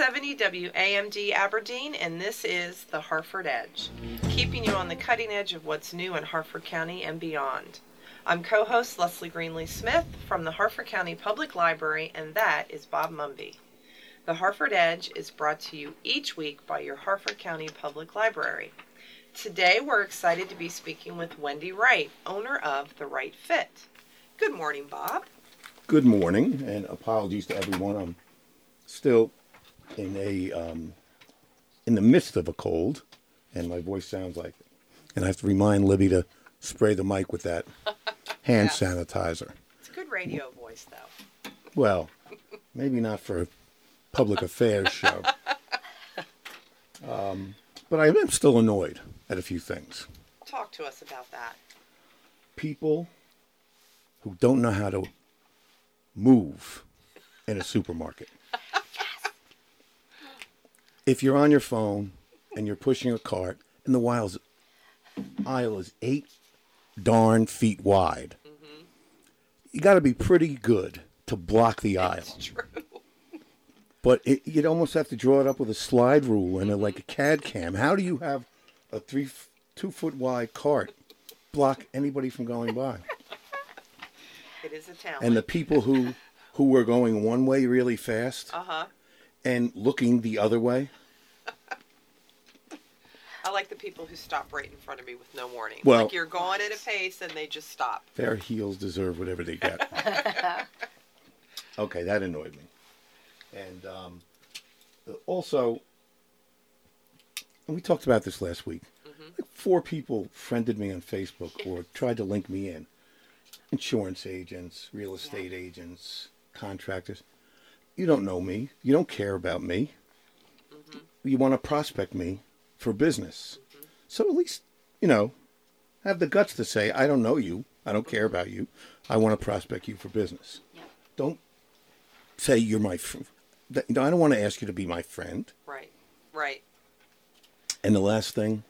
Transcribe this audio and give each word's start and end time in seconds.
970 0.00 0.70
WAMD 0.70 1.32
Aberdeen, 1.32 1.94
and 1.94 2.18
this 2.18 2.42
is 2.42 2.84
the 2.84 3.02
Harford 3.02 3.46
Edge, 3.46 3.90
keeping 4.30 4.64
you 4.64 4.72
on 4.72 4.88
the 4.88 4.96
cutting 4.96 5.28
edge 5.28 5.52
of 5.52 5.66
what's 5.66 5.92
new 5.92 6.16
in 6.16 6.24
Harford 6.24 6.64
County 6.64 7.04
and 7.04 7.20
beyond. 7.20 7.80
I'm 8.24 8.42
co 8.42 8.64
host 8.64 8.98
Leslie 8.98 9.28
Greenly 9.28 9.66
Smith 9.66 10.06
from 10.26 10.44
the 10.44 10.52
Harford 10.52 10.86
County 10.86 11.14
Public 11.14 11.54
Library, 11.54 12.12
and 12.14 12.34
that 12.34 12.64
is 12.70 12.86
Bob 12.86 13.10
Mumby. 13.10 13.56
The 14.24 14.32
Harford 14.32 14.72
Edge 14.72 15.10
is 15.14 15.30
brought 15.30 15.60
to 15.60 15.76
you 15.76 15.92
each 16.02 16.34
week 16.34 16.66
by 16.66 16.80
your 16.80 16.96
Harford 16.96 17.36
County 17.36 17.68
Public 17.68 18.14
Library. 18.14 18.72
Today 19.34 19.80
we're 19.84 20.00
excited 20.00 20.48
to 20.48 20.54
be 20.56 20.70
speaking 20.70 21.18
with 21.18 21.38
Wendy 21.38 21.72
Wright, 21.72 22.10
owner 22.26 22.56
of 22.56 22.96
The 22.96 23.04
Wright 23.04 23.34
Fit. 23.34 23.82
Good 24.38 24.54
morning, 24.54 24.86
Bob. 24.90 25.26
Good 25.86 26.06
morning, 26.06 26.64
and 26.66 26.86
apologies 26.86 27.44
to 27.48 27.56
everyone. 27.58 27.96
I'm 27.96 28.16
still 28.86 29.30
in 29.96 30.16
a 30.16 30.52
um, 30.52 30.94
in 31.86 31.94
the 31.94 32.00
midst 32.00 32.36
of 32.36 32.48
a 32.48 32.52
cold, 32.52 33.02
and 33.54 33.68
my 33.68 33.80
voice 33.80 34.06
sounds 34.06 34.36
like 34.36 34.54
it. 34.60 34.66
And 35.16 35.24
I 35.24 35.28
have 35.28 35.38
to 35.38 35.46
remind 35.46 35.84
Libby 35.86 36.08
to 36.10 36.24
spray 36.60 36.94
the 36.94 37.04
mic 37.04 37.32
with 37.32 37.42
that 37.42 37.66
hand 38.42 38.70
Yes. 38.72 38.80
sanitizer. 38.80 39.52
It's 39.80 39.88
a 39.88 39.92
good 39.92 40.10
radio 40.10 40.50
voice, 40.50 40.86
though. 40.90 41.50
Well, 41.74 42.10
maybe 42.74 43.00
not 43.00 43.20
for 43.20 43.42
a 43.42 43.46
public 44.12 44.42
affairs 44.42 44.88
show. 44.92 45.22
Um, 47.08 47.54
but 47.88 47.98
I 47.98 48.08
am 48.08 48.28
still 48.28 48.58
annoyed 48.58 49.00
at 49.28 49.38
a 49.38 49.42
few 49.42 49.58
things. 49.58 50.06
Talk 50.46 50.70
to 50.72 50.84
us 50.84 51.02
about 51.02 51.30
that. 51.30 51.56
People 52.56 53.08
who 54.20 54.36
don't 54.38 54.60
know 54.60 54.70
how 54.72 54.90
to 54.90 55.04
move 56.14 56.84
in 57.46 57.56
a 57.58 57.64
supermarket. 57.64 58.28
If 61.10 61.24
you're 61.24 61.36
on 61.36 61.50
your 61.50 61.58
phone 61.58 62.12
and 62.56 62.68
you're 62.68 62.76
pushing 62.76 63.12
a 63.12 63.18
cart 63.18 63.58
and 63.84 63.92
the 63.92 63.98
wiles- 63.98 64.38
aisle 65.44 65.80
is 65.80 65.92
eight 66.02 66.26
darn 67.02 67.46
feet 67.46 67.80
wide, 67.80 68.36
you 69.72 69.80
got 69.80 69.94
to 69.94 70.00
be 70.00 70.14
pretty 70.14 70.54
good 70.54 71.00
to 71.26 71.34
block 71.34 71.80
the 71.80 71.98
aisle. 71.98 72.18
It's 72.18 72.36
true. 72.36 72.62
But 74.02 74.22
it, 74.24 74.46
you'd 74.46 74.64
almost 74.64 74.94
have 74.94 75.08
to 75.08 75.16
draw 75.16 75.40
it 75.42 75.46
up 75.46 75.58
with 75.58 75.68
a 75.68 75.74
slide 75.74 76.24
rule 76.24 76.58
and 76.58 76.70
a, 76.70 76.76
like 76.76 76.98
a 76.98 77.02
CAD 77.02 77.42
cam. 77.42 77.74
How 77.74 77.94
do 77.94 78.02
you 78.02 78.16
have 78.18 78.46
a 78.90 78.98
three, 78.98 79.28
two 79.74 79.90
foot 79.90 80.14
wide 80.14 80.54
cart 80.54 80.94
block 81.52 81.84
anybody 81.92 82.30
from 82.30 82.44
going 82.44 82.72
by? 82.72 82.98
It 84.62 84.72
is 84.72 84.88
a 84.88 84.94
talent. 84.94 85.24
And 85.24 85.36
the 85.36 85.42
people 85.42 85.80
who 85.80 86.14
who 86.54 86.64
were 86.64 86.84
going 86.84 87.24
one 87.24 87.46
way 87.46 87.66
really 87.66 87.96
fast 87.96 88.54
uh 88.54 88.62
huh. 88.62 88.86
and 89.44 89.72
looking 89.74 90.20
the 90.20 90.38
other 90.38 90.60
way. 90.60 90.88
I 93.44 93.50
like 93.50 93.68
the 93.68 93.74
people 93.76 94.06
who 94.06 94.16
stop 94.16 94.52
right 94.52 94.70
in 94.70 94.76
front 94.78 95.00
of 95.00 95.06
me 95.06 95.14
with 95.14 95.34
no 95.34 95.46
warning. 95.48 95.78
Well- 95.84 96.04
like 96.04 96.12
you're 96.12 96.26
going 96.26 96.60
at 96.60 96.72
a 96.72 96.78
pace 96.84 97.22
and 97.22 97.30
they 97.32 97.46
just 97.46 97.70
stop. 97.70 98.04
Their 98.16 98.36
heels 98.36 98.76
deserve 98.76 99.18
whatever 99.18 99.42
they 99.42 99.56
get. 99.56 100.66
okay, 101.78 102.02
that 102.02 102.22
annoyed 102.22 102.52
me. 102.52 103.58
And 103.58 103.86
um, 103.86 104.20
also, 105.26 105.80
and 107.66 107.74
we 107.74 107.80
talked 107.80 108.04
about 108.06 108.24
this 108.24 108.40
last 108.42 108.66
week. 108.66 108.82
Like 109.38 109.48
four 109.48 109.80
people 109.80 110.28
friended 110.32 110.78
me 110.78 110.92
on 110.92 111.00
Facebook 111.00 111.66
or 111.66 111.84
tried 111.94 112.16
to 112.18 112.24
link 112.24 112.48
me 112.48 112.68
in. 112.68 112.86
Insurance 113.72 114.26
agents, 114.26 114.88
real 114.92 115.14
estate 115.14 115.52
agents, 115.52 116.28
contractors. 116.52 117.22
You 117.96 118.06
don't 118.06 118.24
know 118.24 118.40
me. 118.40 118.70
You 118.82 118.92
don't 118.92 119.08
care 119.08 119.34
about 119.34 119.62
me. 119.62 119.92
You 121.22 121.38
want 121.38 121.54
to 121.54 121.58
prospect 121.58 122.14
me 122.14 122.40
for 122.80 122.92
business. 122.94 123.58
So 124.08 124.24
at 124.28 124.34
least, 124.34 124.62
you 125.00 125.06
know, 125.06 125.32
have 126.02 126.18
the 126.18 126.26
guts 126.26 126.54
to 126.54 126.64
say, 126.64 126.90
I 126.90 127.06
don't 127.06 127.22
know 127.22 127.36
you. 127.36 127.66
I 127.84 127.92
don't 127.92 128.08
care 128.08 128.24
about 128.24 128.48
you. 128.50 128.66
I 129.08 129.18
want 129.18 129.38
to 129.38 129.44
prospect 129.44 129.86
you 129.86 129.96
for 129.96 130.08
business. 130.08 130.60
Yep. 130.74 130.84
Don't 131.16 131.38
say 132.38 132.56
you're 132.56 132.80
my 132.80 132.96
friend. 132.96 133.26
I 133.76 133.82
don't 133.92 134.18
want 134.18 134.32
to 134.32 134.42
ask 134.42 134.60
you 134.62 134.66
to 134.66 134.72
be 134.72 134.86
my 134.86 135.02
friend. 135.02 135.52
Right. 135.66 135.92
Right. 136.32 136.62
And 137.84 137.94
the 137.94 138.00
last 138.00 138.34
thing, 138.34 138.64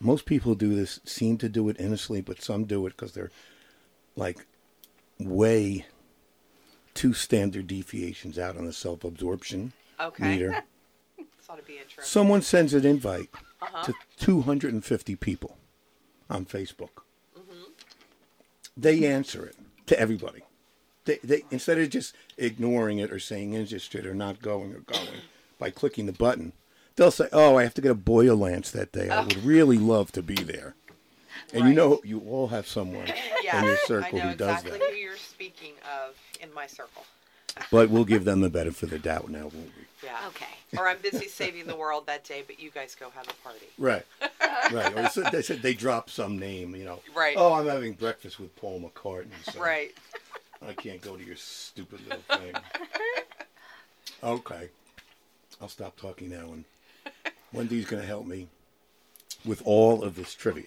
most 0.00 0.26
people 0.26 0.54
do 0.56 0.74
this, 0.74 0.98
seem 1.04 1.38
to 1.38 1.48
do 1.48 1.68
it 1.68 1.78
innocently, 1.78 2.20
but 2.20 2.42
some 2.42 2.64
do 2.64 2.84
it 2.86 2.90
because 2.96 3.12
they're 3.12 3.30
like 4.16 4.44
way 5.18 5.86
two 6.94 7.12
standard 7.14 7.68
deviations 7.68 8.38
out 8.38 8.56
on 8.56 8.66
the 8.66 8.72
self 8.72 9.04
absorption 9.04 9.72
Okay. 10.00 10.24
meter. 10.28 10.64
Ought 11.52 11.56
to 11.56 11.62
be 11.64 11.74
interesting. 11.74 12.04
Someone 12.04 12.40
sends 12.40 12.72
an 12.72 12.86
invite 12.86 13.28
Uh-huh. 13.60 13.84
to 13.84 13.94
250 14.18 15.16
people 15.16 15.58
on 16.30 16.46
Facebook. 16.46 17.02
They 18.74 19.04
answer 19.04 19.44
it 19.44 19.56
to 19.86 19.98
everybody. 20.00 20.40
They, 21.04 21.18
they 21.22 21.42
instead 21.50 21.78
of 21.78 21.90
just 21.90 22.14
ignoring 22.38 22.98
it 22.98 23.12
or 23.12 23.18
saying 23.18 23.52
interested 23.52 24.06
or 24.06 24.14
not 24.14 24.40
going 24.40 24.72
or 24.72 24.80
going 24.80 25.08
by 25.58 25.68
clicking 25.70 26.06
the 26.06 26.12
button, 26.12 26.54
they'll 26.96 27.10
say, 27.10 27.28
"Oh, 27.32 27.56
I 27.58 27.64
have 27.64 27.74
to 27.74 27.82
get 27.82 27.90
a 27.90 27.94
boil 27.94 28.36
lance 28.36 28.70
that 28.70 28.92
day. 28.92 29.10
I 29.10 29.22
would 29.22 29.44
really 29.44 29.76
love 29.76 30.10
to 30.12 30.22
be 30.22 30.36
there." 30.36 30.74
And 31.52 31.68
you 31.68 31.74
know, 31.74 32.00
you 32.02 32.20
all 32.20 32.48
have 32.48 32.66
someone 32.66 33.08
yeah, 33.44 33.58
in 33.60 33.64
your 33.66 33.76
circle 33.86 34.20
who 34.20 34.34
does 34.34 34.60
exactly 34.62 34.78
that. 34.78 34.90
who 34.90 34.96
you're 34.96 35.16
speaking 35.18 35.72
of 35.84 36.16
in 36.40 36.52
my 36.54 36.66
circle. 36.66 37.04
But 37.70 37.90
we'll 37.90 38.06
give 38.06 38.24
them 38.24 38.40
the 38.40 38.48
benefit 38.48 38.84
of 38.84 38.90
the 38.90 38.98
doubt 38.98 39.28
now, 39.28 39.42
won't 39.42 39.54
we? 39.76 39.81
Yeah. 40.02 40.18
Okay. 40.28 40.46
Or 40.78 40.88
I'm 40.88 40.98
busy 40.98 41.28
saving 41.28 41.66
the 41.66 41.76
world 41.76 42.06
that 42.06 42.24
day, 42.24 42.42
but 42.46 42.58
you 42.60 42.70
guys 42.70 42.94
go 42.94 43.10
have 43.10 43.26
a 43.28 43.34
party. 43.44 43.66
Right, 43.78 44.04
right. 44.72 44.96
Or 44.98 45.08
so- 45.08 45.22
they 45.30 45.42
said 45.42 45.62
they 45.62 45.74
dropped 45.74 46.10
some 46.10 46.38
name, 46.38 46.74
you 46.74 46.84
know. 46.84 47.00
Right. 47.14 47.36
Oh, 47.38 47.52
I'm 47.54 47.66
having 47.66 47.92
breakfast 47.92 48.40
with 48.40 48.54
Paul 48.56 48.80
McCartney. 48.80 49.28
So 49.52 49.60
Right. 49.60 49.92
I 50.66 50.72
can't 50.74 51.00
go 51.00 51.16
to 51.16 51.24
your 51.24 51.36
stupid 51.36 52.00
little 52.08 52.22
thing. 52.38 52.54
okay, 54.22 54.68
I'll 55.60 55.68
stop 55.68 55.96
talking 55.96 56.30
now, 56.30 56.52
and 56.52 56.64
Wendy's 57.52 57.86
going 57.86 58.00
to 58.02 58.06
help 58.06 58.26
me 58.26 58.48
with 59.44 59.62
all 59.64 60.02
of 60.04 60.14
this 60.14 60.34
trivia. 60.34 60.66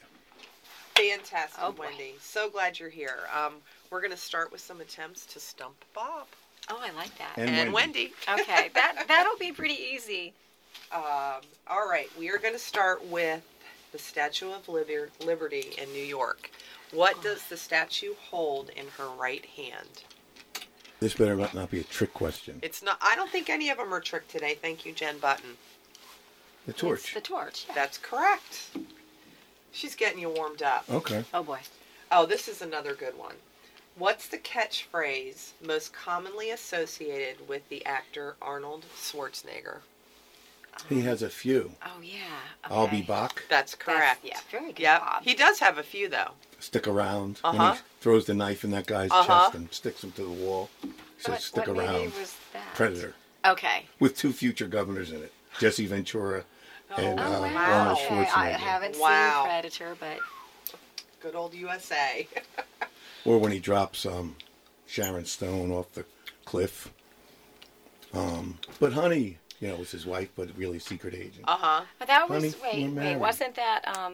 Fantastic, 0.95 1.59
Oh. 1.61 1.71
Wendy. 1.77 2.15
So 2.21 2.49
glad 2.49 2.79
you're 2.79 2.89
here. 2.89 3.19
Um, 3.33 3.55
we're 3.89 4.01
going 4.01 4.11
to 4.11 4.17
start 4.17 4.51
with 4.51 4.61
some 4.61 4.81
attempts 4.81 5.25
to 5.27 5.39
stump 5.39 5.75
Bob 5.93 6.27
Oh, 6.69 6.79
I 6.81 6.91
like 6.91 7.15
that. 7.17 7.33
And 7.37 7.49
and, 7.49 7.73
Wendy. 7.73 8.11
Wendy. 8.27 8.41
okay, 8.43 8.69
that 8.73 9.05
that'll 9.07 9.37
be 9.37 9.51
pretty 9.51 9.75
easy. 9.75 10.33
Um, 10.91 11.41
all 11.67 11.87
right, 11.89 12.09
we 12.17 12.29
are 12.29 12.37
going 12.37 12.53
to 12.53 12.59
start 12.59 13.05
with 13.07 13.41
the 13.91 13.97
Statue 13.99 14.51
of 14.51 14.67
Liber- 14.67 15.09
Liberty 15.23 15.73
in 15.81 15.89
New 15.91 16.03
York. 16.03 16.49
What 16.91 17.21
does 17.23 17.43
the 17.47 17.57
statue 17.57 18.13
hold 18.29 18.69
in 18.69 18.85
her 18.97 19.07
right 19.09 19.45
hand? 19.45 20.03
This 20.99 21.13
better 21.13 21.35
not 21.35 21.53
not 21.53 21.69
be 21.71 21.79
a 21.79 21.83
trick 21.83 22.13
question. 22.13 22.59
It's 22.61 22.81
not. 22.81 22.97
I 23.01 23.15
don't 23.15 23.29
think 23.29 23.49
any 23.49 23.69
of 23.69 23.77
them 23.77 23.93
are 23.93 23.99
tricked 23.99 24.31
today. 24.31 24.55
Thank 24.59 24.85
you, 24.85 24.93
Jen 24.93 25.17
Button. 25.19 25.51
The 26.65 26.71
It's 26.71 26.79
torch. 26.81 27.13
the 27.13 27.21
torch. 27.21 27.65
yeah. 27.67 27.75
That's 27.75 27.97
correct. 27.97 28.69
She's 29.71 29.93
getting 29.95 30.19
you 30.19 30.29
warmed 30.29 30.63
up. 30.63 30.85
Okay. 30.89 31.23
Oh 31.33 31.43
boy. 31.43 31.59
Oh, 32.11 32.25
this 32.25 32.47
is 32.47 32.61
another 32.61 32.93
good 32.95 33.17
one. 33.17 33.35
What's 33.97 34.27
the 34.27 34.37
catchphrase 34.37 35.51
most 35.65 35.93
commonly 35.93 36.49
associated 36.51 37.47
with 37.47 37.67
the 37.69 37.85
actor 37.85 38.35
Arnold 38.41 38.85
Schwarzenegger? 38.95 39.79
He 40.89 41.01
has 41.01 41.21
a 41.21 41.29
few. 41.29 41.71
Oh 41.85 42.01
yeah. 42.03 42.19
I'll 42.65 42.87
be 42.87 42.97
okay. 42.97 43.05
back. 43.05 43.43
That's 43.49 43.73
correct. 43.75 44.19
yeah, 44.25 44.39
very 44.51 44.73
good, 44.73 44.79
Yep. 44.81 44.99
Bob. 45.01 45.23
He 45.23 45.33
does 45.33 45.59
have 45.59 45.77
a 45.77 45.83
few 45.83 46.09
though. 46.09 46.31
Stick 46.59 46.87
around. 46.87 47.39
When 47.41 47.61
Uh-huh. 47.61 47.73
he 47.75 47.79
throws 48.01 48.25
the 48.25 48.33
knife 48.33 48.65
in 48.65 48.71
that 48.71 48.85
guy's 48.85 49.11
Uh-huh. 49.11 49.45
chest 49.45 49.55
and 49.55 49.73
sticks 49.73 50.03
him 50.03 50.11
to 50.13 50.23
the 50.23 50.29
wall. 50.29 50.69
So 51.17 51.31
What, 51.31 51.41
stick 51.41 51.67
what 51.67 51.77
around. 51.77 51.93
movie 51.93 52.19
was 52.19 52.35
that? 52.51 52.75
Predator. 52.75 53.15
Okay. 53.45 53.85
With 53.99 54.17
two 54.17 54.33
future 54.33 54.67
governors 54.67 55.11
in 55.11 55.23
it. 55.23 55.31
Jesse 55.57 55.85
Ventura 55.85 56.43
and 56.97 57.19
Oh, 57.19 57.23
uh, 57.23 57.37
Oh, 57.37 57.41
wow. 57.43 57.71
Arnold 57.71 57.97
Okay, 57.99 58.27
I 58.35 58.49
haven't 58.49 58.97
Wow. 58.99 59.43
seen 59.43 59.49
Predator, 59.49 59.95
but 59.97 60.19
Good 61.21 61.35
old 61.35 61.53
USA. 61.55 62.27
Or 63.25 63.37
when 63.39 63.51
he 63.51 63.59
drops 63.59 64.05
um, 64.05 64.35
Sharon 64.87 65.25
Stone 65.25 65.71
off 65.71 65.91
the 65.93 66.05
cliff. 66.45 66.91
Um, 68.13 68.59
but 68.79 68.93
honey, 68.93 69.39
you 69.59 69.67
know, 69.67 69.75
was 69.77 69.91
his 69.91 70.05
wife, 70.05 70.29
but 70.35 70.49
really 70.57 70.79
secret 70.79 71.13
agent. 71.13 71.43
Uh 71.47 71.57
huh. 71.57 71.81
but 71.99 72.07
that 72.07 72.29
was 72.29 72.55
Honey, 72.61 72.85
wait, 72.87 72.93
wait, 72.93 73.15
wasn't 73.17 73.55
that 73.55 73.81
um? 73.97 74.13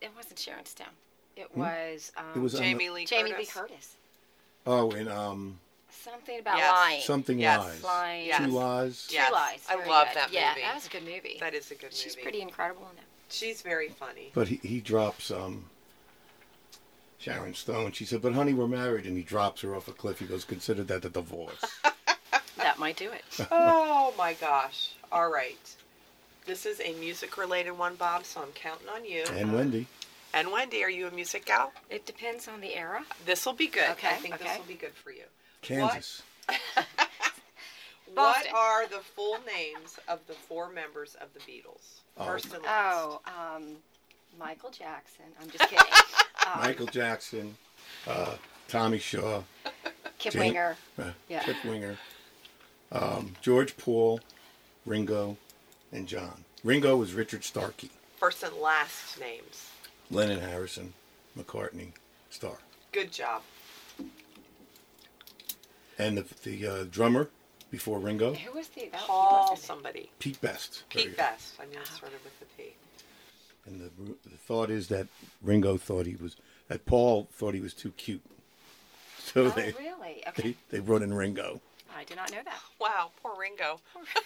It 0.00 0.10
wasn't 0.14 0.38
Sharon 0.38 0.64
Stone. 0.66 0.86
It 1.36 1.48
was 1.56 2.12
um. 2.16 2.24
Hmm? 2.32 2.38
It 2.38 2.42
was 2.42 2.54
on 2.54 2.62
Jamie 2.62 2.90
Lee 2.90 3.06
Jamie 3.06 3.30
Curtis. 3.30 3.54
Lee 3.56 3.60
Curtis. 3.60 3.96
Oh, 4.66 4.90
and 4.92 5.08
um, 5.08 5.58
Something 5.90 6.38
about 6.40 6.58
Yes. 6.58 6.72
lying. 6.72 7.00
something 7.02 7.38
Yes. 7.38 7.58
lies. 7.60 7.82
Lying. 7.84 8.26
Yes. 8.26 8.38
Two 8.44 8.50
lies. 8.50 9.06
True 9.08 9.14
Yes. 9.16 9.32
Lies. 9.32 9.60
I 9.68 9.76
Very 9.76 9.88
love 9.88 10.08
good. 10.08 10.16
that 10.16 10.32
Yeah, 10.32 10.48
movie. 10.50 10.60
that 10.62 10.74
was 10.74 10.86
a 10.86 10.90
good 10.90 11.04
movie. 11.04 11.36
That 11.40 11.54
is 11.54 11.70
a 11.70 11.74
good 11.74 11.92
She's 11.92 12.04
movie. 12.04 12.14
She's 12.16 12.22
pretty 12.22 12.40
incredible 12.40 12.86
in 12.90 12.96
that. 12.96 13.04
She's 13.30 13.62
very 13.62 13.88
funny. 13.88 14.30
But 14.34 14.48
he, 14.48 14.56
he 14.62 14.80
drops 14.80 15.30
um, 15.30 15.64
Sharon 17.18 17.54
Stone. 17.54 17.92
She 17.92 18.04
said, 18.04 18.22
"But 18.22 18.32
honey, 18.34 18.54
we're 18.54 18.66
married," 18.68 19.06
and 19.06 19.16
he 19.16 19.22
drops 19.22 19.60
her 19.62 19.74
off 19.74 19.88
a 19.88 19.92
cliff. 19.92 20.18
He 20.20 20.26
goes, 20.26 20.44
"Consider 20.44 20.84
that 20.84 21.04
a 21.04 21.08
divorce." 21.10 21.64
That 22.56 22.76
might 22.80 22.96
do 22.96 23.10
it. 23.12 23.24
oh 23.52 24.12
my 24.18 24.34
gosh. 24.34 24.90
All 25.12 25.30
right. 25.30 25.56
This 26.44 26.66
is 26.66 26.80
a 26.80 26.92
music 26.94 27.36
related 27.38 27.70
one, 27.72 27.94
Bob, 27.94 28.24
so 28.24 28.40
I'm 28.42 28.50
counting 28.52 28.88
on 28.88 29.04
you. 29.04 29.22
And 29.32 29.54
Wendy. 29.54 29.86
And 30.34 30.50
Wendy, 30.50 30.82
are 30.82 30.90
you 30.90 31.06
a 31.06 31.10
music 31.12 31.46
gal? 31.46 31.72
It 31.88 32.04
depends 32.04 32.48
on 32.48 32.60
the 32.60 32.74
era. 32.74 33.04
This 33.26 33.46
will 33.46 33.52
be 33.52 33.68
good. 33.68 33.88
Okay. 33.90 34.08
I 34.08 34.12
Okay, 34.14 34.20
think 34.22 34.38
this 34.38 34.58
will 34.58 34.64
be 34.64 34.74
good 34.74 34.92
for 34.94 35.12
you. 35.12 35.22
Kansas. 35.62 36.22
What 38.14 38.14
Boston. 38.14 38.52
are 38.56 38.88
the 38.88 39.00
full 39.14 39.36
names 39.46 39.98
of 40.08 40.18
the 40.26 40.32
four 40.32 40.68
members 40.70 41.14
of 41.20 41.28
the 41.34 41.40
Beatles? 41.40 42.00
Oh. 42.16 42.24
First 42.24 42.52
and 42.54 42.62
last. 42.64 42.96
Oh, 42.96 43.20
um, 43.56 43.76
Michael 44.38 44.70
Jackson. 44.70 45.26
I'm 45.40 45.48
just 45.50 45.64
kidding. 45.70 45.84
Um, 46.54 46.60
Michael 46.60 46.86
Jackson, 46.86 47.56
uh, 48.06 48.36
Tommy 48.68 48.98
Shaw, 48.98 49.42
Kip 50.18 50.32
Jane- 50.32 50.40
Winger. 50.42 50.76
uh, 50.98 51.10
Yeah. 51.28 51.42
Kip 51.42 51.56
Winger, 51.64 51.96
um, 52.92 53.34
George 53.42 53.76
Paul, 53.76 54.20
Ringo, 54.86 55.36
and 55.92 56.06
John. 56.06 56.44
Ringo 56.64 56.96
was 56.96 57.12
Richard 57.14 57.44
Starkey. 57.44 57.90
First 58.18 58.42
and 58.42 58.54
last 58.56 59.18
names. 59.20 59.70
Lennon 60.10 60.40
Harrison, 60.40 60.94
McCartney, 61.38 61.92
Starr. 62.30 62.58
Good 62.92 63.12
job. 63.12 63.42
And 65.98 66.16
the, 66.18 66.24
the 66.48 66.66
uh, 66.66 66.84
drummer 66.90 67.28
before 67.70 67.98
Ringo, 67.98 68.32
Who 68.34 68.52
was 68.52 68.68
the 68.68 68.88
that 68.92 69.00
Paul 69.00 69.48
was 69.50 69.60
somebody. 69.62 70.10
Pete 70.18 70.40
Best. 70.40 70.84
Pete. 70.88 71.16
Best. 71.16 71.54
I 71.60 71.66
knew 71.66 71.78
it 71.78 71.86
started 71.86 72.18
with 72.24 72.38
the 72.40 72.46
P. 72.56 72.74
And 73.68 73.80
the, 73.80 73.90
the 74.28 74.36
thought 74.36 74.70
is 74.70 74.88
that 74.88 75.06
Ringo 75.42 75.76
thought 75.76 76.06
he 76.06 76.16
was, 76.16 76.36
that 76.68 76.86
Paul 76.86 77.28
thought 77.32 77.54
he 77.54 77.60
was 77.60 77.74
too 77.74 77.90
cute. 77.92 78.22
So 79.22 79.44
Oh, 79.46 79.48
they, 79.50 79.72
really? 79.78 80.22
they, 80.24 80.28
Okay. 80.28 80.54
they 80.70 80.78
brought 80.80 81.02
in 81.02 81.12
Ringo. 81.12 81.60
I 81.94 82.04
did 82.04 82.16
not 82.16 82.30
know 82.32 82.38
that. 82.44 82.58
Wow, 82.80 83.10
poor 83.22 83.32
Ringo. 83.38 83.80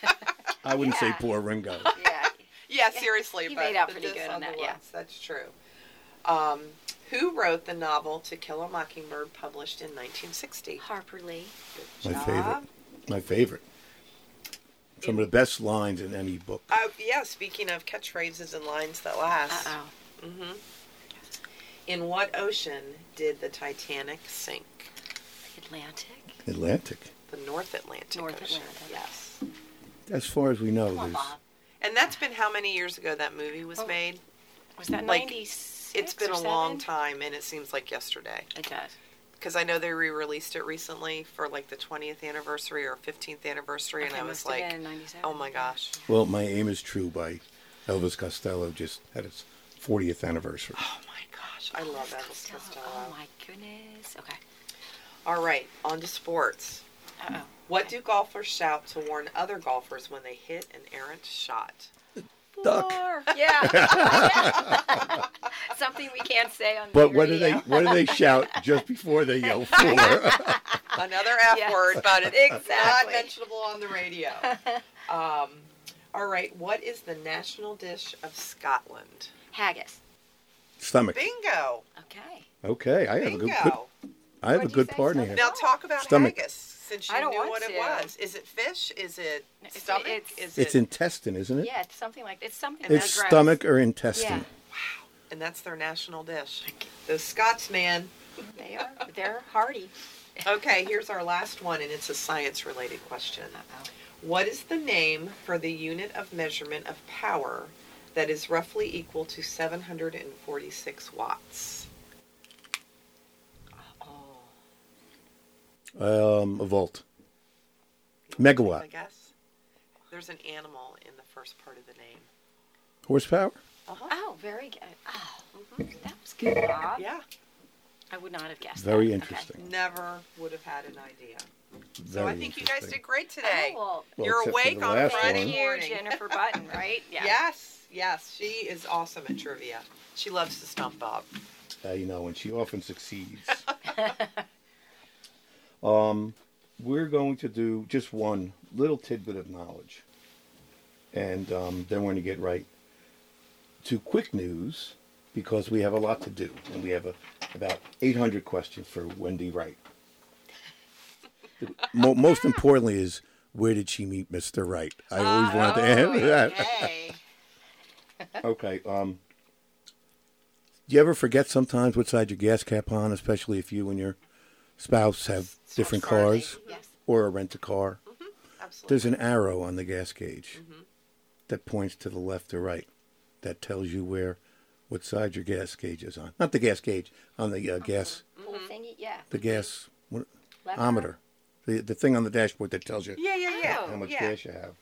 I 0.64 0.74
wouldn't 0.74 0.96
say 0.96 1.12
poor 1.18 1.40
Ringo. 1.40 1.78
Yeah. 2.04 2.28
Yeah, 2.68 2.88
seriously, 2.90 3.48
he 3.48 3.54
but 3.54 3.64
made 3.64 3.76
out 3.76 3.90
pretty 3.90 4.10
good 4.12 4.30
on 4.30 4.40
that, 4.40 4.54
yeah. 4.58 4.76
That's 4.92 5.18
true. 5.20 5.48
Um, 6.24 6.60
who 7.10 7.38
wrote 7.38 7.66
the 7.66 7.74
novel 7.74 8.20
To 8.20 8.36
Kill 8.36 8.62
a 8.62 8.68
Mockingbird, 8.68 9.34
published 9.34 9.82
in 9.82 9.88
1960? 9.88 10.76
Harper 10.76 11.20
Lee. 11.20 11.44
Good 12.02 12.14
My 12.14 12.18
favorite. 12.24 12.62
My 13.10 13.20
favorite. 13.20 13.60
Some 15.02 15.18
of 15.18 15.24
the 15.24 15.30
best 15.36 15.60
lines 15.60 16.00
in 16.00 16.14
any 16.14 16.38
book. 16.38 16.62
Uh, 16.70 16.76
yeah, 16.98 17.24
speaking 17.24 17.70
of 17.70 17.84
catchphrases 17.84 18.54
and 18.54 18.64
lines 18.64 19.00
that 19.00 19.18
last. 19.18 19.66
Uh 19.66 19.70
oh. 20.22 20.28
hmm 20.28 20.52
In 21.88 22.04
what 22.06 22.30
ocean 22.38 22.82
did 23.16 23.40
the 23.40 23.48
Titanic 23.48 24.20
sink? 24.28 24.90
Atlantic. 25.58 26.06
Atlantic. 26.46 26.98
The 27.32 27.36
North 27.38 27.74
Atlantic 27.74 28.16
North 28.20 28.40
Ocean. 28.42 28.62
Atlantic. 28.62 28.88
Yes. 28.92 29.44
As 30.10 30.24
far 30.26 30.52
as 30.52 30.60
we 30.60 30.70
know, 30.70 30.88
Come 30.88 30.98
on, 30.98 31.12
there's 31.12 31.24
And 31.82 31.96
that's 31.96 32.14
been 32.16 32.32
how 32.32 32.52
many 32.52 32.72
years 32.74 32.96
ago 32.98 33.16
that 33.16 33.36
movie 33.36 33.64
was 33.64 33.80
Oh, 33.80 33.86
made? 33.86 34.20
Was 34.78 34.86
that 34.88 35.04
like, 35.06 35.22
96? 35.24 35.92
It's 35.94 36.14
been 36.14 36.30
or 36.30 36.34
a 36.34 36.38
long 36.38 36.78
time, 36.78 37.22
and 37.22 37.34
it 37.34 37.42
seems 37.42 37.72
like 37.72 37.90
yesterday. 37.90 38.44
It 38.56 38.68
does. 38.68 38.90
Because 39.42 39.56
I 39.56 39.64
know 39.64 39.80
they 39.80 39.90
re-released 39.92 40.54
it 40.54 40.64
recently 40.64 41.24
for 41.24 41.48
like 41.48 41.66
the 41.66 41.74
20th 41.74 42.22
anniversary 42.22 42.86
or 42.86 42.96
15th 43.04 43.44
anniversary, 43.44 44.04
and 44.04 44.12
Okay, 44.12 44.20
I 44.20 44.24
was 44.24 44.46
like, 44.46 44.72
oh 45.24 45.34
my 45.34 45.50
gosh. 45.50 45.90
well, 46.06 46.26
my 46.26 46.42
aim 46.42 46.68
is 46.68 46.80
true 46.80 47.08
by 47.08 47.40
Elvis 47.88 48.16
Costello 48.16 48.70
just 48.70 49.00
had 49.14 49.24
its 49.24 49.44
40th 49.80 50.22
anniversary. 50.22 50.76
Oh 50.78 50.98
my 51.08 51.24
gosh, 51.32 51.72
I 51.74 51.82
love 51.82 52.08
Elvis 52.16 52.52
Costello. 52.52 52.60
Costello. 52.60 52.86
Oh 52.86 53.10
my 53.10 53.26
goodness. 53.44 54.14
Okay. 54.16 54.36
All 55.26 55.42
right, 55.42 55.66
on 55.84 55.98
to 56.00 56.06
sports. 56.06 56.84
Uh 57.20 57.38
oh. 57.38 57.42
What 57.66 57.88
do 57.88 58.00
golfers 58.00 58.46
shout 58.46 58.86
to 58.88 59.00
warn 59.00 59.28
other 59.34 59.58
golfers 59.58 60.08
when 60.08 60.22
they 60.22 60.34
hit 60.34 60.68
an 60.72 60.82
errant 60.96 61.24
shot? 61.24 61.88
Duck. 62.64 62.92
Yeah. 63.36 65.22
Something 65.76 66.08
we 66.12 66.20
can't 66.20 66.52
say 66.52 66.76
on 66.76 66.88
But 66.92 67.12
the 67.12 67.18
what 67.18 67.26
do 67.28 67.38
they 67.38 67.52
radio. 67.54 67.62
what 67.66 67.80
do 67.86 67.92
they 67.94 68.06
shout 68.06 68.48
just 68.62 68.86
before 68.86 69.24
they 69.24 69.38
yell 69.38 69.64
four? 69.64 69.90
Another 70.98 71.36
F 71.50 71.56
Yes. 71.58 71.72
word, 71.72 71.96
but 72.04 72.22
it's 72.24 72.68
not 72.68 73.10
mentionable 73.10 73.56
on 73.68 73.80
the 73.80 73.88
radio. 73.88 74.30
Um, 75.10 75.50
all 76.14 76.26
right, 76.28 76.54
what 76.56 76.82
is 76.82 77.00
the 77.00 77.16
national 77.16 77.74
dish 77.74 78.14
of 78.22 78.34
Scotland? 78.36 79.28
Haggis. 79.50 79.98
Stomach. 80.78 81.16
Bingo. 81.16 81.82
Okay. 81.98 82.44
Okay, 82.64 83.08
I 83.08 83.18
have 83.18 83.34
a 83.34 83.36
good, 83.38 83.50
good 83.62 83.72
I 84.42 84.52
have 84.52 84.60
a 84.60 84.64
What'd 84.64 84.70
you 84.70 84.74
good 84.76 84.88
partner 84.88 85.24
here. 85.26 85.34
Now 85.34 85.50
talk 85.50 85.82
about 85.84 86.02
Stomach. 86.02 86.36
haggis 86.38 86.81
since 86.92 87.08
you 87.08 87.14
I 87.16 87.20
don't 87.20 87.30
knew 87.30 87.38
want 87.38 87.50
what 87.50 87.62
it 87.62 87.78
was. 87.78 88.16
Is 88.16 88.34
it 88.34 88.46
fish? 88.46 88.92
Is 88.96 89.18
it 89.18 89.44
No, 89.62 89.68
it's- 89.68 89.82
stomach? 89.82 90.06
it's- 90.08 90.32
is 90.38 90.58
It's 90.58 90.74
it? 90.74 90.78
intestine, 90.78 91.36
isn't 91.36 91.60
it? 91.60 91.66
Yeah, 91.66 91.80
it's 91.80 91.96
something 91.96 92.22
like 92.22 92.38
it's 92.42 92.56
something. 92.56 92.84
And 92.84 92.94
It's 92.94 93.04
that's 93.06 93.16
gross. 93.16 93.28
stomach 93.28 93.64
or 93.64 93.78
intestine. 93.78 94.40
Wow. 94.70 94.76
And 95.30 95.40
that's 95.40 95.62
their 95.62 95.76
national 95.76 96.22
dish. 96.24 96.62
Those 97.06 97.24
Scots, 97.24 97.70
man. 97.70 98.10
They 98.58 98.76
are. 98.76 98.90
They're 99.14 99.42
hardy. 99.52 99.88
Okay, 100.46 100.84
here's 100.84 101.08
our 101.10 101.22
last 101.22 101.62
one, 101.62 101.80
and 101.82 101.90
it's 101.90 102.08
a 102.10 102.14
science-related 102.14 103.06
question. 103.08 103.44
What 104.22 104.46
is 104.46 104.62
the 104.64 104.76
name 104.76 105.28
for 105.44 105.58
the 105.58 105.72
unit 105.72 106.14
of 106.14 106.32
measurement 106.32 106.86
of 106.86 107.04
power 107.06 107.66
that 108.14 108.28
is 108.30 108.48
roughly 108.50 108.94
equal 108.94 109.24
to 109.26 109.42
746 109.42 111.12
watts? 111.12 111.86
Oh. 114.00 114.38
Um, 116.00 116.60
a 116.60 116.64
volt. 116.64 117.02
Megawatt. 118.38 118.82
I 118.82 118.86
guess. 118.86 119.32
There's 120.10 120.28
an 120.28 120.38
animal 120.54 120.96
in 121.06 121.12
the 121.16 121.22
first 121.34 121.56
part 121.64 121.78
of 121.78 121.86
the 121.86 121.92
name. 121.94 122.18
Horsepower? 123.06 123.52
Uh-huh. 123.88 124.06
Oh, 124.10 124.36
very 124.40 124.68
good. 124.70 124.82
Oh, 125.08 125.84
that 126.04 126.12
was 126.22 126.32
good, 126.38 126.54
Bob. 126.68 127.00
Yeah, 127.00 127.20
I 128.12 128.18
would 128.18 128.32
not 128.32 128.42
have 128.42 128.60
guessed. 128.60 128.84
Very 128.84 129.08
that. 129.08 129.14
interesting. 129.14 129.68
never 129.70 130.18
would 130.38 130.52
have 130.52 130.62
had 130.62 130.84
an 130.84 130.96
idea. 130.98 131.36
So 132.10 132.26
I 132.26 132.36
think 132.36 132.58
you 132.58 132.64
guys 132.66 132.86
did 132.86 133.02
great 133.02 133.30
today. 133.30 133.74
Oh, 133.74 133.78
well, 133.78 134.04
Well, 134.18 134.26
You're 134.26 134.48
awake 134.50 134.82
on 134.82 135.10
Friday 135.10 135.10
one. 135.10 135.32
thank 135.34 135.54
you, 135.54 135.60
morning. 135.60 135.88
Jennifer 135.88 136.28
Button, 136.28 136.68
right? 136.74 137.02
Yeah. 137.10 137.24
Yes, 137.24 137.78
yes, 137.90 138.34
she 138.36 138.44
is 138.66 138.86
awesome 138.86 139.24
at 139.28 139.38
trivia. 139.38 139.80
She 140.14 140.30
loves 140.30 140.60
to 140.60 140.66
stump 140.66 140.98
Bob. 140.98 141.24
Uh, 141.84 141.92
you 141.92 142.06
know, 142.06 142.26
and 142.28 142.36
she 142.36 142.52
often 142.52 142.82
succeeds. 142.82 143.40
um, 145.82 146.34
we're 146.82 147.06
going 147.06 147.36
to 147.36 147.48
do 147.48 147.86
just 147.88 148.12
one 148.12 148.52
little 148.74 148.96
tidbit 148.96 149.36
of 149.36 149.50
knowledge, 149.50 150.02
and 151.12 151.52
um, 151.52 151.86
then 151.88 152.00
we're 152.02 152.12
going 152.12 152.16
to 152.16 152.22
get 152.22 152.38
right 152.38 152.66
to 153.84 153.98
quick 153.98 154.32
news 154.32 154.94
because 155.34 155.70
we 155.70 155.80
have 155.80 155.92
a 155.92 155.98
lot 155.98 156.20
to 156.22 156.30
do, 156.30 156.50
and 156.72 156.82
we 156.82 156.90
have 156.90 157.06
a, 157.06 157.14
about 157.54 157.78
800 158.00 158.44
questions 158.44 158.86
for 158.86 159.06
Wendy 159.16 159.50
Wright. 159.50 159.76
Most 161.94 162.44
importantly 162.44 163.00
is 163.00 163.20
where 163.52 163.74
did 163.74 163.88
she 163.88 164.06
meet 164.06 164.32
Mr. 164.32 164.66
Wright? 164.66 164.94
I 165.10 165.18
always 165.18 165.54
wanted 165.54 165.74
to 165.74 165.82
answer 165.82 166.26
that. 166.26 166.52
Okay. 166.52 167.14
Okay. 168.44 168.80
Um, 168.86 169.18
do 170.88 170.94
you 170.94 171.00
ever 171.00 171.14
forget 171.14 171.48
sometimes 171.48 171.96
what 171.96 172.08
side 172.08 172.30
your 172.30 172.36
gas 172.36 172.62
cap 172.62 172.90
on, 172.92 173.12
especially 173.12 173.58
if 173.58 173.72
you 173.72 173.88
and 173.90 173.98
your 173.98 174.16
spouse 174.82 175.26
have 175.26 175.54
different 175.76 176.02
cars 176.04 176.58
Yes. 176.68 176.88
or 177.06 177.24
a 177.24 177.30
rent 177.30 177.54
a 177.54 177.58
car? 177.58 178.00
Absolutely. 178.60 178.88
There's 178.88 179.04
an 179.04 179.14
arrow 179.20 179.62
on 179.62 179.76
the 179.76 179.84
gas 179.84 180.12
gauge 180.12 180.60
that 181.48 181.64
points 181.66 181.94
to 181.96 182.08
the 182.08 182.18
left 182.18 182.52
or 182.52 182.60
right 182.60 182.88
that 183.42 183.62
tells 183.62 183.88
you 183.88 184.04
where 184.04 184.38
what 184.88 185.04
side 185.04 185.36
your 185.36 185.44
gas 185.44 185.74
gauge 185.76 186.02
is 186.02 186.18
on. 186.18 186.32
Not 186.38 186.52
the 186.52 186.58
gas 186.58 186.80
gauge, 186.80 187.12
on 187.38 187.50
the 187.50 187.70
uh, 187.70 187.78
gas 187.78 188.22
Little 188.36 188.54
thingy, 188.68 188.94
yeah. 188.98 189.18
the 189.30 189.38
gas 189.38 189.88
what, 190.10 190.26
ometer. 190.76 191.18
The 191.66 191.80
the 191.80 191.94
thing 191.94 192.16
on 192.16 192.24
the 192.24 192.30
dashboard 192.30 192.70
that 192.72 192.84
tells 192.84 193.06
you 193.06 193.14
Yeah, 193.18 193.36
yeah, 193.36 193.60
yeah. 193.62 193.86
How 193.86 193.96
much 193.96 194.10
yeah. 194.10 194.30
gas 194.30 194.44
you 194.44 194.52
have. 194.52 194.74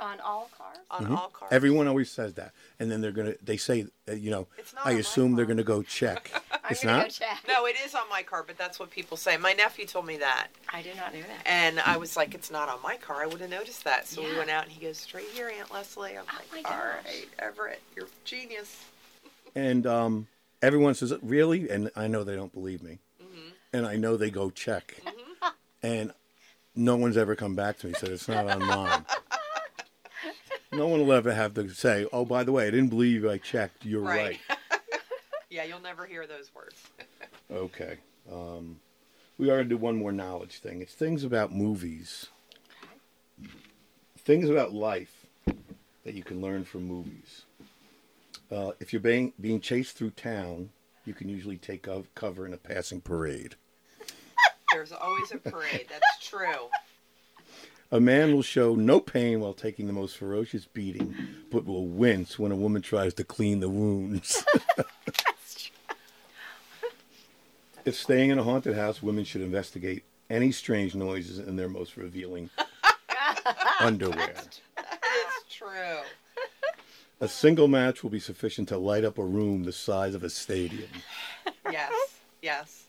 On 0.00 0.20
all 0.20 0.48
cars. 0.56 0.76
On 0.92 1.04
Mhm. 1.06 1.16
all 1.16 1.28
cars. 1.28 1.52
Everyone 1.52 1.88
always 1.88 2.10
says 2.10 2.34
that, 2.34 2.52
and 2.78 2.90
then 2.90 3.00
they're 3.00 3.10
gonna. 3.12 3.34
They 3.42 3.56
say, 3.56 3.86
uh, 4.08 4.12
you 4.12 4.30
know, 4.30 4.46
I 4.84 4.92
assume 4.92 5.34
they're 5.34 5.44
gonna 5.46 5.62
go 5.64 5.82
check. 5.82 6.30
It's 6.70 6.84
not. 6.84 7.04
go 7.04 7.08
check. 7.08 7.38
No, 7.48 7.64
it 7.64 7.76
is 7.82 7.94
on 7.94 8.06
my 8.10 8.22
car, 8.22 8.44
but 8.46 8.58
that's 8.58 8.78
what 8.78 8.90
people 8.90 9.16
say. 9.16 9.38
My 9.38 9.54
nephew 9.54 9.86
told 9.86 10.04
me 10.04 10.18
that. 10.18 10.48
I 10.68 10.82
did 10.82 10.96
not 10.96 11.14
know 11.14 11.22
that. 11.22 11.46
And 11.46 11.80
I 11.80 11.96
was 11.96 12.14
like, 12.14 12.34
it's 12.34 12.50
not 12.50 12.68
on 12.68 12.82
my 12.82 12.96
car. 12.98 13.22
I 13.22 13.26
would 13.26 13.40
have 13.40 13.48
noticed 13.48 13.84
that. 13.84 14.06
So 14.06 14.22
we 14.22 14.36
went 14.36 14.50
out 14.50 14.64
and 14.64 14.72
he 14.72 14.84
goes, 14.84 14.98
straight 14.98 15.28
here, 15.28 15.50
Aunt 15.58 15.72
Leslie. 15.72 16.18
I'm 16.18 16.24
Oh 16.30 16.36
like, 16.36 16.64
my 16.66 16.70
all 16.70 16.76
gosh. 16.76 17.04
right, 17.06 17.28
Everett, 17.38 17.80
you're 17.96 18.08
genius. 18.26 18.84
And 19.54 19.86
um, 19.86 20.28
everyone 20.60 20.92
says, 20.94 21.14
"Really?" 21.22 21.70
And 21.70 21.90
I 21.96 22.06
know 22.06 22.22
they 22.22 22.36
don't 22.36 22.52
believe 22.52 22.82
me, 22.82 22.98
Mm-hmm. 23.22 23.48
and 23.72 23.86
I 23.86 23.96
know 23.96 24.18
they 24.18 24.30
go 24.30 24.50
check, 24.50 24.94
and 25.82 26.12
no 26.76 26.96
one's 26.96 27.16
ever 27.16 27.34
come 27.34 27.54
back 27.56 27.78
to 27.78 27.86
me 27.86 27.92
and 27.92 27.96
said 27.98 28.10
it's 28.10 28.28
not 28.28 28.46
on 28.46 28.62
mine. 28.62 29.06
no 30.72 30.86
one 30.86 31.00
will 31.06 31.12
ever 31.12 31.32
have 31.32 31.54
to 31.54 31.68
say, 31.70 32.06
"Oh, 32.12 32.24
by 32.24 32.44
the 32.44 32.52
way, 32.52 32.66
I 32.66 32.70
didn't 32.70 32.90
believe. 32.90 33.24
I 33.26 33.38
checked. 33.38 33.84
You're 33.84 34.02
right." 34.02 34.38
yeah, 35.50 35.64
you'll 35.64 35.80
never 35.80 36.06
hear 36.06 36.26
those 36.26 36.54
words. 36.54 36.76
Okay. 37.50 37.96
Um, 38.30 38.78
we 39.38 39.48
are 39.48 39.56
going 39.56 39.70
to 39.70 39.74
do 39.74 39.78
one 39.78 39.96
more 39.96 40.12
knowledge 40.12 40.58
thing. 40.58 40.82
It's 40.82 40.92
things 40.92 41.24
about 41.24 41.50
movies, 41.50 42.26
things 44.18 44.50
about 44.50 44.74
life 44.74 45.24
that 46.04 46.12
you 46.12 46.22
can 46.22 46.42
learn 46.42 46.64
from 46.64 46.82
movies. 46.84 47.46
Uh, 48.52 48.72
if 48.80 48.92
you're 48.92 49.00
being 49.00 49.32
being 49.40 49.60
chased 49.60 49.96
through 49.96 50.10
town, 50.10 50.68
you 51.06 51.14
can 51.14 51.30
usually 51.30 51.56
take 51.56 51.88
cover 52.14 52.44
in 52.44 52.52
a 52.52 52.58
passing 52.58 53.00
parade. 53.00 53.54
There's 54.72 54.92
always 54.92 55.32
a 55.32 55.38
parade. 55.38 55.86
That's 55.88 56.28
true. 56.28 56.68
A 57.90 58.00
man 58.00 58.34
will 58.34 58.42
show 58.42 58.74
no 58.74 59.00
pain 59.00 59.40
while 59.40 59.54
taking 59.54 59.86
the 59.86 59.94
most 59.94 60.18
ferocious 60.18 60.66
beating, 60.66 61.14
but 61.50 61.64
will 61.64 61.86
wince 61.86 62.38
when 62.38 62.52
a 62.52 62.56
woman 62.56 62.82
tries 62.82 63.14
to 63.14 63.24
clean 63.24 63.60
the 63.60 63.70
wounds. 63.70 64.44
if 67.86 67.94
staying 67.94 68.28
in 68.28 68.38
a 68.38 68.42
haunted 68.42 68.76
house, 68.76 69.02
women 69.02 69.24
should 69.24 69.40
investigate 69.40 70.04
any 70.28 70.52
strange 70.52 70.94
noises 70.94 71.38
in 71.38 71.56
their 71.56 71.70
most 71.70 71.96
revealing 71.96 72.50
underwear. 73.80 74.34
That 74.76 74.98
is 75.04 75.50
true. 75.50 76.02
A 77.22 77.28
single 77.28 77.68
match 77.68 78.02
will 78.02 78.10
be 78.10 78.20
sufficient 78.20 78.68
to 78.68 78.76
light 78.76 79.04
up 79.04 79.16
a 79.16 79.24
room 79.24 79.64
the 79.64 79.72
size 79.72 80.14
of 80.14 80.22
a 80.22 80.30
stadium. 80.30 80.90
Yes. 81.72 81.92
Yes. 82.42 82.84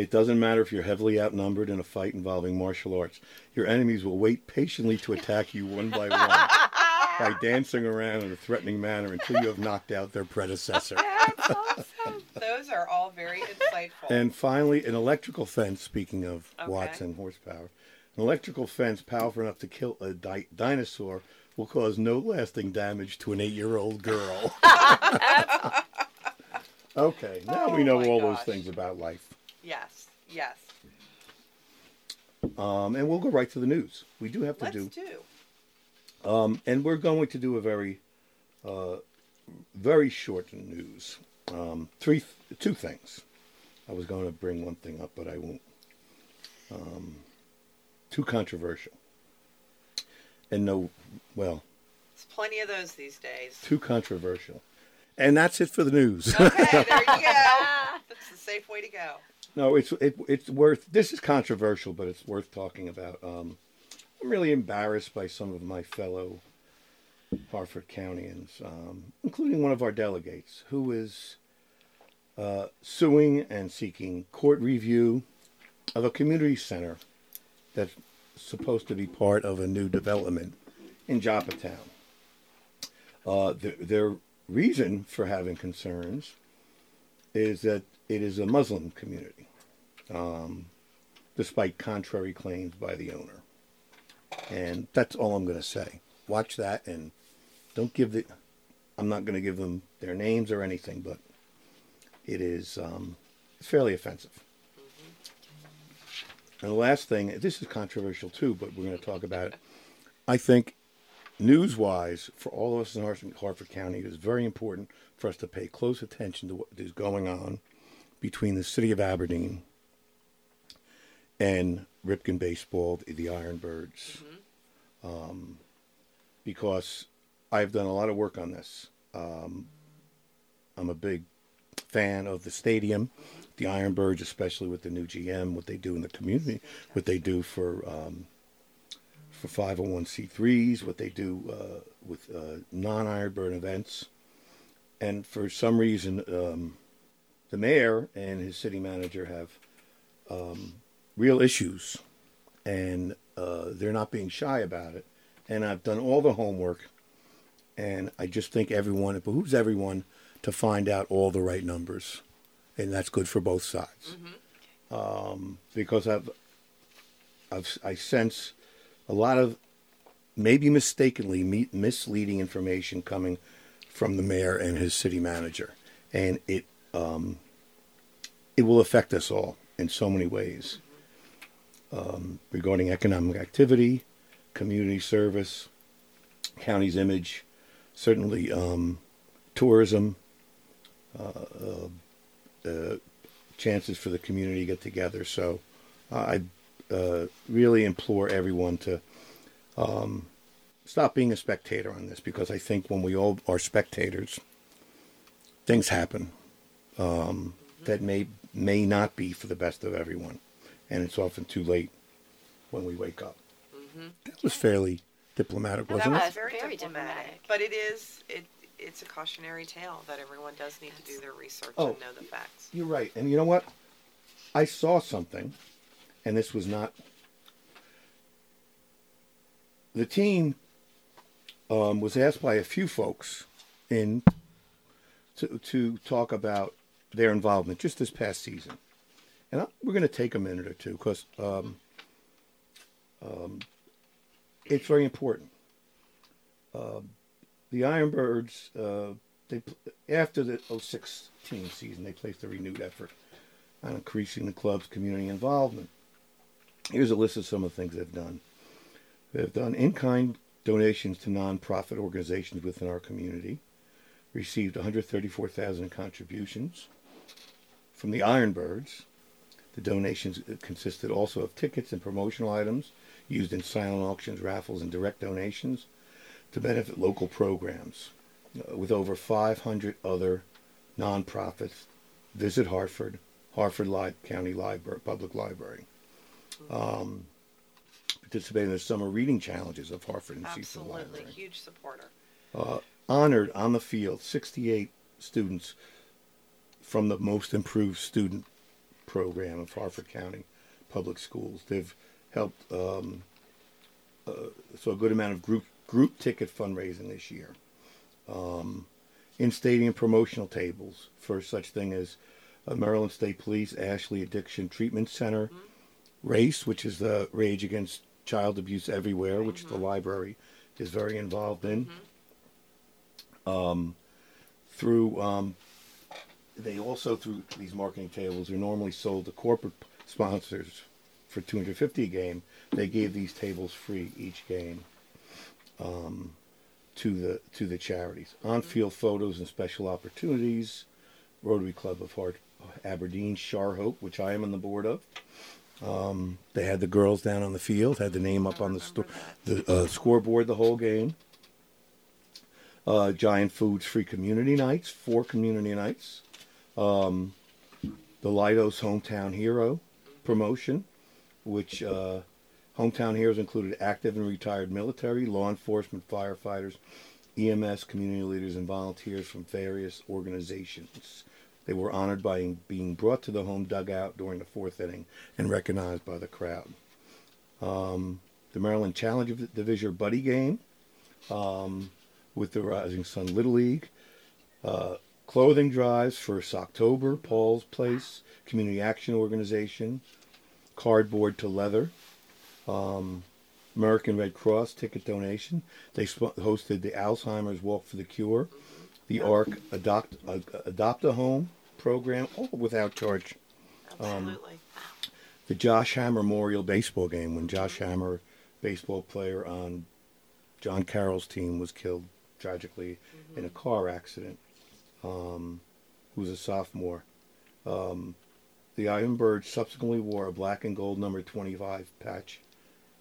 It 0.00 0.10
doesn't 0.10 0.40
matter 0.40 0.62
if 0.62 0.72
you're 0.72 0.82
heavily 0.82 1.20
outnumbered 1.20 1.68
in 1.68 1.78
a 1.78 1.84
fight 1.84 2.14
involving 2.14 2.56
martial 2.56 2.98
arts. 2.98 3.20
Your 3.54 3.66
enemies 3.66 4.02
will 4.02 4.16
wait 4.16 4.46
patiently 4.46 4.96
to 4.96 5.12
attack 5.12 5.52
you 5.52 5.66
one 5.66 5.90
by 5.90 6.08
one 6.08 6.08
by 7.18 7.34
dancing 7.42 7.84
around 7.84 8.22
in 8.22 8.32
a 8.32 8.36
threatening 8.36 8.80
manner 8.80 9.12
until 9.12 9.42
you 9.42 9.48
have 9.48 9.58
knocked 9.58 9.92
out 9.92 10.14
their 10.14 10.24
predecessor. 10.24 10.94
That's 10.94 11.50
awesome. 11.50 12.22
Those 12.40 12.70
are 12.70 12.88
all 12.88 13.10
very 13.10 13.42
insightful. 13.42 14.08
And 14.08 14.34
finally, 14.34 14.86
an 14.86 14.94
electrical 14.94 15.44
fence, 15.44 15.82
speaking 15.82 16.24
of 16.24 16.50
Okay. 16.58 16.70
watts 16.70 17.02
and 17.02 17.14
horsepower, 17.14 17.68
an 18.16 18.22
electrical 18.22 18.66
fence 18.66 19.02
powerful 19.02 19.42
enough 19.42 19.58
to 19.58 19.66
kill 19.66 19.98
a 20.00 20.14
di- 20.14 20.46
dinosaur 20.56 21.20
will 21.58 21.66
cause 21.66 21.98
no 21.98 22.18
lasting 22.18 22.72
damage 22.72 23.18
to 23.18 23.34
an 23.34 23.40
eight 23.42 23.52
year 23.52 23.76
old 23.76 24.02
girl. 24.02 24.56
okay, 26.96 27.42
now 27.46 27.68
we 27.68 27.82
Oh 27.82 27.84
know 27.84 28.00
my 28.00 28.06
all 28.06 28.20
those 28.20 28.40
things 28.44 28.66
about 28.66 28.98
life. 28.98 29.26
Yes. 29.62 30.08
Yes. 30.28 30.56
Um, 32.58 32.96
and 32.96 33.08
we'll 33.08 33.18
go 33.18 33.28
right 33.30 33.50
to 33.50 33.58
the 33.58 33.66
news. 33.66 34.04
We 34.20 34.28
do 34.28 34.42
have 34.42 34.58
to 34.58 34.64
Let's 34.64 34.76
do. 34.76 34.90
do. 36.24 36.28
Um, 36.30 36.60
and 36.66 36.84
we're 36.84 36.96
going 36.96 37.26
to 37.28 37.38
do 37.38 37.56
a 37.56 37.60
very, 37.60 37.98
uh, 38.64 38.96
very 39.74 40.10
short 40.10 40.52
news. 40.52 41.18
Um, 41.48 41.88
three, 42.00 42.22
two 42.58 42.74
things. 42.74 43.22
I 43.88 43.92
was 43.92 44.06
going 44.06 44.24
to 44.26 44.32
bring 44.32 44.64
one 44.64 44.76
thing 44.76 45.00
up, 45.00 45.10
but 45.16 45.26
I 45.28 45.36
won't. 45.38 45.60
Um, 46.72 47.16
too 48.10 48.22
controversial. 48.24 48.92
And 50.50 50.64
no, 50.64 50.90
well, 51.34 51.62
There's 52.14 52.26
plenty 52.34 52.60
of 52.60 52.68
those 52.68 52.92
these 52.92 53.18
days. 53.18 53.60
too 53.62 53.78
controversial. 53.78 54.62
And 55.18 55.36
that's 55.36 55.60
it 55.60 55.70
for 55.70 55.84
the 55.84 55.90
news. 55.90 56.34
Okay, 56.40 56.66
there 56.72 56.80
you 57.00 57.06
go. 57.06 57.14
That's 58.08 58.30
the 58.30 58.36
safe 58.36 58.68
way 58.70 58.80
to 58.80 58.88
go. 58.88 59.16
No, 59.56 59.74
it's 59.74 59.92
it, 59.92 60.16
it's 60.28 60.48
worth. 60.48 60.86
This 60.90 61.12
is 61.12 61.20
controversial, 61.20 61.92
but 61.92 62.08
it's 62.08 62.26
worth 62.26 62.50
talking 62.50 62.88
about. 62.88 63.18
Um, 63.22 63.58
I'm 64.22 64.30
really 64.30 64.52
embarrassed 64.52 65.14
by 65.14 65.26
some 65.26 65.52
of 65.54 65.62
my 65.62 65.82
fellow 65.82 66.40
Harford 67.50 67.88
Countyans, 67.88 68.64
um, 68.64 69.12
including 69.24 69.62
one 69.62 69.72
of 69.72 69.82
our 69.82 69.92
delegates, 69.92 70.64
who 70.68 70.92
is 70.92 71.36
uh, 72.38 72.66
suing 72.82 73.46
and 73.50 73.70
seeking 73.72 74.24
court 74.32 74.60
review 74.60 75.22
of 75.94 76.04
a 76.04 76.10
community 76.10 76.56
center 76.56 76.96
that's 77.74 77.94
supposed 78.36 78.88
to 78.88 78.94
be 78.94 79.06
part 79.06 79.44
of 79.44 79.58
a 79.58 79.66
new 79.66 79.88
development 79.88 80.54
in 81.08 81.20
Joppatowne. 81.20 81.76
Uh, 83.26 83.52
th- 83.54 83.76
their 83.78 84.16
reason 84.48 85.04
for 85.04 85.26
having 85.26 85.56
concerns 85.56 86.34
is 87.34 87.62
that 87.62 87.82
it 88.10 88.22
is 88.22 88.40
a 88.40 88.46
Muslim 88.46 88.90
community, 88.90 89.46
um, 90.12 90.66
despite 91.36 91.78
contrary 91.78 92.32
claims 92.32 92.74
by 92.74 92.96
the 92.96 93.12
owner. 93.12 93.44
And 94.50 94.88
that's 94.92 95.14
all 95.14 95.36
I'm 95.36 95.44
going 95.44 95.56
to 95.56 95.62
say. 95.62 96.00
Watch 96.26 96.56
that 96.56 96.84
and 96.88 97.12
don't 97.74 97.94
give 97.94 98.10
the. 98.10 98.24
I'm 98.98 99.08
not 99.08 99.24
going 99.24 99.36
to 99.36 99.40
give 99.40 99.58
them 99.58 99.82
their 100.00 100.14
names 100.14 100.50
or 100.50 100.62
anything, 100.62 101.02
but 101.02 101.18
it 102.26 102.40
is 102.40 102.78
um, 102.78 103.16
it's 103.58 103.68
fairly 103.68 103.94
offensive. 103.94 104.42
And 106.62 106.70
the 106.72 106.74
last 106.74 107.08
thing, 107.08 107.38
this 107.38 107.62
is 107.62 107.68
controversial 107.68 108.28
too, 108.28 108.56
but 108.56 108.74
we're 108.74 108.84
going 108.84 108.98
to 108.98 109.04
talk 109.04 109.22
about 109.22 109.46
it. 109.46 109.54
I 110.26 110.36
think 110.36 110.74
news-wise, 111.38 112.28
for 112.36 112.50
all 112.50 112.74
of 112.74 112.82
us 112.82 112.96
in 112.96 113.32
Harford 113.34 113.70
County, 113.70 114.00
it 114.00 114.04
is 114.04 114.16
very 114.16 114.44
important 114.44 114.90
for 115.16 115.28
us 115.28 115.36
to 115.38 115.46
pay 115.46 115.68
close 115.68 116.02
attention 116.02 116.48
to 116.48 116.56
what 116.56 116.68
is 116.76 116.92
going 116.92 117.28
on 117.28 117.60
between 118.20 118.54
the 118.54 118.64
city 118.64 118.90
of 118.90 119.00
Aberdeen 119.00 119.62
and 121.38 121.86
Ripken 122.06 122.38
Baseball, 122.38 123.00
the 123.06 123.26
Ironbirds, 123.26 124.22
um, 125.02 125.58
because 126.44 127.06
I've 127.50 127.72
done 127.72 127.86
a 127.86 127.92
lot 127.92 128.08
of 128.08 128.16
work 128.16 128.38
on 128.38 128.50
this. 128.50 128.88
Um, 129.14 129.66
I'm 130.76 130.90
a 130.90 130.94
big 130.94 131.24
fan 131.88 132.26
of 132.26 132.44
the 132.44 132.50
stadium, 132.50 133.10
the 133.56 133.64
Ironbirds, 133.64 134.20
especially 134.20 134.68
with 134.68 134.82
the 134.82 134.90
new 134.90 135.06
GM, 135.06 135.54
what 135.54 135.66
they 135.66 135.76
do 135.76 135.96
in 135.96 136.02
the 136.02 136.08
community, 136.08 136.60
what 136.92 137.06
they 137.06 137.18
do 137.18 137.42
for 137.42 137.84
um, 137.88 138.26
for 139.30 139.48
501c3s, 139.48 140.82
what 140.82 140.98
they 140.98 141.08
do 141.08 141.42
uh, 141.50 141.80
with 142.06 142.28
uh, 142.34 142.60
non-Ironbird 142.70 143.56
events, 143.56 144.06
and 145.00 145.26
for 145.26 145.48
some 145.48 145.78
reason, 145.78 146.22
um, 146.28 146.76
the 147.50 147.58
mayor 147.58 148.08
and 148.14 148.40
his 148.40 148.56
city 148.56 148.78
manager 148.80 149.26
have 149.26 149.50
um, 150.30 150.74
real 151.16 151.40
issues, 151.40 151.96
and 152.64 153.14
uh, 153.36 153.66
they're 153.72 153.92
not 153.92 154.10
being 154.10 154.28
shy 154.28 154.60
about 154.60 154.94
it. 154.94 155.04
And 155.48 155.64
I've 155.64 155.82
done 155.82 155.98
all 155.98 156.22
the 156.22 156.34
homework, 156.34 156.88
and 157.76 158.10
I 158.18 158.26
just 158.26 158.52
think 158.52 158.70
everyone, 158.70 159.16
it 159.16 159.24
behooves 159.24 159.52
everyone 159.52 160.04
to 160.42 160.52
find 160.52 160.88
out 160.88 161.06
all 161.08 161.30
the 161.30 161.40
right 161.42 161.64
numbers, 161.64 162.22
and 162.78 162.92
that's 162.92 163.08
good 163.08 163.28
for 163.28 163.40
both 163.40 163.62
sides. 163.62 164.16
Um, 164.90 165.58
because 165.74 166.06
I've, 166.06 166.30
I've, 167.50 167.78
I 167.84 167.94
sense 167.94 168.52
a 169.08 169.12
lot 169.12 169.38
of 169.38 169.56
maybe 170.36 170.70
mistakenly 170.70 171.42
me- 171.42 171.68
misleading 171.72 172.40
information 172.40 173.02
coming 173.02 173.38
from 173.88 174.16
the 174.16 174.22
mayor 174.22 174.56
and 174.56 174.78
his 174.78 174.94
city 174.94 175.18
manager, 175.18 175.74
and 176.12 176.38
it 176.46 176.64
um, 176.94 177.38
it 178.56 178.62
will 178.62 178.80
affect 178.80 179.14
us 179.14 179.30
all 179.30 179.56
in 179.78 179.88
so 179.88 180.10
many 180.10 180.26
ways 180.26 180.78
um, 181.92 182.38
regarding 182.52 182.90
economic 182.90 183.36
activity, 183.36 184.04
community 184.54 184.98
service, 184.98 185.68
county's 186.58 186.96
image, 186.96 187.44
certainly 187.94 188.52
um, 188.52 188.98
tourism, 189.54 190.16
uh, 191.18 191.44
uh, 191.64 192.68
uh, 192.68 192.96
chances 193.56 193.98
for 193.98 194.10
the 194.10 194.18
community 194.18 194.60
to 194.60 194.66
get 194.66 194.80
together. 194.80 195.24
So 195.24 195.60
I 196.12 196.42
uh, 196.90 197.26
really 197.48 197.84
implore 197.84 198.28
everyone 198.28 198.78
to 198.78 199.00
um, 199.76 200.26
stop 200.84 201.14
being 201.14 201.32
a 201.32 201.36
spectator 201.36 201.92
on 201.92 202.08
this 202.08 202.20
because 202.20 202.50
I 202.50 202.58
think 202.58 202.88
when 202.88 203.02
we 203.02 203.16
all 203.16 203.38
are 203.48 203.58
spectators, 203.58 204.40
things 205.66 205.88
happen 205.88 206.32
um, 207.00 207.54
that 207.84 208.00
may 208.02 208.26
may 208.54 208.84
not 208.84 209.16
be 209.16 209.32
for 209.32 209.46
the 209.46 209.56
best 209.56 209.82
of 209.84 209.94
everyone, 209.94 210.38
and 210.90 211.02
it's 211.02 211.18
often 211.18 211.44
too 211.44 211.64
late 211.64 211.90
when 212.70 212.84
we 212.84 212.94
wake 212.94 213.22
up. 213.22 213.36
That 214.24 214.42
was 214.42 214.54
fairly 214.54 215.00
diplomatic, 215.34 215.90
wasn't 215.90 216.12
was 216.12 216.22
it? 216.22 216.24
was 216.26 216.34
very, 216.34 216.52
very 216.60 216.76
diplomatic. 216.76 217.08
diplomatic. 217.16 217.40
But 217.48 217.60
it 217.60 217.72
is 217.72 218.22
it 218.28 218.44
it's 218.78 219.02
a 219.02 219.04
cautionary 219.06 219.64
tale 219.66 220.04
that 220.06 220.18
everyone 220.20 220.54
does 220.56 220.80
need 220.80 220.92
to 220.96 221.02
do 221.02 221.20
their 221.20 221.32
research 221.32 221.74
Oh. 221.76 221.88
and 221.88 222.00
know 222.00 222.12
the 222.16 222.24
facts. 222.24 222.68
You're 222.72 222.86
right. 222.86 223.10
And 223.16 223.30
you 223.30 223.36
know 223.36 223.44
what? 223.44 223.64
I 224.54 224.64
saw 224.64 225.00
something, 225.00 225.52
and 226.24 226.36
this 226.36 226.52
was 226.54 226.66
not. 226.66 226.92
The 229.94 230.06
team 230.06 230.54
um, 231.70 232.00
was 232.00 232.16
asked 232.16 232.40
by 232.42 232.54
a 232.54 232.64
few 232.64 232.86
folks 232.86 233.44
in 233.88 234.22
to 235.36 235.58
to 235.58 235.98
talk 235.98 236.32
about 236.32 236.74
their 237.14 237.32
involvement 237.32 237.78
just 237.78 237.98
this 237.98 238.10
past 238.10 238.42
season, 238.42 238.78
and 239.52 239.62
I, 239.62 239.66
we're 239.82 239.92
going 239.92 240.02
to 240.02 240.08
take 240.08 240.34
a 240.34 240.38
minute 240.38 240.66
or 240.66 240.74
two 240.74 240.92
because 240.92 241.26
um, 241.38 241.76
um, 243.22 243.60
it's 244.64 244.86
very 244.86 245.04
important. 245.04 245.50
Uh, 246.74 247.00
the 247.72 247.82
Ironbirds, 247.82 248.70
uh, 248.78 249.14
they 249.48 249.62
after 250.08 250.42
the 250.42 250.60
06 250.78 251.28
team 251.44 251.68
season, 251.70 252.04
they 252.04 252.12
placed 252.12 252.44
a 252.44 252.48
renewed 252.48 252.80
effort 252.80 253.10
on 253.82 253.92
increasing 253.92 254.46
the 254.46 254.52
club's 254.52 254.86
community 254.86 255.28
involvement. 255.28 255.88
Here's 256.90 257.10
a 257.10 257.16
list 257.16 257.36
of 257.36 257.46
some 257.46 257.64
of 257.64 257.70
the 257.70 257.76
things 257.76 257.94
they've 257.94 258.12
done. 258.12 258.40
They've 259.32 259.52
done 259.52 259.74
in-kind 259.74 260.38
donations 260.64 261.18
to 261.18 261.30
nonprofit 261.30 261.98
organizations 261.98 262.62
within 262.62 262.88
our 262.88 263.00
community, 263.00 263.58
received 264.34 264.76
134,000 264.76 265.90
contributions 265.90 266.88
from 268.00 268.12
the 268.12 268.20
Ironbirds. 268.20 269.02
The 269.74 269.82
donations 269.82 270.40
consisted 270.62 271.10
also 271.10 271.42
of 271.42 271.54
tickets 271.54 271.92
and 271.92 272.02
promotional 272.02 272.50
items 272.50 272.92
used 273.28 273.52
in 273.52 273.62
silent 273.62 274.02
auctions, 274.02 274.40
raffles, 274.40 274.80
and 274.80 274.90
direct 274.90 275.20
donations 275.20 275.84
to 276.52 276.60
benefit 276.60 276.98
local 276.98 277.28
programs. 277.28 278.10
Uh, 278.58 278.76
with 278.76 278.90
over 278.90 279.14
500 279.14 279.94
other 280.02 280.42
nonprofits, 280.98 281.84
visit 282.34 282.68
Harford, 282.68 283.18
Harford 283.54 283.86
Li- 283.86 284.14
County 284.24 284.54
Library, 284.54 285.00
Public 285.04 285.34
Library. 285.34 285.84
Um, 286.70 287.26
participate 288.22 288.64
in 288.64 288.70
the 288.70 288.78
summer 288.78 289.08
reading 289.08 289.38
challenges 289.38 289.90
of 289.90 290.02
Harford 290.04 290.38
and 290.38 290.46
Cecil 290.48 290.82
Absolutely. 290.82 291.02
Library. 291.02 291.32
Huge 291.32 291.60
supporter. 291.60 292.04
Uh, 292.54 292.78
honored 293.08 293.50
on 293.54 293.72
the 293.72 293.80
field 293.80 294.22
68 294.22 294.90
students 295.18 295.74
from 296.90 297.08
the 297.08 297.18
most 297.18 297.54
improved 297.54 297.96
student 297.96 298.44
program 299.06 299.60
of 299.60 299.72
Harford 299.72 300.08
County 300.08 300.42
Public 300.88 301.20
Schools. 301.20 301.62
They've 301.68 301.94
helped 302.30 302.60
um, 302.72 303.22
uh, 304.26 304.50
so 304.76 304.90
a 304.90 304.96
good 304.96 305.12
amount 305.12 305.34
of 305.34 305.40
group 305.40 305.64
group 305.86 306.18
ticket 306.18 306.52
fundraising 306.52 307.08
this 307.08 307.30
year. 307.30 307.50
Um, 308.28 308.86
in 309.38 309.52
stadium 309.52 309.94
promotional 309.94 310.48
tables 310.48 311.10
for 311.20 311.40
such 311.40 311.70
thing 311.70 311.92
as 311.92 312.16
uh, 312.66 312.74
Maryland 312.74 313.12
State 313.12 313.38
Police 313.38 313.72
Ashley 313.72 314.20
Addiction 314.20 314.68
Treatment 314.68 315.08
Center, 315.08 315.48
RACE, 316.24 316.66
which 316.66 316.84
is 316.84 316.98
the 316.98 317.28
Rage 317.32 317.62
Against 317.62 318.02
Child 318.24 318.58
Abuse 318.58 318.88
Everywhere, 318.88 319.44
which 319.44 319.66
the 319.66 319.76
library 319.76 320.34
is 320.76 320.90
very 320.90 321.16
involved 321.16 321.64
in. 321.64 321.88
Um, 323.46 323.94
through 324.72 325.20
um, 325.20 325.54
they 326.56 326.78
also 326.78 327.16
through 327.16 327.42
these 327.58 327.74
marketing 327.74 328.10
tables 328.10 328.50
are 328.50 328.56
normally 328.56 328.92
sold 328.92 329.24
to 329.26 329.30
corporate 329.32 329.74
sponsors 330.06 330.82
for 331.28 331.40
250 331.40 332.04
a 332.04 332.06
game. 332.06 332.42
They 332.72 332.88
gave 332.88 333.12
these 333.12 333.32
tables 333.32 333.72
free 333.72 334.12
each 334.16 334.46
game 334.48 334.84
um, 335.82 336.32
to 336.96 337.14
the 337.14 337.40
to 337.54 337.66
the 337.66 337.78
charities. 337.78 338.34
On-field 338.44 338.92
photos 338.92 339.38
and 339.38 339.48
special 339.48 339.88
opportunities. 339.88 340.84
Rotary 341.42 341.72
Club 341.72 342.02
of 342.02 342.12
Hart, 342.12 342.36
Aberdeen, 342.84 343.34
Sharhope, 343.34 343.96
which 344.00 344.20
I 344.20 344.34
am 344.34 344.44
on 344.44 344.50
the 344.50 344.58
board 344.58 344.84
of. 344.84 345.00
Um, 345.82 346.38
they 346.52 346.66
had 346.66 346.80
the 346.80 346.86
girls 346.86 347.22
down 347.22 347.42
on 347.42 347.54
the 347.54 347.58
field, 347.58 347.98
had 347.98 348.12
the 348.12 348.18
name 348.20 348.46
up 348.46 348.60
on 348.60 348.74
the 348.74 348.80
sto- 348.80 349.06
the 349.46 349.64
uh, 349.70 349.86
scoreboard 349.86 350.46
the 350.46 350.56
whole 350.56 350.76
game. 350.76 351.14
Uh, 352.86 353.12
Giant 353.12 353.52
Foods 353.52 353.86
Free 353.86 354.04
Community 354.04 354.56
Nights, 354.56 354.90
four 354.90 355.24
community 355.24 355.74
nights. 355.74 356.22
Um, 356.80 357.34
the 358.22 358.30
Lidos 358.30 358.80
Hometown 358.80 359.34
Hero 359.34 359.80
promotion, 360.24 360.84
which 361.44 361.82
uh, 361.82 362.20
Hometown 362.78 363.16
Heroes 363.16 363.36
included 363.36 363.76
active 363.80 364.16
and 364.16 364.26
retired 364.26 364.72
military, 364.72 365.26
law 365.26 365.50
enforcement, 365.50 366.08
firefighters, 366.08 366.76
EMS, 367.36 367.84
community 367.84 368.22
leaders, 368.22 368.56
and 368.56 368.66
volunteers 368.66 369.26
from 369.26 369.44
various 369.44 370.02
organizations. 370.08 371.24
They 371.66 371.74
were 371.74 371.92
honored 371.92 372.22
by 372.22 372.56
being 372.66 372.94
brought 372.94 373.22
to 373.24 373.30
the 373.30 373.44
home 373.44 373.64
dugout 373.64 374.16
during 374.16 374.38
the 374.38 374.46
fourth 374.46 374.80
inning 374.80 375.04
and 375.36 375.50
recognized 375.50 376.06
by 376.06 376.16
the 376.16 376.26
crowd. 376.26 376.72
Um, 377.60 378.20
the 378.54 378.60
Maryland 378.60 378.94
Challenge 378.94 379.48
Division 379.54 379.92
Buddy 379.92 380.22
Game 380.22 380.58
um, 381.30 381.90
with 382.34 382.52
the 382.52 382.62
Rising 382.62 383.04
Sun 383.04 383.34
Little 383.34 383.52
League. 383.52 383.90
Uh, 384.64 384.94
clothing 385.30 385.70
drives 385.70 386.18
for 386.18 386.40
Socktober, 386.40 387.16
Paul's 387.22 387.62
Place, 387.62 388.22
Community 388.46 388.80
Action 388.80 389.14
Organization, 389.14 390.00
Cardboard 390.74 391.38
to 391.38 391.46
Leather, 391.46 391.92
um, 392.66 393.22
American 393.76 394.16
Red 394.16 394.34
Cross 394.34 394.72
ticket 394.72 395.04
donation. 395.04 395.62
They 395.94 396.04
sp- 396.10 396.34
hosted 396.34 396.82
the 396.82 396.90
Alzheimer's 396.90 397.62
Walk 397.62 397.86
for 397.86 397.94
the 397.94 398.02
Cure, 398.02 398.48
the 399.06 399.20
ARC 399.20 399.50
Adopt 399.70 400.16
uh, 400.26 400.40
Adopt 400.66 401.04
a 401.04 401.12
Home 401.12 401.50
program, 401.78 402.26
all 402.34 402.48
without 402.50 402.96
charge. 402.96 403.36
Absolutely. 404.00 404.58
The 405.46 405.54
Josh 405.54 405.94
Hammer 405.94 406.24
Memorial 406.24 406.64
Baseball 406.64 407.06
game 407.06 407.36
when 407.36 407.46
Josh 407.46 407.78
Hammer, 407.78 408.20
baseball 408.62 409.02
player 409.02 409.46
on 409.46 409.86
John 410.60 410.82
Carroll's 410.82 411.28
team, 411.28 411.60
was 411.60 411.70
killed 411.70 412.06
tragically 412.40 412.98
in 413.36 413.44
a 413.44 413.50
car 413.50 413.88
accident. 413.88 414.36
Um, 415.02 415.60
who 416.14 416.22
was 416.22 416.30
a 416.30 416.36
sophomore. 416.36 417.04
Um, 417.64 418.14
the 418.76 418.86
Ironbirds 418.86 419.44
subsequently 419.44 420.00
wore 420.00 420.26
a 420.26 420.32
black 420.32 420.64
and 420.64 420.74
gold 420.74 420.98
number 420.98 421.22
25 421.22 421.86
patch 422.00 422.40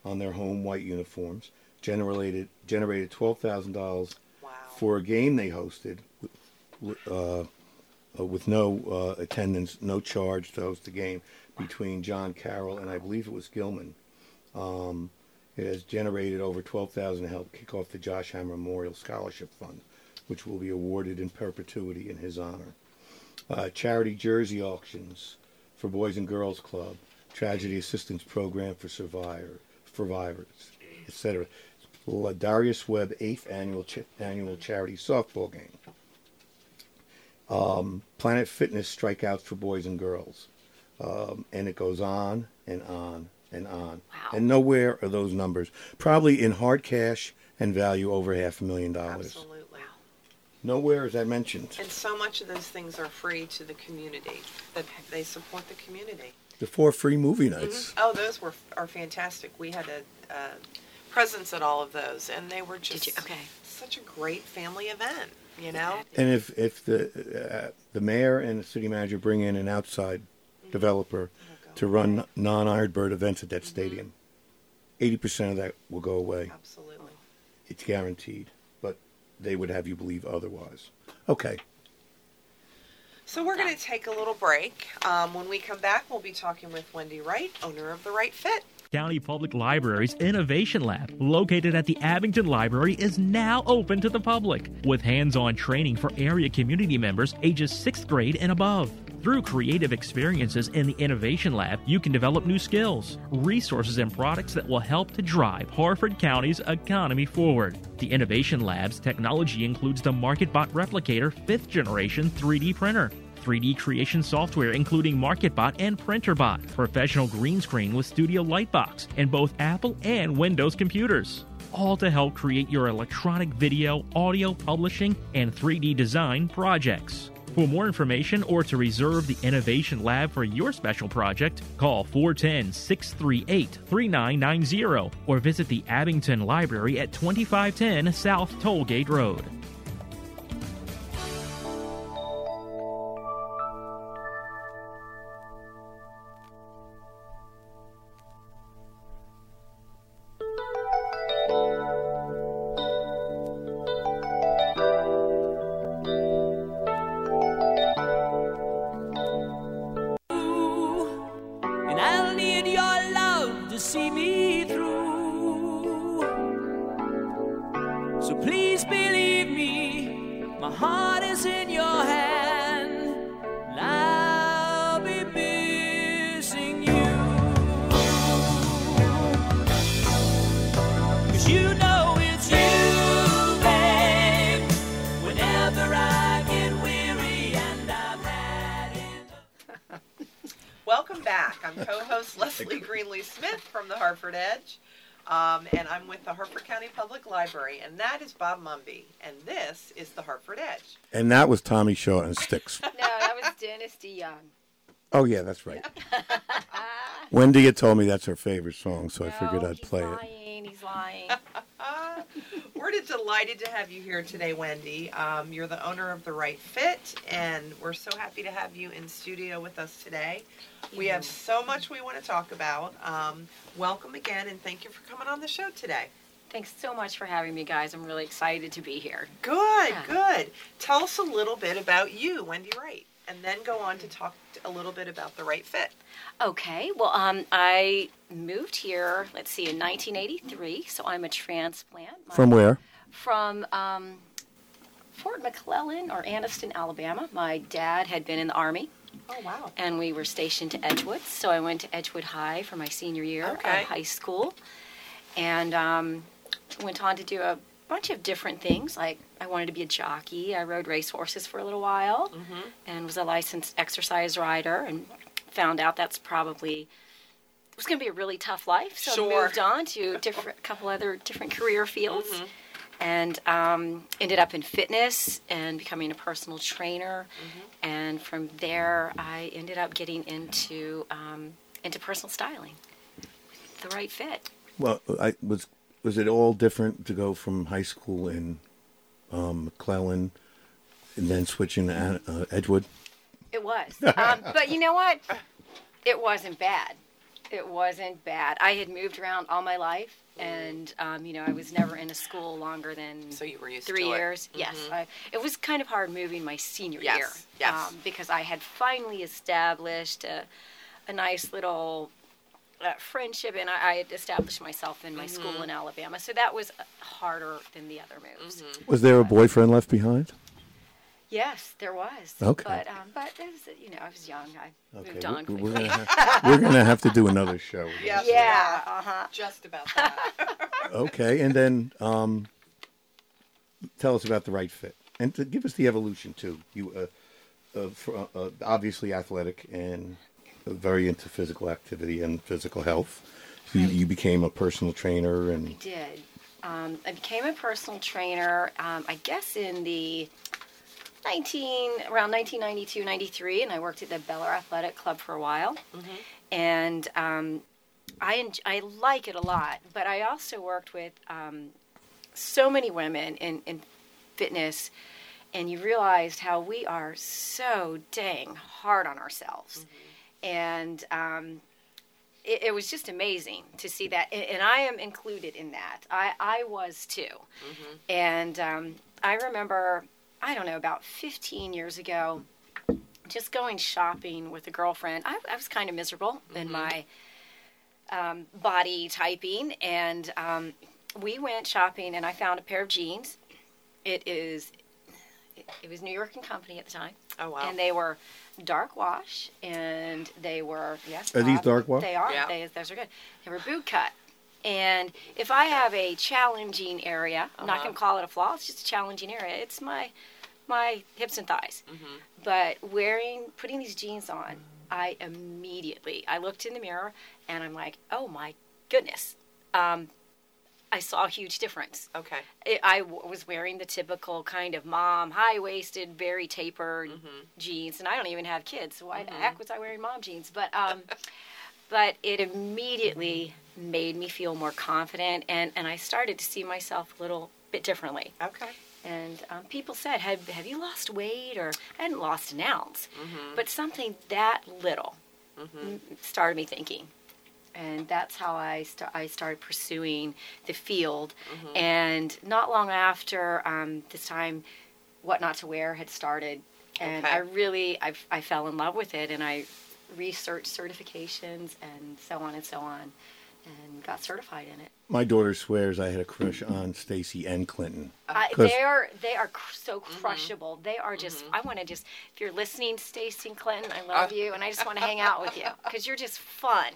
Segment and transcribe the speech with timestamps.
[0.05, 1.51] on their home white uniforms.
[1.81, 4.49] Generated generated twelve thousand dollars wow.
[4.75, 5.99] for a game they hosted,
[6.81, 7.45] with, uh,
[8.19, 11.21] uh, with no uh, attendance, no charge to host the game
[11.57, 13.95] between John Carroll and I believe it was Gilman.
[14.53, 15.09] Um,
[15.55, 19.53] it has generated over twelve thousand to help kick off the Josh Hammer Memorial Scholarship
[19.53, 19.79] Fund,
[20.29, 22.75] which will be awarded in perpetuity in his honor.
[23.49, 25.37] Uh, charity jersey auctions
[25.75, 26.97] for Boys and Girls Club,
[27.33, 29.59] Tragedy Assistance Program for survivor,
[29.91, 30.71] survivors,
[31.07, 31.47] etc.
[32.37, 35.71] Darius Webb eighth annual ch- annual charity softball game.
[37.49, 40.47] Um, Planet Fitness strikeouts for boys and girls,
[41.01, 44.01] um, and it goes on and on and on.
[44.11, 44.29] Wow.
[44.33, 45.71] And nowhere are those numbers.
[45.97, 49.25] Probably in hard cash and value over half a million dollars.
[49.25, 49.58] Absolutely.
[50.63, 51.77] Nowhere is that mentioned.
[51.79, 54.41] And so much of those things are free to the community.
[54.73, 56.33] That they support the community.
[56.59, 57.93] The four free movie nights.
[57.97, 59.51] Oh, those were are fantastic.
[59.57, 60.49] We had a uh,
[61.09, 63.13] presence at all of those, and they were just you?
[63.19, 63.39] Okay.
[63.63, 65.31] such a great family event.
[65.61, 69.55] You know, And if if the uh, the mayor and the city manager bring in
[69.55, 70.21] an outside
[70.71, 71.29] developer
[71.75, 74.13] to run non Ironbird events at that stadium,
[74.99, 76.51] eighty percent of that will go away.
[76.53, 77.13] absolutely.
[77.67, 78.51] It's guaranteed.
[79.39, 80.91] But they would have you believe otherwise.
[81.27, 81.57] Okay.
[83.25, 84.87] So we're going to take a little break.
[85.05, 88.33] Um, when we come back, we'll be talking with Wendy Wright, owner of the Wright
[88.33, 88.63] Fit.
[88.91, 94.19] County Public Library's Innovation Lab, located at the Abingdon Library, is now open to the
[94.19, 98.91] public with hands on training for area community members ages 6th grade and above.
[99.21, 104.53] Through creative experiences in the Innovation Lab, you can develop new skills, resources, and products
[104.53, 107.77] that will help to drive Harford County's economy forward.
[107.97, 113.11] The Innovation Lab's technology includes the MakerBot Replicator 5th generation 3D printer.
[113.43, 119.53] 3D creation software including MakerBot and Printrbot, professional green screen with Studio Lightbox, and both
[119.59, 121.43] Apple and Windows computers.
[121.73, 127.31] All to help create your electronic video, audio publishing, and 3D design projects.
[127.55, 132.71] For more information or to reserve the Innovation Lab for your special project, call 410
[132.71, 139.43] 638 3990 or visit the Abingdon Library at 2510 South Tollgate Road.
[192.59, 194.79] Leslie Greenly Smith from the Harford Edge,
[195.27, 199.35] um, and I'm with the Harford County Public Library, and that is Bob Mumby, and
[199.45, 200.97] this is the Harford Edge.
[201.13, 202.81] And that was Tommy Shaw and Styx.
[202.99, 204.49] No, that was Dennis DeYoung.
[205.11, 205.83] Oh yeah, that's right.
[207.31, 210.19] Wendy had told me that's her favorite song, so I figured I'd he's play it.
[210.59, 210.71] Lying.
[210.71, 211.29] He's lying.
[212.75, 215.11] We're delighted to have you here today, Wendy.
[215.13, 218.89] Um, you're the owner of the Wright Fit, and we're so happy to have you
[218.91, 220.43] in studio with us today.
[220.97, 222.93] We have so much we want to talk about.
[223.03, 226.07] Um, welcome again, and thank you for coming on the show today.
[226.49, 227.93] Thanks so much for having me, guys.
[227.93, 229.27] I'm really excited to be here.
[229.41, 230.03] Good, Yeah.
[230.07, 230.51] good.
[230.79, 234.35] Tell us a little bit about you, Wendy Wright, and then go on to talk
[234.65, 235.91] a little bit about the Wright Fit.
[236.41, 242.15] Okay, well, um, I moved here, let's see, in 1983, so I'm a transplant.
[242.27, 242.79] My- From where?
[243.11, 244.15] From um,
[245.13, 247.29] Fort McClellan or Anniston, Alabama.
[247.31, 248.89] My dad had been in the Army,
[249.29, 249.71] Oh wow.
[249.77, 253.23] and we were stationed to Edgewood, so I went to Edgewood High for my senior
[253.23, 253.81] year Okay.
[253.81, 254.53] of high school,
[255.37, 256.23] and um,
[256.83, 257.57] went on to do a
[257.89, 258.95] bunch of different things.
[258.95, 260.55] Like I wanted to be a jockey.
[260.55, 262.61] I rode racehorses for a little while, Mm-hmm.
[262.87, 265.05] and was a licensed exercise rider, and
[265.51, 266.87] found out that's probably
[267.71, 268.97] it was going to be a really tough life.
[268.97, 269.33] So Sure.
[269.41, 272.29] I moved on to different couple other different career fields.
[272.29, 272.45] Mm-hmm.
[273.01, 277.89] And um, ended up in fitness and becoming a personal trainer, Mm-hmm.
[277.89, 282.75] and from there I ended up getting into um, into personal styling,
[283.81, 284.49] the Wright fit.
[284.77, 285.65] Well, I was
[286.03, 288.59] was it all different to go from high school in
[289.31, 290.31] um, McClellan
[291.15, 292.85] and then switching to uh, Edgewood?
[293.51, 293.93] It was.
[294.15, 295.19] Um, but you know what?
[296.05, 296.93] It wasn't bad.
[297.51, 298.57] It wasn't bad.
[298.61, 302.09] I had moved around all my life, and um, you know, I was never in
[302.11, 304.17] a school longer than So you were used three to it.
[304.17, 304.49] years.
[304.53, 307.29] Yes, I, it was kind of hard moving my senior Yes, year.
[307.59, 307.89] yes.
[307.89, 310.43] Um, because I had finally established a,
[311.07, 312.11] a nice little
[312.83, 315.33] uh, friendship, and I, I had established myself in my Mm-hmm.
[315.49, 316.19] school in Alabama.
[316.19, 318.61] So that was uh, harder than the other moves.
[318.61, 318.91] Mm-hmm.
[318.91, 320.31] Was there a boyfriend left behind?
[321.29, 322.33] Yes, there was.
[322.41, 322.63] Okay.
[322.65, 324.47] But um, but it was, you know, I was young.
[324.59, 325.61] I Okay, moved on we- quickly.
[325.63, 327.87] we're gonna have, we're gonna have to do another show.
[328.03, 328.81] Yes, Yeah.
[328.85, 328.91] we.
[328.91, 329.27] Uh huh.
[329.31, 330.17] Just about that.
[330.91, 332.47] Okay, and then um,
[333.99, 336.57] tell us about the Wright fit, and to give us the evolution too.
[336.73, 336.91] You
[337.75, 340.17] uh, uh, for, uh, uh, obviously athletic and
[340.73, 343.21] very into physical activity and physical health.
[343.73, 346.21] You, you became a personal trainer, and I did.
[346.63, 350.27] Um, I became a personal trainer, um, I guess, in the
[351.25, 355.39] 19 around 1992, 93, and I worked at the Bel Air Athletic Club for a
[355.39, 355.75] while.
[356.51, 357.61] And um,
[358.19, 361.69] I en- I like it a lot, but I also worked with um,
[362.33, 363.81] so many women in, in
[364.35, 364.89] fitness,
[365.53, 369.85] and you realized how we are so dang hard on ourselves.
[370.43, 371.61] And um,
[372.43, 376.01] it, it was just amazing to see that, and, and I am included in that.
[376.09, 377.27] I, I was too,
[378.07, 380.05] and um, I remember,
[380.41, 382.43] I don't know, about 15 years ago,
[383.27, 385.23] just going shopping with a girlfriend.
[385.25, 387.05] I, I was kind of miserable in my
[388.11, 390.73] um, body typing, and um,
[391.21, 393.37] we went shopping, and I found a pair of jeans.
[394.05, 394.71] It is,
[395.59, 397.67] it, it was New York and Company at the time Oh wow.
[397.69, 398.17] and they were
[398.63, 401.35] dark wash, and they were yes.
[401.35, 402.01] Are these dark wash?
[402.01, 402.31] They are.
[402.31, 402.47] Yeah.
[402.47, 403.07] They, those are good.
[403.45, 404.11] They were boot cut,
[404.65, 407.83] and if I have a challenging area, I'm not Uh-huh.
[407.85, 408.53] going to call it a flaw.
[408.55, 409.55] It's just a challenging area.
[409.55, 410.09] It's my
[410.67, 411.83] my hips and thighs.
[411.91, 412.15] Mm-hmm.
[412.43, 414.57] But wearing putting these jeans on,
[414.91, 417.13] I immediately I looked in the mirror
[417.47, 418.53] and I'm like, oh my
[418.89, 419.35] goodness.
[419.73, 420.09] Um,
[420.91, 422.09] I saw a huge difference.
[422.15, 422.39] Okay.
[422.65, 427.41] It, I w- was wearing the typical kind of mom, high waisted, very tapered Mm-hmm.
[427.59, 430.21] jeans, and I don't even have kids, so why the heck was I wearing mom
[430.21, 430.51] jeans?
[430.51, 431.03] But um,
[431.89, 437.13] but it immediately made me feel more confident, and and I started to see myself
[437.19, 438.33] a little bit differently.
[438.41, 438.69] Okay.
[439.05, 443.07] And um, people said, "Have have you lost weight?" Or I hadn't lost an ounce,
[443.15, 443.55] Mm-hmm.
[443.55, 445.15] but something that little
[445.57, 447.07] m- started me thinking,
[447.75, 451.33] and that's how I st- I started pursuing the field.
[451.53, 451.77] Mm-hmm.
[451.77, 454.63] And not long after um, this time,
[455.21, 456.61] what not to wear had started,
[456.99, 457.35] and Okay.
[457.35, 459.65] I really I, I fell in love with it, and I
[460.17, 463.11] researched certifications and so on and so on,
[463.65, 464.89] and got certified in it.
[465.07, 468.11] My daughter swears I had a crush on Stacy and Clinton.
[468.27, 470.79] I, 'Cause- they are they are cr- so crushable.
[470.83, 471.43] They are just.
[471.51, 472.05] I want to just.
[472.35, 474.35] If you're listening, Stacy and Clinton, I love Uh.
[474.35, 476.93] you, and I just want to hang out with you because you're just fun.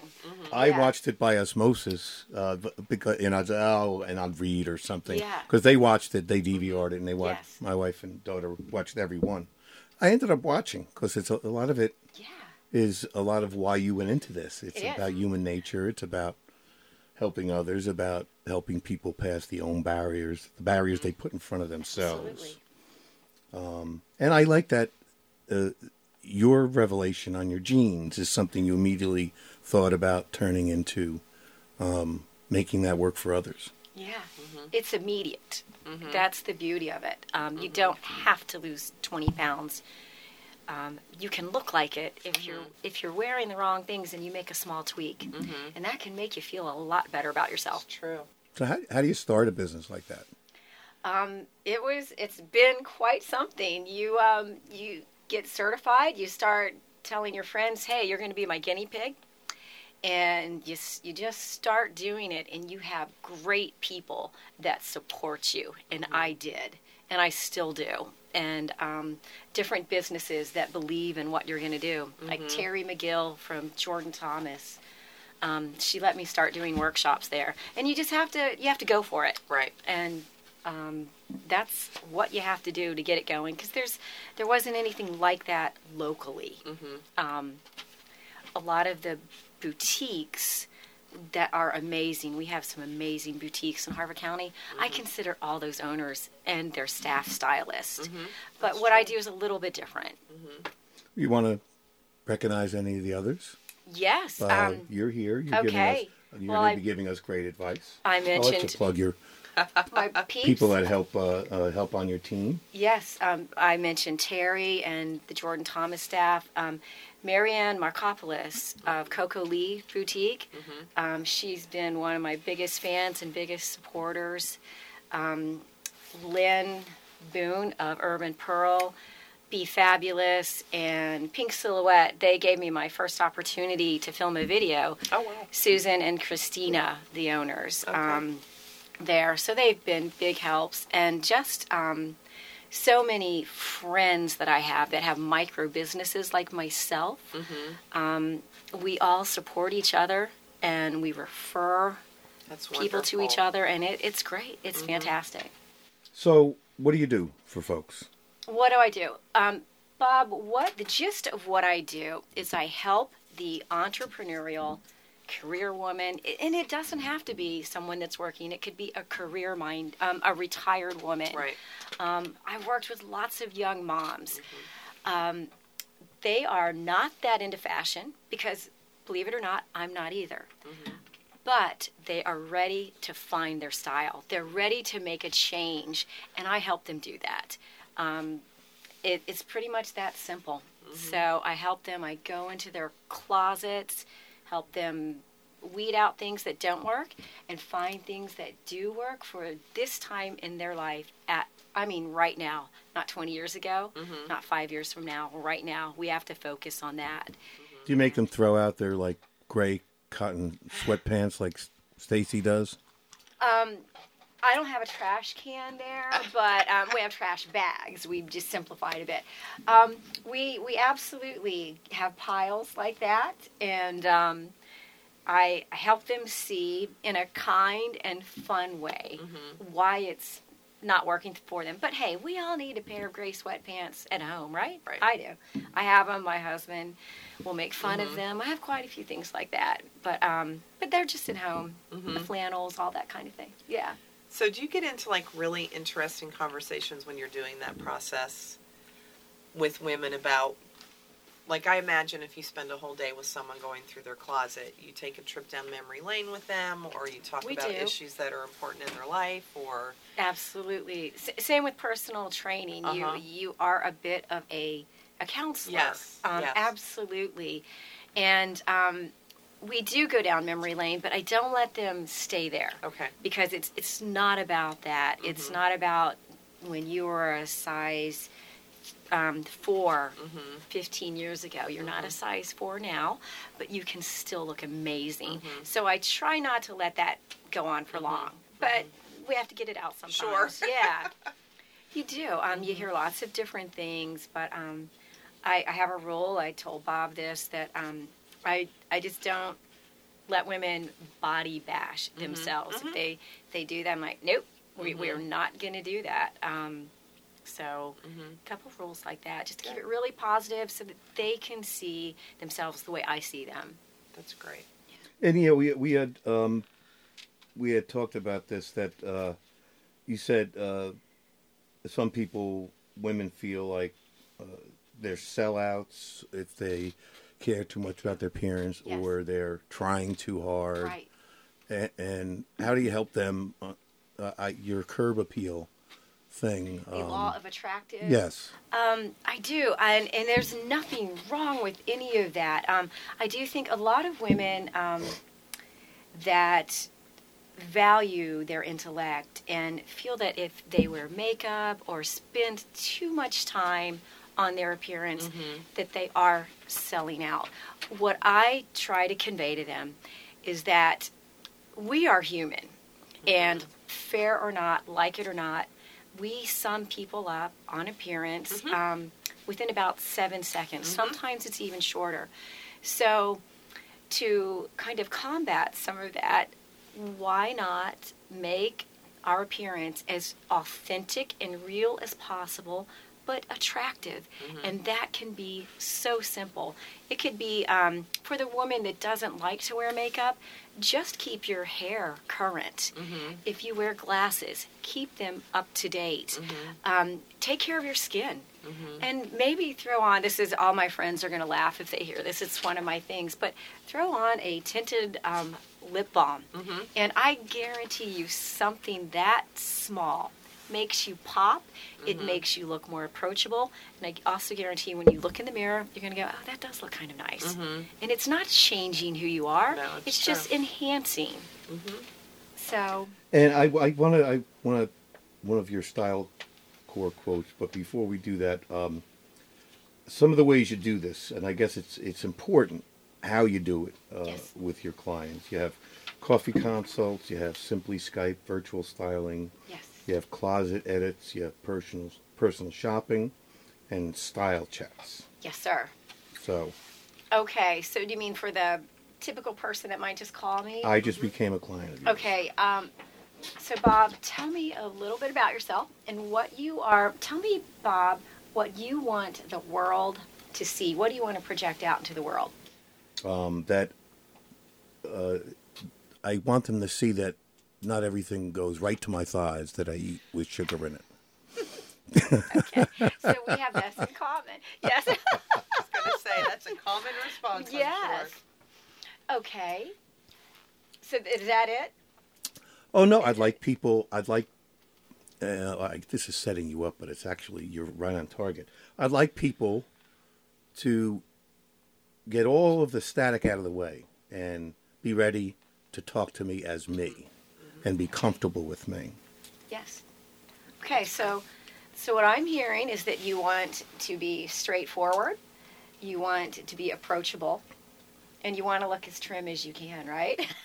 [0.52, 0.80] I Yeah.
[0.80, 5.18] watched it by osmosis, uh, b- because and I'd oh, and I'd read or something.
[5.20, 5.42] Yeah.
[5.48, 7.46] Because they watched it, they DVR'd it, and they watched.
[7.54, 7.62] Yes.
[7.62, 9.48] My wife and daughter watched every one.
[10.00, 12.26] I ended up watching because it's a, a lot of it Yeah.
[12.72, 14.62] is a lot of why you went into this.
[14.62, 14.96] It's It is.
[14.96, 15.88] about human nature.
[15.88, 16.36] It's about
[17.16, 21.64] helping others, about helping people past the own barriers, the barriers they put in front
[21.64, 22.30] of themselves.
[22.30, 24.02] Absolutely.
[24.20, 24.90] And I like that
[25.52, 25.70] uh,
[26.22, 31.20] your revelation on your genes is something you immediately thought about turning into
[31.80, 33.72] um, making that work for others.
[33.96, 34.22] Yeah.
[34.72, 35.64] It's immediate.
[36.12, 37.26] That's the beauty of it.
[37.34, 39.84] Um, You don't have to lose 20 pounds.
[40.68, 44.24] Um, you can look like it if you're if you're wearing the wrong things and
[44.24, 45.28] you make a small tweak,
[45.76, 47.84] and that can make you feel a lot better about yourself.
[47.86, 48.20] It's true.
[48.56, 50.26] So how, how do you start a business like that?
[51.04, 52.14] Um, it was.
[52.18, 53.86] It's been quite something.
[53.86, 56.18] You um, you get certified.
[56.18, 59.16] You start telling your friends, "Hey, you're going to be my guinea pig,"
[60.04, 65.54] and you s- you just start doing it, and you have great people that support
[65.54, 65.74] you.
[65.92, 66.78] And I did,
[67.14, 68.08] and I still do.
[68.34, 69.20] And um,
[69.54, 74.12] different businesses that believe in what you're going to do, like Terry McGill from Jordan
[74.12, 74.80] Thomas.
[75.44, 78.80] Um, she let me start doing workshops there, and you just have to you have
[78.80, 79.74] to go for it Right.
[79.86, 80.24] and
[80.66, 81.10] um,
[81.50, 84.00] that's what you have to do to get it going because there's
[84.38, 86.58] there wasn't anything like that locally.
[87.18, 87.56] Um,
[88.56, 89.18] a lot of the
[89.60, 90.68] boutiques
[91.32, 92.38] that are amazing.
[92.38, 94.52] We have some amazing boutiques in Harford County.
[94.80, 98.10] I consider all those owners and their staff stylists.
[98.60, 100.16] But what I do is a little bit different.
[101.16, 101.60] You want to
[102.26, 103.56] recognize any of the others?
[103.94, 104.42] Yes.
[104.42, 105.40] Uh, um, you're here.
[105.40, 105.64] You're okay.
[105.64, 106.42] giving us.
[106.42, 107.98] You're Well, going to be giving us great advice.
[108.04, 108.34] I mentioned.
[108.34, 109.16] I'll let mentioned you plug your
[109.92, 110.46] my peeps.
[110.46, 111.20] people that help uh,
[111.52, 112.60] uh, help on your team.
[112.72, 116.50] Yes, um, I mentioned Terry and the Jordan Thomas staff.
[116.56, 116.80] Um,
[117.26, 120.52] Marianne Markopoulos of Coco Lee Boutique.
[120.98, 124.58] Um, she's been one of my biggest fans and biggest supporters.
[125.14, 125.62] Um,
[126.24, 126.82] Lynn
[127.32, 128.94] Boone of Urban Pearl,
[129.50, 132.16] Be Fabulous, and Pink Silhouette.
[132.20, 134.98] They gave me my first opportunity to film a video.
[135.12, 135.32] Oh wow.
[135.52, 137.98] Susan and Christina, the owners, Okay.
[137.98, 138.40] um,
[139.04, 139.38] there.
[139.38, 142.16] So they've been big helps, and just um,
[142.70, 147.20] so many friends that I have that have micro businesses like myself.
[147.34, 147.98] Mm-hmm.
[147.98, 148.44] Um,
[148.78, 150.30] we all support each other,
[150.62, 151.98] and we refer
[152.50, 154.60] That's people to each other, and it, it's great.
[154.64, 154.88] It's Mm-hmm.
[154.88, 155.52] fantastic.
[156.12, 158.06] So, what do you do for folks?
[158.46, 159.14] What do I do?
[159.36, 159.62] Um,
[160.00, 164.80] Bob, what the gist of what I do is I help the entrepreneurial
[165.28, 168.52] career woman, and it doesn't have to be someone that's working.
[168.52, 171.34] It could be a career mind, um, a retired woman.
[171.36, 171.56] Right.
[172.00, 174.42] Um, I've worked with lots of young moms.
[175.06, 175.48] Um,
[176.22, 178.70] they are not that into fashion because,
[179.06, 180.46] believe it or not, I'm not either.
[181.44, 184.24] But they are ready to find their style.
[184.30, 186.08] They're ready to make a change,
[186.38, 187.58] and I help them do that.
[187.98, 188.40] Um,
[189.04, 190.64] it, it's pretty much that simple.
[190.96, 192.04] So I help them.
[192.04, 194.06] I go into their closets,
[194.54, 195.16] help them
[195.74, 197.16] weed out things that don't work,
[197.50, 201.12] and find things that do work for this time in their life.
[201.28, 204.28] At I mean, right now, not 20 years ago, mm-hmm.
[204.28, 205.32] not five years from now.
[205.34, 207.30] Right now, we have to focus on that.
[207.86, 211.60] Do you make them throw out their like gray cotton sweatpants like
[211.98, 212.78] Stacy does?
[213.42, 213.78] Um,
[214.44, 218.06] I don't have a trash can there, but um, we have trash bags.
[218.06, 219.22] We've just simplified a bit.
[219.68, 219.96] Um,
[220.30, 224.50] we we absolutely have piles like that, and um,
[225.26, 229.20] I help them see in a kind and fun way
[229.72, 230.42] why it's
[230.82, 231.78] not working for them.
[231.80, 234.82] But hey, we all need a pair of gray sweatpants at home, right?
[234.86, 235.00] Right.
[235.02, 235.62] I do.
[235.74, 236.26] I have them.
[236.26, 236.98] My husband
[237.46, 238.10] will make fun Mm-hmm.
[238.10, 238.42] of them.
[238.42, 239.78] I have quite a few things like that.
[240.02, 241.76] But um, but they're just at home.
[241.94, 242.16] Mm-hmm.
[242.16, 243.54] The flannels, all that kind of thing.
[243.70, 243.94] Yeah.
[244.34, 248.58] So do you get into like really interesting conversations when you're doing that process
[249.54, 250.56] with women about
[251.48, 254.74] like I imagine if you spend a whole day with someone going through their closet,
[254.82, 257.76] you take a trip down memory lane with them or you talk We about do.
[257.76, 261.14] issues that are important in their life or Absolutely.
[261.16, 262.86] S- same with personal training.
[262.86, 263.14] Uh-huh.
[263.14, 264.84] You you are a bit of a
[265.22, 265.74] a counselor.
[265.74, 266.54] Yes, Um, yes.
[266.56, 267.64] Absolutely.
[268.16, 269.10] And um,
[269.68, 273.08] we do go down memory lane, but I don't let them stay there okay.
[273.22, 275.18] because it's it's not about that.
[275.24, 275.54] It's Mm-hmm.
[275.54, 276.16] not about
[276.68, 278.30] when you were a size
[279.12, 280.60] um, 4 Mhm.
[280.70, 281.68] 15 years ago.
[281.68, 282.10] You're not a Mm-hmm.
[282.10, 283.20] size four now,
[283.58, 285.40] but you can still look amazing.
[285.40, 285.64] Mm-hmm.
[285.64, 287.18] So I try not to let that
[287.52, 288.86] go on for long, but
[289.28, 290.58] we have to get it out sometimes.
[290.60, 290.68] Sure.
[290.70, 291.08] yeah,
[291.94, 292.38] you do.
[292.42, 294.90] Um, you hear lots of different things, but um,
[295.46, 296.38] I, I have a rule.
[296.40, 298.08] I told Bob this that um,
[298.46, 299.58] I I just don't
[300.30, 300.90] let women
[301.22, 302.82] body bash themselves.
[302.82, 303.20] If they
[303.52, 304.46] they do that, I'm like, nope,
[304.78, 306.32] we, we're not going to do that.
[306.42, 306.90] Um,
[307.46, 310.96] so, a couple of rules like that, just to keep it really positive, so that
[311.16, 313.76] they can see themselves the way I see them.
[314.16, 314.66] That's great.
[315.22, 316.64] And yeah, we we had um,
[317.58, 319.34] we had talked about this that uh,
[320.06, 320.92] you said uh,
[321.86, 323.94] some people, women feel like
[324.40, 324.46] uh,
[325.02, 326.94] they're sellouts if they
[327.44, 329.00] care too much about their appearance Yes.
[329.00, 330.84] or they're trying too hard.
[330.84, 331.08] Right.
[331.70, 333.54] And, and how do you help them?
[333.62, 333.74] Uh,
[334.20, 335.68] uh, your curb appeal
[336.30, 336.84] thing.
[336.88, 338.10] The um, law of attractive.
[338.10, 338.52] yes.
[338.72, 342.68] Um, I do, and and there's nothing wrong with any of that.
[342.70, 345.04] Um, I do think a lot of women um,
[346.24, 346.88] that
[347.58, 354.02] value their intellect and feel that if they wear makeup or spend too much time
[354.38, 355.30] on their appearance,
[355.76, 357.50] that they are selling out.
[357.98, 359.96] What I try to convey to them
[360.44, 361.10] is that
[361.76, 363.30] we are human, mm-hmm.
[363.30, 365.68] and fair or not, like it or not,
[366.20, 368.74] we sum people up on appearance mm-hmm.
[368.74, 369.12] um,
[369.48, 370.88] within about seven seconds.
[370.88, 370.96] Mm-hmm.
[370.96, 372.30] Sometimes it's even shorter.
[372.82, 373.40] So,
[374.12, 376.48] to kind of combat some of that,
[377.18, 378.86] why not make
[379.24, 382.88] our appearance as authentic and real as possible,
[383.26, 384.28] but attractive?
[384.64, 386.76] And that can be so simple.
[387.10, 390.38] It could be um, for the woman that doesn't like to wear makeup,
[390.80, 392.92] just keep your hair current.
[393.46, 396.40] If you wear glasses, keep them up to date.
[396.84, 398.42] Um, take care of your skin.
[399.02, 402.04] And maybe throw on, this is all my friends are going to laugh if they
[402.04, 403.54] hear this, it's one of my things, but
[403.88, 405.58] throw on a tinted um,
[405.92, 406.44] lip balm.
[406.96, 410.32] And I guarantee you something that small
[410.70, 411.64] makes you pop,
[412.08, 413.72] it makes you look more approachable,
[414.02, 416.40] and I also guarantee when you look in the mirror, you're going to go, oh,
[416.46, 417.56] that does look kind of nice.
[417.56, 420.58] And it's not changing who you are, No, it's it's just true.
[420.58, 421.34] enhancing.
[422.56, 424.90] So, And I, I want to, I want to,
[425.42, 426.30] one of your style
[426.88, 427.50] core quotes.
[427.60, 429.04] But before we do that, um,
[430.08, 432.84] some of the ways you do this, and I guess it's it's important
[433.24, 434.52] how you do it uh, Yes.
[434.56, 435.52] with your clients.
[435.52, 435.74] You have
[436.22, 437.30] coffee consults.
[437.30, 439.52] You have simply Skype virtual styling.
[439.70, 439.80] yes.
[440.08, 441.36] You have closet edits.
[441.36, 443.32] You have personal personal shopping,
[443.90, 445.24] and style checks.
[445.42, 445.90] Yes, sir.
[446.42, 446.72] So
[447.32, 448.80] Okay, so do you mean for the
[449.20, 450.84] typical person that might just call me?
[450.84, 452.16] I just became a client of yours.
[452.16, 452.90] Okay, um,
[453.58, 457.14] so Bob, tell me a little bit about yourself and what you are.
[457.22, 458.20] Tell me, Bob,
[458.54, 460.20] what you want the world
[460.54, 460.94] to see.
[460.94, 462.52] What do you want to project out into the world?
[463.26, 463.92] um, that
[465.10, 465.38] uh,
[466.24, 467.36] I want them to see that
[467.86, 471.02] not everything goes right to my thighs that I eat with sugar in it.
[472.16, 472.86] Okay,
[473.20, 474.60] so we have this in common.
[474.84, 475.08] Yes.
[475.08, 475.16] I
[475.78, 477.70] was going to say that's a common response.
[477.70, 478.30] I'm yes.
[478.30, 479.38] sure.
[479.38, 479.88] Okay.
[481.02, 481.94] So is that it?
[482.94, 484.08] Oh no, I'd like people.
[484.12, 484.48] I'd like.
[485.42, 488.70] Uh, like this is setting you up, but it's actually you're right on target.
[488.98, 489.84] I'd like people
[490.78, 491.22] to
[492.30, 495.56] get all of the static out of the way and be ready
[495.92, 497.28] to talk to me as me
[497.86, 499.12] and be comfortable with me.
[499.70, 500.04] Yes.
[500.84, 501.44] Okay, so
[501.96, 505.38] so what I'm hearing is that you want to be straightforward,
[506.02, 507.62] you want to be approachable,
[508.44, 510.40] and you want to look as trim as you can, right?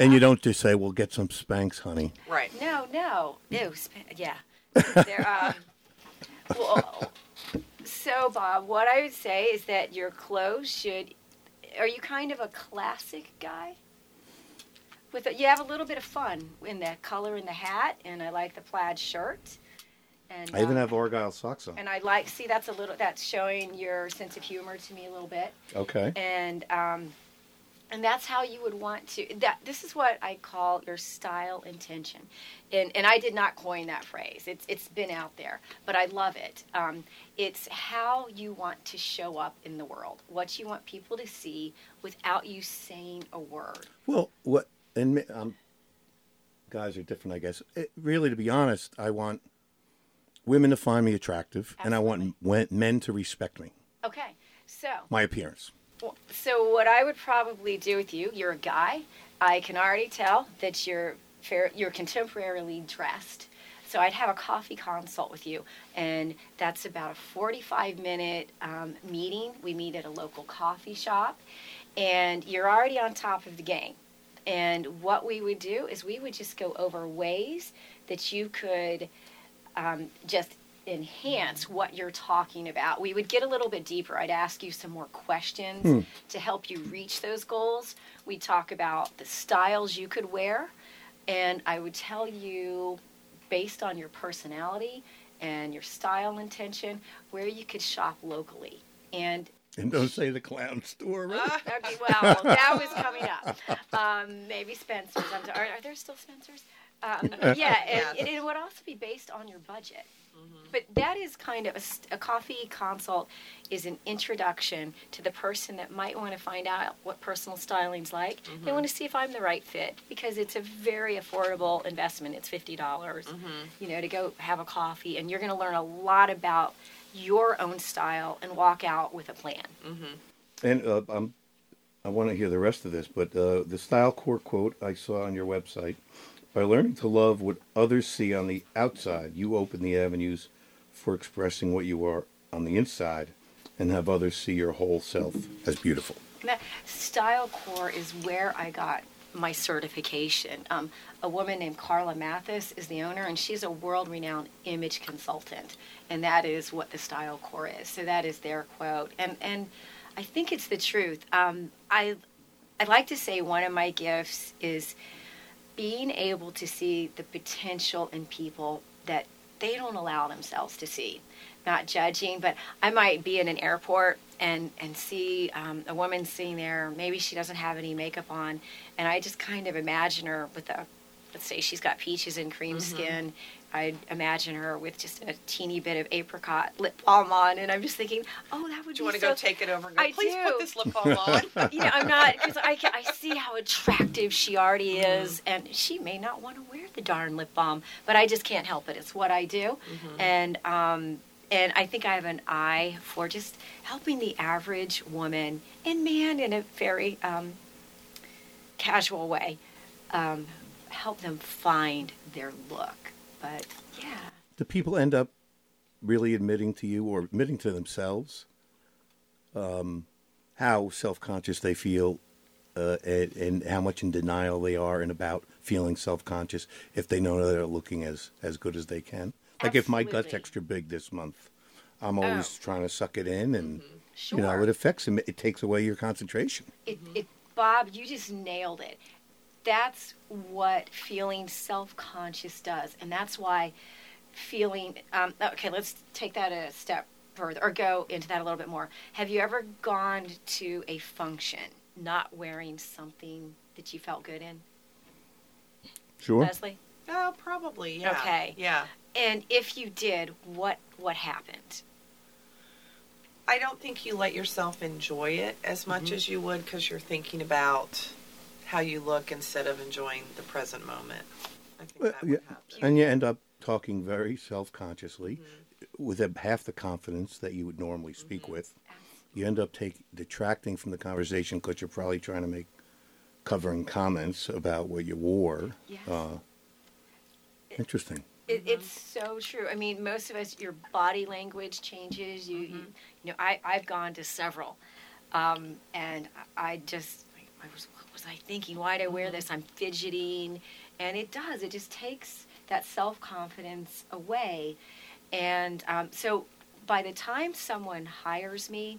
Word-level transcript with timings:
And 0.00 0.12
you 0.12 0.18
don't 0.18 0.42
just 0.42 0.58
say, 0.58 0.74
"Well, 0.74 0.90
get 0.90 1.12
some 1.12 1.28
Spanx, 1.28 1.78
honey." 1.78 2.12
Right. 2.28 2.50
No, 2.60 2.86
no, 2.92 3.36
no. 3.50 3.70
sp- 3.78 4.10
Yeah. 4.16 4.34
There. 5.04 5.24
Um, 5.28 5.54
well, 6.58 7.12
so 7.84 8.30
Bob, 8.34 8.66
what 8.66 8.88
I 8.88 9.02
would 9.02 9.12
say 9.12 9.44
is 9.44 9.66
that 9.66 9.94
your 9.94 10.10
clothes 10.10 10.68
should. 10.68 11.14
Are 11.78 11.86
you 11.86 12.00
kind 12.00 12.32
of 12.32 12.40
a 12.40 12.48
classic 12.48 13.30
guy? 13.38 13.74
With 15.12 15.26
a, 15.26 15.34
you 15.34 15.46
have 15.46 15.60
a 15.60 15.64
little 15.64 15.86
bit 15.86 15.98
of 15.98 16.04
fun 16.04 16.48
in 16.66 16.78
the 16.80 16.92
color 17.02 17.36
in 17.36 17.44
the 17.44 17.52
hat, 17.52 17.96
and 18.04 18.22
I 18.22 18.30
like 18.30 18.54
the 18.54 18.60
plaid 18.60 18.98
shirt. 18.98 19.58
And 20.30 20.50
I 20.54 20.62
even 20.62 20.76
uh, 20.76 20.80
have 20.80 20.92
Argyle 20.92 21.32
socks 21.32 21.66
on. 21.66 21.76
and 21.76 21.88
I 21.88 21.98
like 21.98 22.28
see 22.28 22.46
that's 22.46 22.68
a 22.68 22.72
little 22.72 22.94
that's 22.96 23.20
showing 23.22 23.74
your 23.74 24.08
sense 24.10 24.36
of 24.36 24.44
humor 24.44 24.76
to 24.76 24.94
me 24.94 25.06
a 25.06 25.10
little 25.10 25.26
bit, 25.26 25.52
Okay. 25.74 26.12
and 26.14 26.64
um, 26.70 27.12
and 27.90 28.04
that's 28.04 28.26
how 28.26 28.44
you 28.44 28.62
would 28.62 28.74
want 28.74 29.04
to. 29.08 29.26
That 29.40 29.58
this 29.64 29.82
is 29.82 29.96
what 29.96 30.18
I 30.22 30.36
call 30.40 30.84
your 30.86 30.96
style 30.96 31.62
intention, 31.66 32.20
and 32.72 32.92
and 32.94 33.08
I 33.08 33.18
did 33.18 33.34
not 33.34 33.56
coin 33.56 33.88
that 33.88 34.04
phrase. 34.04 34.44
It's 34.46 34.64
it's 34.68 34.86
been 34.86 35.10
out 35.10 35.36
there, 35.36 35.58
but 35.84 35.96
I 35.96 36.04
love 36.04 36.36
it. 36.36 36.62
Um, 36.74 37.02
it's 37.36 37.66
how 37.66 38.28
you 38.28 38.52
want 38.52 38.84
to 38.84 38.96
show 38.98 39.36
up 39.36 39.56
in 39.64 39.78
the 39.78 39.84
world, 39.84 40.22
what 40.28 40.60
you 40.60 40.66
want 40.68 40.86
people 40.86 41.16
to 41.16 41.26
see 41.26 41.74
without 42.02 42.46
you 42.46 42.62
saying 42.62 43.24
a 43.32 43.40
word. 43.40 43.88
Well, 44.06 44.30
what 44.44 44.68
and 44.96 45.24
um, 45.32 45.54
guys 46.70 46.96
are 46.96 47.02
different, 47.02 47.34
I 47.34 47.38
guess. 47.38 47.62
It, 47.74 47.90
really, 48.00 48.30
to 48.30 48.36
be 48.36 48.48
honest, 48.48 48.94
I 48.98 49.10
want 49.10 49.42
women 50.46 50.70
to 50.70 50.76
find 50.76 51.04
me 51.04 51.14
attractive, 51.14 51.76
and 51.84 51.94
I 51.94 51.98
want 51.98 52.34
men 52.42 53.00
to 53.00 53.12
respect 53.12 53.60
me, 53.60 53.72
Okay, 54.04 54.34
so 54.66 54.88
my 55.10 55.22
appearance. 55.22 55.72
So 56.30 56.72
what 56.72 56.86
I 56.86 57.04
would 57.04 57.16
probably 57.16 57.76
do 57.76 57.96
with 57.96 58.14
you, 58.14 58.30
you're 58.32 58.52
a 58.52 58.56
guy. 58.56 59.02
I 59.40 59.60
can 59.60 59.76
already 59.76 60.08
tell 60.08 60.48
that 60.60 60.86
you're 60.86 61.16
fair, 61.42 61.70
you're 61.74 61.90
contemporarily 61.90 62.86
dressed. 62.86 63.48
So 63.86 63.98
I'd 63.98 64.12
have 64.12 64.30
a 64.30 64.34
coffee 64.34 64.76
consult 64.76 65.30
with 65.30 65.46
you, 65.46 65.64
and 65.96 66.34
that's 66.58 66.86
about 66.86 67.10
a 67.10 67.14
45 67.14 67.98
minute 67.98 68.50
um, 68.62 68.94
meeting. 69.10 69.52
We 69.62 69.74
meet 69.74 69.96
at 69.96 70.04
a 70.04 70.10
local 70.10 70.44
coffee 70.44 70.94
shop, 70.94 71.40
and 71.96 72.44
you're 72.44 72.70
already 72.70 72.98
on 72.98 73.14
top 73.14 73.46
of 73.46 73.56
the 73.56 73.62
game. 73.62 73.94
And 74.46 75.02
what 75.02 75.24
we 75.24 75.40
would 75.40 75.58
do 75.58 75.86
is 75.86 76.04
we 76.04 76.18
would 76.18 76.34
just 76.34 76.56
go 76.56 76.72
over 76.76 77.06
ways 77.06 77.72
that 78.06 78.32
you 78.32 78.48
could 78.48 79.08
um, 79.76 80.08
just 80.26 80.56
enhance 80.86 81.68
what 81.68 81.94
you're 81.94 82.10
talking 82.10 82.68
about. 82.68 83.00
We 83.00 83.14
would 83.14 83.28
get 83.28 83.42
a 83.42 83.46
little 83.46 83.68
bit 83.68 83.84
deeper. 83.84 84.18
I'd 84.18 84.30
ask 84.30 84.62
you 84.62 84.72
some 84.72 84.90
more 84.90 85.06
questions 85.06 86.04
to 86.30 86.38
help 86.38 86.70
you 86.70 86.80
reach 86.84 87.20
those 87.20 87.44
goals. 87.44 87.96
We 88.26 88.38
talk 88.38 88.72
about 88.72 89.16
the 89.18 89.24
styles 89.24 89.96
you 89.96 90.08
could 90.08 90.30
wear, 90.30 90.70
and 91.28 91.62
I 91.66 91.78
would 91.78 91.94
tell 91.94 92.26
you, 92.26 92.98
based 93.50 93.82
on 93.82 93.98
your 93.98 94.08
personality 94.08 95.02
and 95.40 95.72
your 95.72 95.82
style 95.82 96.38
intention, 96.38 97.00
where 97.30 97.46
you 97.46 97.64
could 97.64 97.82
shop 97.82 98.18
locally. 98.22 98.80
And 99.12 99.48
And 99.80 99.90
don't 99.90 100.08
say 100.08 100.30
the 100.30 100.40
clown 100.40 100.82
store. 100.82 101.26
Right? 101.26 101.60
Okay, 101.66 101.96
well, 102.00 102.40
that 102.44 102.76
was 102.78 102.88
coming 103.02 103.24
up. 103.24 103.56
Um, 103.92 104.46
maybe 104.46 104.74
Spencer's. 104.74 105.24
I'm. 105.34 105.50
Are, 105.50 105.64
are 105.64 105.80
there 105.82 105.96
still 105.96 106.14
Spencer's? 106.14 106.62
Um, 107.02 107.30
yeah, 107.56 107.76
and, 107.88 108.18
and 108.18 108.28
it 108.28 108.42
would 108.42 108.56
also 108.56 108.82
be 108.86 108.94
based 108.94 109.30
on 109.30 109.48
your 109.48 109.58
budget. 109.60 110.06
But 110.72 110.82
that 110.94 111.16
is 111.16 111.34
kind 111.36 111.66
of 111.66 111.76
a 112.12 112.16
coffee 112.16 112.68
consult 112.70 113.28
is 113.70 113.84
an 113.86 113.98
introduction 114.06 114.94
to 115.10 115.20
the 115.20 115.32
person 115.32 115.76
that 115.76 115.90
might 115.90 116.16
want 116.16 116.32
to 116.32 116.38
find 116.38 116.68
out 116.68 116.94
what 117.02 117.20
personal 117.20 117.56
styling's 117.56 118.12
like. 118.12 118.38
They 118.64 118.70
want 118.72 118.86
to 118.86 118.94
see 118.94 119.04
if 119.04 119.14
I'm 119.16 119.32
the 119.32 119.40
right 119.40 119.64
fit 119.64 119.98
because 120.08 120.38
it's 120.38 120.54
a 120.54 120.60
very 120.60 121.16
affordable 121.16 121.84
investment. 121.84 122.36
It's 122.36 122.48
fifty 122.48 122.76
dollars, 122.76 123.26
you 123.80 123.88
know, 123.88 124.00
to 124.00 124.08
go 124.08 124.32
have 124.38 124.60
a 124.60 124.64
coffee, 124.64 125.18
and 125.18 125.28
you're 125.28 125.40
going 125.40 125.50
to 125.50 125.58
learn 125.58 125.74
a 125.74 125.82
lot 125.82 126.30
about 126.30 126.74
your 127.14 127.60
own 127.60 127.78
style 127.78 128.38
and 128.42 128.56
walk 128.56 128.84
out 128.84 129.14
with 129.14 129.28
a 129.28 129.32
plan. 129.32 129.62
And 130.62 130.86
uh, 130.86 131.02
I'm, 131.08 131.34
I 132.04 132.08
want 132.08 132.30
to 132.30 132.36
hear 132.36 132.48
the 132.48 132.58
rest 132.58 132.84
of 132.84 132.92
this, 132.92 133.08
but 133.08 133.34
uh, 133.36 133.62
the 133.66 133.78
style 133.78 134.12
core 134.12 134.38
quote 134.38 134.76
I 134.82 134.94
saw 134.94 135.24
on 135.24 135.34
your 135.34 135.46
website 135.46 135.96
by 136.52 136.62
learning 136.62 136.94
to 136.96 137.08
love 137.08 137.40
what 137.40 137.58
others 137.76 138.06
see 138.06 138.34
on 138.34 138.46
the 138.46 138.64
outside, 138.74 139.32
you 139.36 139.56
open 139.56 139.82
the 139.82 139.96
avenues 139.96 140.48
for 140.92 141.14
expressing 141.14 141.72
what 141.72 141.84
you 141.84 142.04
are 142.04 142.24
on 142.52 142.64
the 142.64 142.76
inside 142.76 143.28
and 143.78 143.90
have 143.90 144.08
others 144.08 144.36
see 144.36 144.54
your 144.54 144.72
whole 144.72 145.00
self 145.00 145.34
as 145.66 145.76
beautiful. 145.76 146.16
That 146.42 146.60
Style 146.84 147.48
Core 147.48 147.90
is 147.90 148.12
where 148.24 148.54
I 148.56 148.70
got 148.70 149.04
my 149.34 149.52
certification. 149.52 150.66
Um, 150.70 150.90
a 151.22 151.28
woman 151.28 151.58
named 151.58 151.76
Carla 151.76 152.14
Mathis 152.14 152.72
is 152.76 152.86
the 152.86 153.02
owner, 153.02 153.24
and 153.24 153.38
she's 153.38 153.62
a 153.62 153.70
world-renowned 153.70 154.48
image 154.64 155.00
consultant, 155.02 155.76
and 156.08 156.22
that 156.24 156.44
is 156.44 156.72
what 156.72 156.90
the 156.90 156.98
Style 156.98 157.38
Core 157.38 157.68
is. 157.68 157.88
So 157.88 158.04
that 158.04 158.24
is 158.24 158.38
their 158.38 158.64
quote, 158.78 159.12
and 159.18 159.36
and 159.40 159.68
I 160.16 160.22
think 160.22 160.52
it's 160.52 160.68
the 160.68 160.76
truth. 160.76 161.24
Um, 161.32 161.70
I 161.90 162.16
I 162.78 162.84
like 162.84 163.06
to 163.08 163.16
say 163.16 163.40
one 163.40 163.62
of 163.62 163.72
my 163.72 163.90
gifts 163.90 164.54
is 164.60 164.94
being 165.76 166.10
able 166.10 166.50
to 166.52 166.66
see 166.66 167.10
the 167.16 167.22
potential 167.22 168.08
in 168.12 168.26
people 168.26 168.82
that 169.06 169.26
they 169.60 169.76
don't 169.76 169.96
allow 169.96 170.28
themselves 170.28 170.76
to 170.78 170.86
see. 170.86 171.20
Not 171.66 171.86
judging, 171.86 172.40
but 172.40 172.54
I 172.82 172.90
might 172.90 173.22
be 173.22 173.38
in 173.38 173.48
an 173.48 173.58
airport 173.58 174.18
and 174.40 174.70
and 174.78 174.96
see 174.96 175.50
um, 175.54 175.84
a 175.86 175.94
woman 175.94 176.24
sitting 176.24 176.56
there. 176.56 176.92
Maybe 176.96 177.18
she 177.18 177.36
doesn't 177.36 177.56
have 177.56 177.76
any 177.76 177.94
makeup 177.94 178.30
on, 178.30 178.60
and 178.98 179.06
I 179.06 179.20
just 179.20 179.38
kind 179.38 179.66
of 179.68 179.76
imagine 179.76 180.26
her 180.26 180.48
with 180.54 180.68
a, 180.70 180.86
let's 181.32 181.46
say 181.46 181.60
she's 181.60 181.80
got 181.80 181.98
peaches 181.98 182.38
and 182.38 182.50
cream 182.50 182.80
skin. 182.80 183.32
I 183.72 183.94
imagine 184.10 184.56
her 184.56 184.76
with 184.76 184.98
just 184.98 185.22
a 185.22 185.34
teeny 185.46 185.78
bit 185.78 185.96
of 185.96 186.08
apricot 186.10 186.72
lip 186.78 187.00
balm 187.06 187.32
on, 187.32 187.56
and 187.56 187.70
I'm 187.70 187.82
just 187.82 187.94
thinking, 187.94 188.22
oh, 188.50 188.66
that 188.68 188.84
would 188.84 188.96
Do 188.96 188.98
be 188.98 188.98
you 188.98 189.04
want 189.04 189.14
to 189.14 189.20
so 189.20 189.28
go 189.28 189.34
take 189.34 189.62
it 189.62 189.68
over 189.68 189.86
and 189.86 189.96
go, 189.96 190.02
I 190.02 190.10
please 190.10 190.34
do. 190.34 190.42
put 190.42 190.58
this 190.58 190.74
lip 190.74 190.92
balm 190.92 191.16
on? 191.16 191.42
you 191.72 191.78
know, 191.78 191.90
I'm 191.92 192.08
not 192.08 192.34
because 192.34 192.56
I 192.56 192.74
can, 192.74 192.90
I 192.92 193.02
see 193.12 193.36
how 193.36 193.54
attractive 193.54 194.32
she 194.32 194.56
already 194.56 194.96
Mm-hmm. 194.96 195.22
is, 195.22 195.40
and 195.46 195.68
she 195.72 196.00
may 196.00 196.18
not 196.18 196.42
want 196.42 196.56
to 196.56 196.62
wear 196.68 196.82
the 196.94 197.00
darn 197.00 197.36
lip 197.36 197.54
balm, 197.54 197.82
but 198.06 198.16
I 198.16 198.26
just 198.26 198.42
can't 198.42 198.66
help 198.66 198.88
it. 198.88 198.96
It's 198.96 199.14
what 199.14 199.30
I 199.30 199.44
do, 199.44 199.76
Mm-hmm. 199.88 200.20
and 200.20 200.58
um, 200.64 201.20
and 201.50 201.72
I 201.74 201.86
think 201.86 202.04
I 202.04 202.14
have 202.14 202.24
an 202.24 202.40
eye 202.46 202.98
for 203.02 203.28
just 203.28 203.56
helping 203.82 204.18
the 204.18 204.38
average 204.38 205.04
woman 205.06 205.62
and 205.84 206.04
man 206.04 206.38
in 206.38 206.52
a 206.52 206.62
very 206.76 207.18
um, 207.22 207.54
casual 208.78 209.28
way, 209.28 209.58
um, 210.12 210.46
help 210.88 211.20
them 211.20 211.38
find 211.38 212.12
their 212.32 212.52
look. 212.70 213.12
But 213.40 213.66
yeah, 214.00 214.30
Do 214.56 214.64
people 214.64 214.96
end 214.96 215.14
up 215.14 215.28
really 216.02 216.34
admitting 216.34 216.74
to 216.74 216.86
you 216.86 217.04
or 217.04 217.20
admitting 217.20 217.58
to 217.58 217.72
themselves 217.72 218.46
um, 219.54 220.06
how 220.54 220.88
self 220.90 221.18
conscious 221.20 221.60
they 221.60 221.74
feel 221.74 222.20
uh, 222.76 222.96
and, 223.04 223.36
and 223.36 223.64
how 223.64 223.80
much 223.80 224.02
in 224.02 224.10
denial 224.10 224.60
they 224.60 224.76
are 224.76 225.02
and 225.02 225.10
about 225.10 225.44
feeling 225.60 225.96
self 225.96 226.24
conscious 226.24 226.66
if 226.94 227.08
they 227.08 227.18
know 227.18 227.44
they're 227.44 227.66
looking 227.66 228.04
as, 228.04 228.30
as 228.42 228.56
good 228.56 228.76
as 228.76 228.86
they 228.86 229.00
can? 229.00 229.32
Like 229.62 229.74
if 229.74 229.88
my 229.88 230.02
gut's 230.02 230.32
extra 230.34 230.62
big 230.62 230.88
this 230.88 231.12
month, 231.12 231.50
I'm 232.00 232.18
always 232.18 232.58
Oh. 232.60 232.64
trying 232.64 232.82
to 232.82 232.88
suck 232.88 233.18
it 233.18 233.26
in 233.26 233.54
and, 233.54 233.82
sure. 234.14 234.38
you 234.38 234.44
know, 234.44 234.62
it 234.62 234.68
affects 234.68 235.04
them. 235.04 235.18
It 235.18 235.36
takes 235.36 235.62
away 235.62 235.84
your 235.84 235.96
concentration. 235.96 236.66
it, 236.86 236.98
it 237.14 237.26
bob 237.54 237.88
you 237.92 238.06
just 238.06 238.30
nailed 238.30 238.80
it 238.80 238.96
that's 239.64 240.14
what 240.28 240.88
feeling 240.88 241.46
self-conscious 241.46 242.60
does 242.62 242.96
and 243.02 243.12
that's 243.12 243.38
why 243.38 243.70
feeling 244.32 244.94
um, 245.12 245.34
okay 245.42 245.68
let's 245.68 245.96
take 246.14 246.32
that 246.32 246.52
a 246.52 246.72
step 246.72 247.06
further 247.34 247.62
or 247.62 247.70
go 247.70 248.06
into 248.08 248.26
that 248.28 248.40
a 248.40 248.44
little 248.44 248.56
bit 248.56 248.68
more 248.68 248.88
have 249.12 249.28
you 249.28 249.40
ever 249.40 249.66
gone 249.82 250.26
to 250.46 250.82
a 250.88 250.96
function 250.98 251.58
not 251.96 252.34
wearing 252.34 252.78
something 252.78 253.54
that 253.76 253.92
you 253.92 253.98
felt 254.00 254.22
good 254.22 254.40
in 254.40 254.58
Sure. 256.18 256.42
leslie 256.44 256.78
oh, 257.10 257.34
probably. 257.38 257.98
Yeah. 258.00 258.12
Okay. 258.12 258.54
Yeah. 258.56 258.86
and 259.14 259.44
if 259.50 259.76
you 259.76 259.90
did 259.90 260.30
what 260.44 260.78
what 260.96 261.16
happened 261.16 261.82
I 263.48 263.58
don't 263.58 263.80
think 263.80 264.06
you 264.06 264.16
let 264.16 264.32
yourself 264.34 264.82
enjoy 264.82 265.30
it 265.32 265.56
as 265.64 265.86
much 265.86 266.04
Mm-hmm. 266.04 266.14
as 266.14 266.28
you 266.28 266.40
would 266.40 266.64
because 266.64 266.88
you're 266.88 267.00
thinking 267.00 267.42
about 267.42 268.08
how 268.66 268.78
you 268.78 269.00
look 269.00 269.32
instead 269.32 269.66
of 269.66 269.80
enjoying 269.80 270.22
the 270.36 270.42
present 270.42 270.86
moment. 270.86 271.24
I 271.80 271.84
think 271.84 272.00
Well, 272.00 272.12
that 272.12 272.24
yeah, 272.26 272.30
would 272.34 272.42
happen. 272.48 272.78
and 272.82 272.98
you 272.98 273.04
end 273.04 273.24
up 273.24 273.38
talking 273.60 274.04
very 274.04 274.36
self 274.36 274.70
consciously 274.72 275.36
Mm-hmm. 275.36 276.04
with 276.04 276.20
a, 276.20 276.30
half 276.38 276.62
the 276.64 276.72
confidence 276.72 277.38
that 277.38 277.54
you 277.54 277.66
would 277.66 277.80
normally 277.80 278.12
speak 278.12 278.46
with. 278.48 278.72
You 279.34 279.46
end 279.46 279.58
up 279.58 279.72
take, 279.72 279.94
detracting 280.14 280.76
from 280.76 280.90
the 280.92 280.98
conversation 280.98 281.58
because 281.58 281.80
you're 281.80 281.88
probably 281.88 282.20
trying 282.20 282.42
to 282.42 282.48
make 282.48 282.66
covering 283.44 283.84
comments 283.84 284.48
about 284.48 284.88
what 284.88 285.04
you 285.06 285.16
wore. 285.16 285.70
Yes. 285.88 286.00
Uh, 286.08 286.38
interesting. 287.80 288.22
It, 288.46 288.62
it's 288.66 288.90
so 288.90 289.38
true. 289.40 289.66
I 289.70 289.74
mean, 289.74 290.02
most 290.02 290.30
of 290.30 290.36
us, 290.36 290.56
your 290.58 290.74
body 290.92 291.26
language 291.26 291.80
changes. 291.80 292.48
You, 292.48 292.58
you, 292.58 292.86
you 293.24 293.26
know, 293.30 293.34
I, 293.38 293.60
I've 293.64 293.86
gone 293.86 294.12
to 294.14 294.24
several, 294.24 294.76
um, 295.32 295.76
and 295.94 296.28
I 296.56 296.72
I 296.72 296.82
just, 296.86 297.26
I 297.62 297.66
was, 297.74 297.88
what 297.94 298.12
was 298.12 298.24
I 298.26 298.36
thinking? 298.46 298.76
Why 298.76 298.98
did 298.98 299.04
I 299.04 299.08
wear 299.08 299.30
this? 299.30 299.50
I'm 299.50 299.62
fidgeting, 299.62 300.60
and 300.98 301.16
it 301.16 301.30
does. 301.30 301.62
It 301.62 301.70
just 301.70 301.90
takes 301.90 302.46
that 302.68 302.84
self 302.84 303.20
confidence 303.20 304.04
away, 304.12 304.76
and 305.32 305.82
um, 305.88 306.08
so 306.12 306.44
by 306.86 307.02
the 307.02 307.12
time 307.12 307.54
someone 307.54 308.04
hires 308.04 308.68
me, 308.68 308.98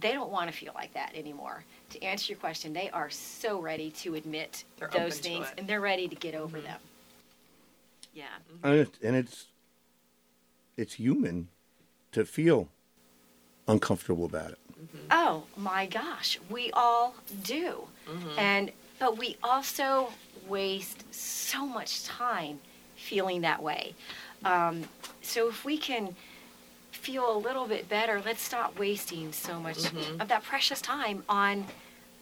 they 0.00 0.12
don't 0.12 0.30
want 0.30 0.50
to 0.50 0.56
feel 0.56 0.72
like 0.74 0.92
that 0.94 1.12
anymore. 1.14 1.64
to 1.90 2.02
answer 2.02 2.32
your 2.32 2.40
question, 2.40 2.72
they 2.72 2.90
are 2.90 3.08
so 3.10 3.60
ready 3.60 3.90
to 3.92 4.16
admit 4.16 4.64
They're 4.78 4.88
those 4.88 5.18
things. 5.18 5.46
Mm-hmm. 5.46 5.58
and 5.58 5.68
they're 5.68 5.80
ready 5.80 6.08
to 6.08 6.16
get 6.16 6.34
over 6.34 6.60
them. 6.60 6.80
Yeah. 8.14 8.24
Mm-hmm. 8.52 8.66
and, 8.66 8.74
it, 8.80 8.98
and 9.02 9.16
it's 9.16 9.46
it's 10.76 10.94
human 10.94 11.48
to 12.12 12.24
feel 12.24 12.68
uncomfortable 13.68 14.24
about 14.24 14.50
it. 14.50 14.58
Mm-hmm. 14.72 15.06
Oh 15.10 15.44
my 15.56 15.86
gosh, 15.86 16.38
we 16.48 16.70
all 16.72 17.14
do. 17.42 17.84
Mm-hmm. 18.08 18.38
And 18.38 18.72
but 18.98 19.18
we 19.18 19.36
also 19.42 20.10
waste 20.48 21.12
so 21.12 21.66
much 21.66 22.04
time 22.04 22.60
feeling 22.96 23.40
that 23.42 23.62
way. 23.62 23.94
Um, 24.44 24.84
so 25.22 25.48
if 25.48 25.64
we 25.64 25.78
can 25.78 26.14
feel 26.92 27.36
a 27.36 27.38
little 27.38 27.66
bit 27.66 27.88
better, 27.88 28.22
let's 28.24 28.42
stop 28.42 28.78
wasting 28.78 29.32
so 29.32 29.58
much 29.58 29.78
of 30.20 30.28
that 30.28 30.44
precious 30.44 30.80
time 30.80 31.24
on 31.28 31.66